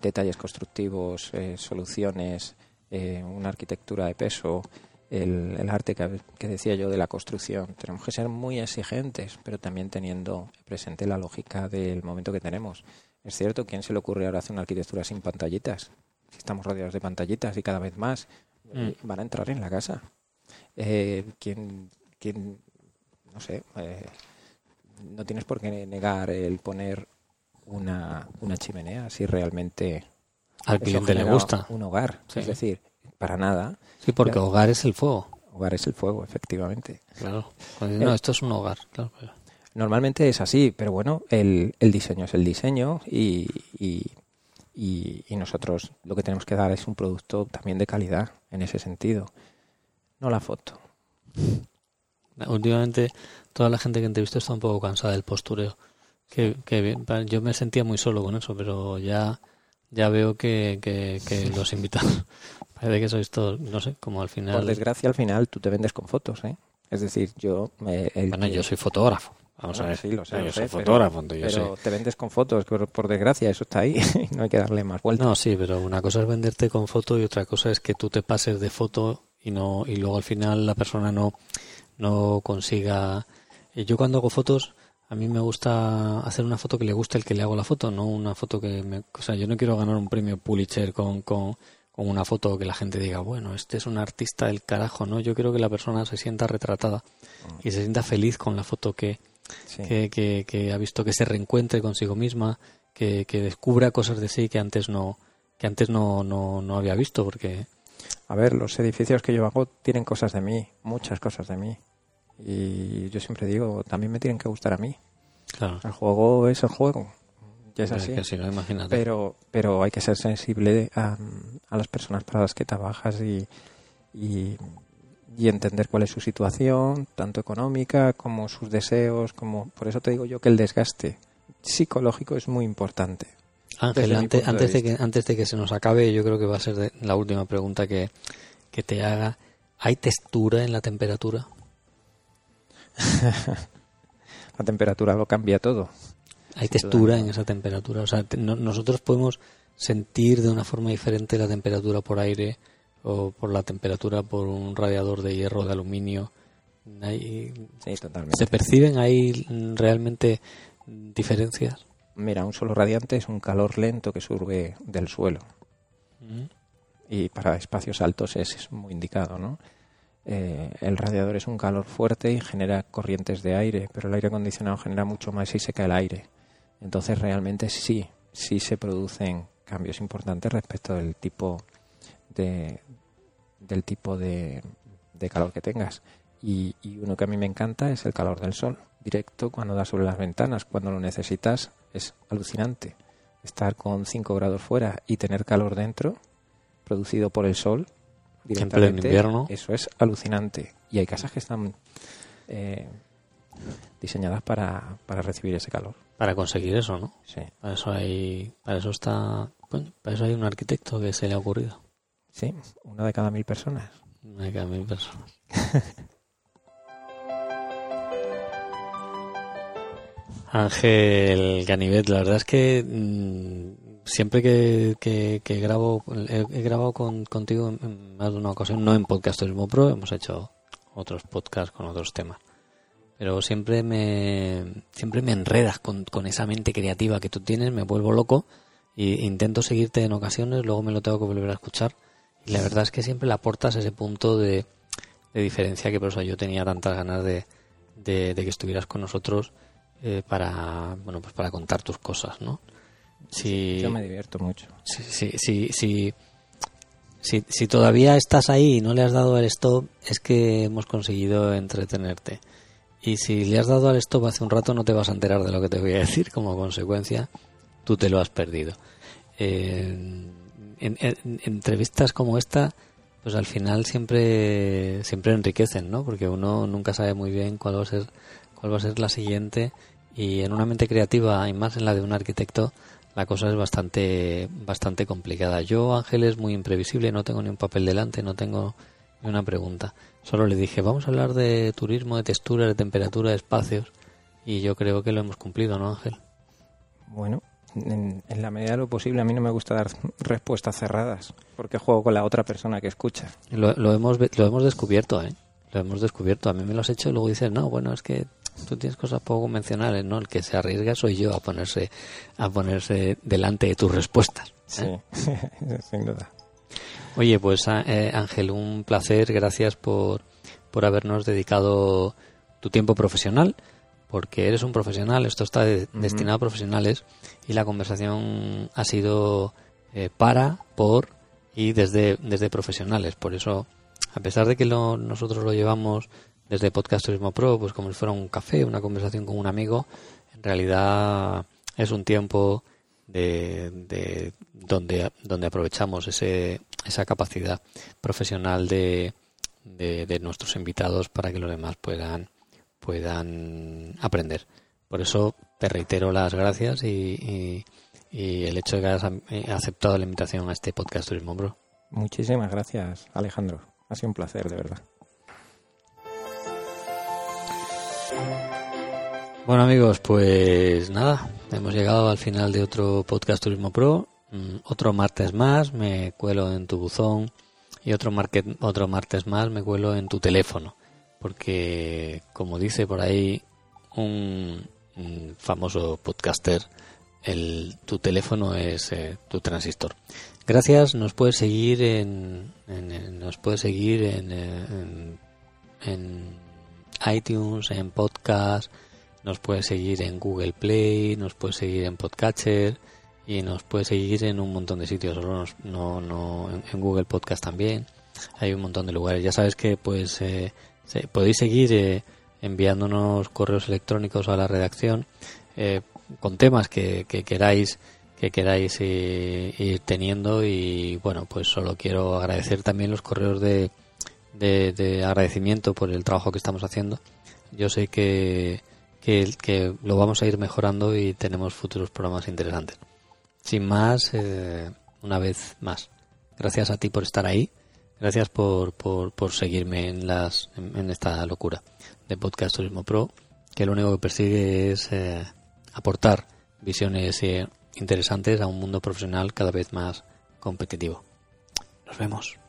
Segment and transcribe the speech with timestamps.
[0.00, 2.56] detalles constructivos, eh, soluciones,
[2.90, 4.62] una arquitectura de peso,
[5.10, 7.74] el, el arte que, que, decía yo de la construcción.
[7.74, 12.84] Tenemos que ser muy exigentes, pero también teniendo presente la lógica del momento que tenemos.
[13.24, 15.90] Es cierto, ¿quién se le ocurre ahora hacer una arquitectura sin pantallitas?
[16.30, 18.28] Si estamos rodeados de pantallitas y cada vez más
[18.72, 19.06] eh, mm.
[19.06, 20.00] van a entrar en la casa.
[20.76, 22.58] Eh, ¿quién, quién,
[23.32, 24.06] no sé, eh,
[25.16, 27.06] no tienes por qué negar el poner
[27.66, 30.04] una, una chimenea si realmente
[30.66, 32.20] al cliente le gusta un hogar.
[32.34, 32.80] Es decir,
[33.18, 33.78] para nada.
[33.98, 35.28] Sí, porque hogar es el fuego.
[35.52, 37.02] Hogar es el fuego, efectivamente.
[37.18, 37.52] Claro.
[37.80, 38.78] No, esto es un hogar.
[38.92, 39.12] Claro,
[39.74, 43.48] Normalmente es así, pero bueno, el, el diseño es el diseño y,
[43.78, 44.10] y,
[45.36, 49.26] nosotros lo que tenemos que dar es un producto también de calidad en ese sentido,
[50.18, 50.78] no la foto.
[52.46, 53.10] Últimamente
[53.54, 55.76] toda la gente que entrevisto está un poco cansada del postureo.
[56.28, 56.96] Que, que
[57.26, 59.40] yo me sentía muy solo con eso, pero ya
[59.90, 62.24] ya veo que, que, que los invitados
[62.74, 64.56] parece que sois todos, no sé, como al final.
[64.56, 66.56] Por desgracia, al final tú te vendes con fotos, ¿eh?
[66.90, 67.70] Es decir, yo.
[67.78, 69.34] Me, bueno, yo soy fotógrafo.
[69.62, 69.96] Vamos a ver.
[69.96, 73.50] Sí, lo sé, yo soy fotógrafo, pero, pero te vendes con fotos, por, por desgracia,
[73.50, 73.96] eso está ahí
[74.30, 75.26] y no hay que darle más vueltas.
[75.26, 78.08] No, sí, pero una cosa es venderte con foto y otra cosa es que tú
[78.08, 81.34] te pases de foto y no y luego al final la persona no
[81.98, 83.26] no consiga.
[83.74, 84.74] Yo cuando hago fotos,
[85.10, 87.64] a mí me gusta hacer una foto que le guste el que le hago la
[87.64, 90.92] foto, no una foto que me, o sea, yo no quiero ganar un premio Pulitzer
[90.92, 91.56] con, con,
[91.90, 95.18] con una foto que la gente diga, bueno, este es un artista del carajo, ¿no?
[95.18, 97.02] Yo quiero que la persona se sienta retratada
[97.64, 99.18] y se sienta feliz con la foto que,
[99.76, 102.60] que, que, ha visto que se reencuentre consigo misma,
[102.94, 105.18] que, que, descubra cosas de sí que antes no
[105.58, 107.66] que antes no, no, no había visto porque
[108.28, 111.76] a ver los edificios que yo hago tienen cosas de mí muchas cosas de mí
[112.44, 114.96] y yo siempre digo también me tienen que gustar a mí
[115.56, 115.80] claro.
[115.84, 117.12] el juego es el juego
[117.74, 118.14] ya es así
[118.88, 121.16] pero pero hay que ser sensible a,
[121.68, 123.46] a las personas para las que trabajas y,
[124.14, 124.56] y
[125.40, 130.10] y entender cuál es su situación, tanto económica como sus deseos, como por eso te
[130.10, 131.18] digo yo que el desgaste
[131.62, 133.26] psicológico es muy importante.
[133.78, 136.56] Ángel, antes, antes de, que, antes de que se nos acabe, yo creo que va
[136.56, 138.10] a ser la última pregunta que,
[138.70, 139.38] que te haga.
[139.78, 141.46] ¿Hay textura en la temperatura?
[144.58, 145.88] la temperatura lo cambia todo.
[146.56, 148.02] Hay textura en esa temperatura.
[148.02, 149.38] O sea, nosotros podemos
[149.76, 152.58] sentir de una forma diferente la temperatura por aire
[153.02, 156.32] o por la temperatura por un radiador de hierro de aluminio.
[158.38, 160.40] ¿Se perciben ahí realmente
[160.86, 161.86] diferencias?
[162.14, 165.40] Mira, un solo radiante es un calor lento que surge del suelo.
[166.20, 166.44] Mm.
[167.08, 169.58] Y para espacios altos es, muy indicado, ¿no?
[170.24, 174.28] Eh, el radiador es un calor fuerte y genera corrientes de aire, pero el aire
[174.28, 176.26] acondicionado genera mucho más y se cae el aire.
[176.80, 181.58] Entonces realmente sí, sí se producen cambios importantes respecto del tipo
[182.34, 182.80] de,
[183.60, 184.62] del tipo de,
[185.30, 186.02] calor que tengas.
[186.42, 189.84] Y, uno que a mí me encanta es el calor del sol, directo cuando da
[189.84, 192.96] sobre las ventanas, cuando lo necesitas, es alucinante.
[193.42, 196.16] Estar con 5 grados fuera y tener calor dentro,
[196.84, 197.86] producido por el sol,
[198.44, 199.46] directamente, invierno.
[199.48, 200.74] eso es alucinante.
[200.90, 201.74] Y hay casas que están
[202.48, 202.88] eh,
[204.00, 205.94] diseñadas para, para recibir ese calor.
[206.16, 207.14] Para conseguir eso, ¿no?
[207.24, 207.40] Sí.
[207.60, 209.50] Para eso hay, para eso está,
[210.02, 211.80] para eso hay un arquitecto que se le ha ocurrido.
[212.30, 213.90] Sí, una de cada mil personas.
[214.22, 215.40] Una de cada mil personas.
[220.52, 224.96] Ángel Ganivet, la verdad es que mm, siempre que,
[225.42, 229.68] que, grabo, he, grabado con, contigo en más de una ocasión, no en Podcast Turismo
[229.68, 230.50] Pro, hemos hecho
[230.94, 232.38] otros podcasts con otros temas.
[233.18, 237.82] Pero siempre me, siempre me enredas con, con esa mente creativa que tú tienes, me
[237.82, 238.46] vuelvo loco
[238.96, 241.94] y intento seguirte en ocasiones, luego me lo tengo que volver a escuchar.
[242.46, 244.64] Y la verdad es que siempre le aportas ese punto de,
[245.34, 247.44] de diferencia que por eso yo tenía tantas ganas de,
[247.96, 249.52] de, que estuvieras con nosotros
[250.02, 252.60] eh, para, bueno, pues para contar tus cosas, ¿no?
[253.30, 254.66] Si, yo me divierto mucho.
[254.84, 256.12] Si, si, si,
[257.20, 260.86] si, si todavía estás ahí y no le has dado al stop, es que hemos
[260.86, 262.40] conseguido entretenerte.
[263.02, 265.42] Y si le has dado al stop hace un rato, no te vas a enterar
[265.42, 266.30] de lo que te voy a decir.
[266.30, 267.28] Como consecuencia,
[267.84, 268.74] tú te lo has perdido.
[269.38, 270.32] en,
[270.80, 272.74] entrevistas como esta,
[273.22, 276.04] pues al final siempre, siempre enriquecen, ¿no?
[276.04, 278.06] Porque uno nunca sabe muy bien cuál va a ser,
[278.54, 279.72] cuál va a ser la siguiente.
[280.14, 282.72] Y en una mente creativa, y más en la de un arquitecto,
[283.14, 285.60] la cosa es bastante, bastante complicada.
[285.62, 288.74] Yo, Ángel, es muy imprevisible, no tengo ni un papel delante, no tengo
[289.22, 289.94] ni una pregunta.
[290.22, 293.92] Solo le dije, vamos a hablar de turismo, de textura, de temperatura, de espacios.
[294.44, 296.16] Y yo creo que lo hemos cumplido, ¿no, Ángel?
[297.08, 297.42] Bueno,
[297.74, 299.88] en, la medida de lo posible, a mí no me gusta dar
[300.20, 303.28] respuestas cerradas, porque juego con la otra persona que escucha.
[303.50, 305.32] Lo, lo, hemos, lo hemos descubierto, ¿eh?
[305.72, 306.50] Lo hemos descubierto.
[306.50, 308.26] A mí me lo has hecho y luego dices, no, bueno, es que
[308.68, 310.18] tú tienes cosas poco convencionales, ¿no?
[310.18, 311.90] El que se arriesga soy yo a ponerse,
[312.36, 314.54] a ponerse delante de tus respuestas.
[314.78, 315.00] ¿eh?
[315.12, 315.32] Sí,
[315.90, 316.30] sin duda.
[317.16, 320.22] Oye, pues eh, Ángel, un placer, gracias por,
[320.70, 322.14] por habernos dedicado
[322.60, 323.56] tu tiempo profesional,
[324.08, 327.04] porque eres un profesional, esto está destinado a profesionales
[327.48, 329.54] y la conversación ha sido
[329.94, 331.08] eh, para, por
[331.54, 333.16] y desde, desde profesionales.
[333.16, 333.66] Por eso,
[334.14, 336.08] a pesar de que lo, nosotros lo llevamos
[336.50, 339.86] desde Podcast Turismo Pro, pues como si fuera un café, una conversación con un amigo,
[340.34, 341.46] en realidad
[341.76, 342.64] es un tiempo
[343.06, 347.62] de, de donde, donde aprovechamos ese, esa capacidad
[348.00, 349.14] profesional de,
[349.64, 352.28] de, nuestros invitados para que los demás puedan,
[352.80, 354.46] puedan aprender.
[354.88, 357.64] Por eso te reitero las gracias y,
[358.10, 359.12] y, el hecho de que hayas
[359.48, 361.56] aceptado la invitación a este podcast Turismo Pro.
[361.90, 363.60] Muchísimas gracias, Alejandro.
[363.88, 364.80] Ha sido un placer, de verdad.
[369.46, 374.08] Bueno amigos, pues nada, hemos llegado al final de otro podcast Turismo Pro.
[374.30, 377.30] Mm, otro martes más me cuelo en tu buzón
[377.84, 378.12] y otro,
[378.60, 380.76] otro martes más me cuelo en tu teléfono.
[381.18, 383.42] Porque, como dice por ahí
[383.96, 384.68] un,
[385.38, 386.62] famoso podcaster,
[387.22, 389.94] el, tu teléfono es eh, tu transistor.
[390.46, 392.52] Gracias, nos puedes seguir en,
[393.18, 395.18] nos puedes seguir en, en,
[395.82, 396.49] en
[397.06, 398.70] iTunes, en podcast,
[399.22, 402.78] nos puede seguir en Google Play, nos puede seguir en Podcatcher
[403.26, 405.18] y nos puede seguir en un montón de sitios,
[405.62, 407.86] no, no en, Google Podcast también.
[408.38, 409.22] Hay un montón de lugares.
[409.22, 410.52] Ya sabes que pues eh,
[411.12, 412.02] podéis seguir eh,
[412.42, 415.06] enviándonos correos electrónicos a la redacción
[415.56, 415.82] eh,
[416.18, 417.78] con temas que, que queráis
[418.18, 423.70] que queráis ir teniendo y bueno pues solo quiero agradecer también los correos de,
[424.32, 426.98] de agradecimiento por el trabajo que estamos haciendo.
[427.52, 428.62] Yo sé que
[429.00, 432.78] que, lo vamos a ir mejorando y tenemos futuros programas interesantes.
[433.42, 434.70] Sin más, eh,
[435.02, 435.90] una vez más,
[436.38, 437.50] gracias a ti por estar ahí,
[437.98, 441.62] gracias por, por, por seguirme en, las, en, esta locura
[442.08, 443.10] de Podcast Turismo Pro,
[443.54, 445.24] que lo único que persigue es eh,
[445.72, 446.26] aportar
[446.60, 450.04] visiones eh, interesantes a un mundo profesional cada vez más
[450.38, 451.02] competitivo.
[451.86, 452.39] Nos vemos.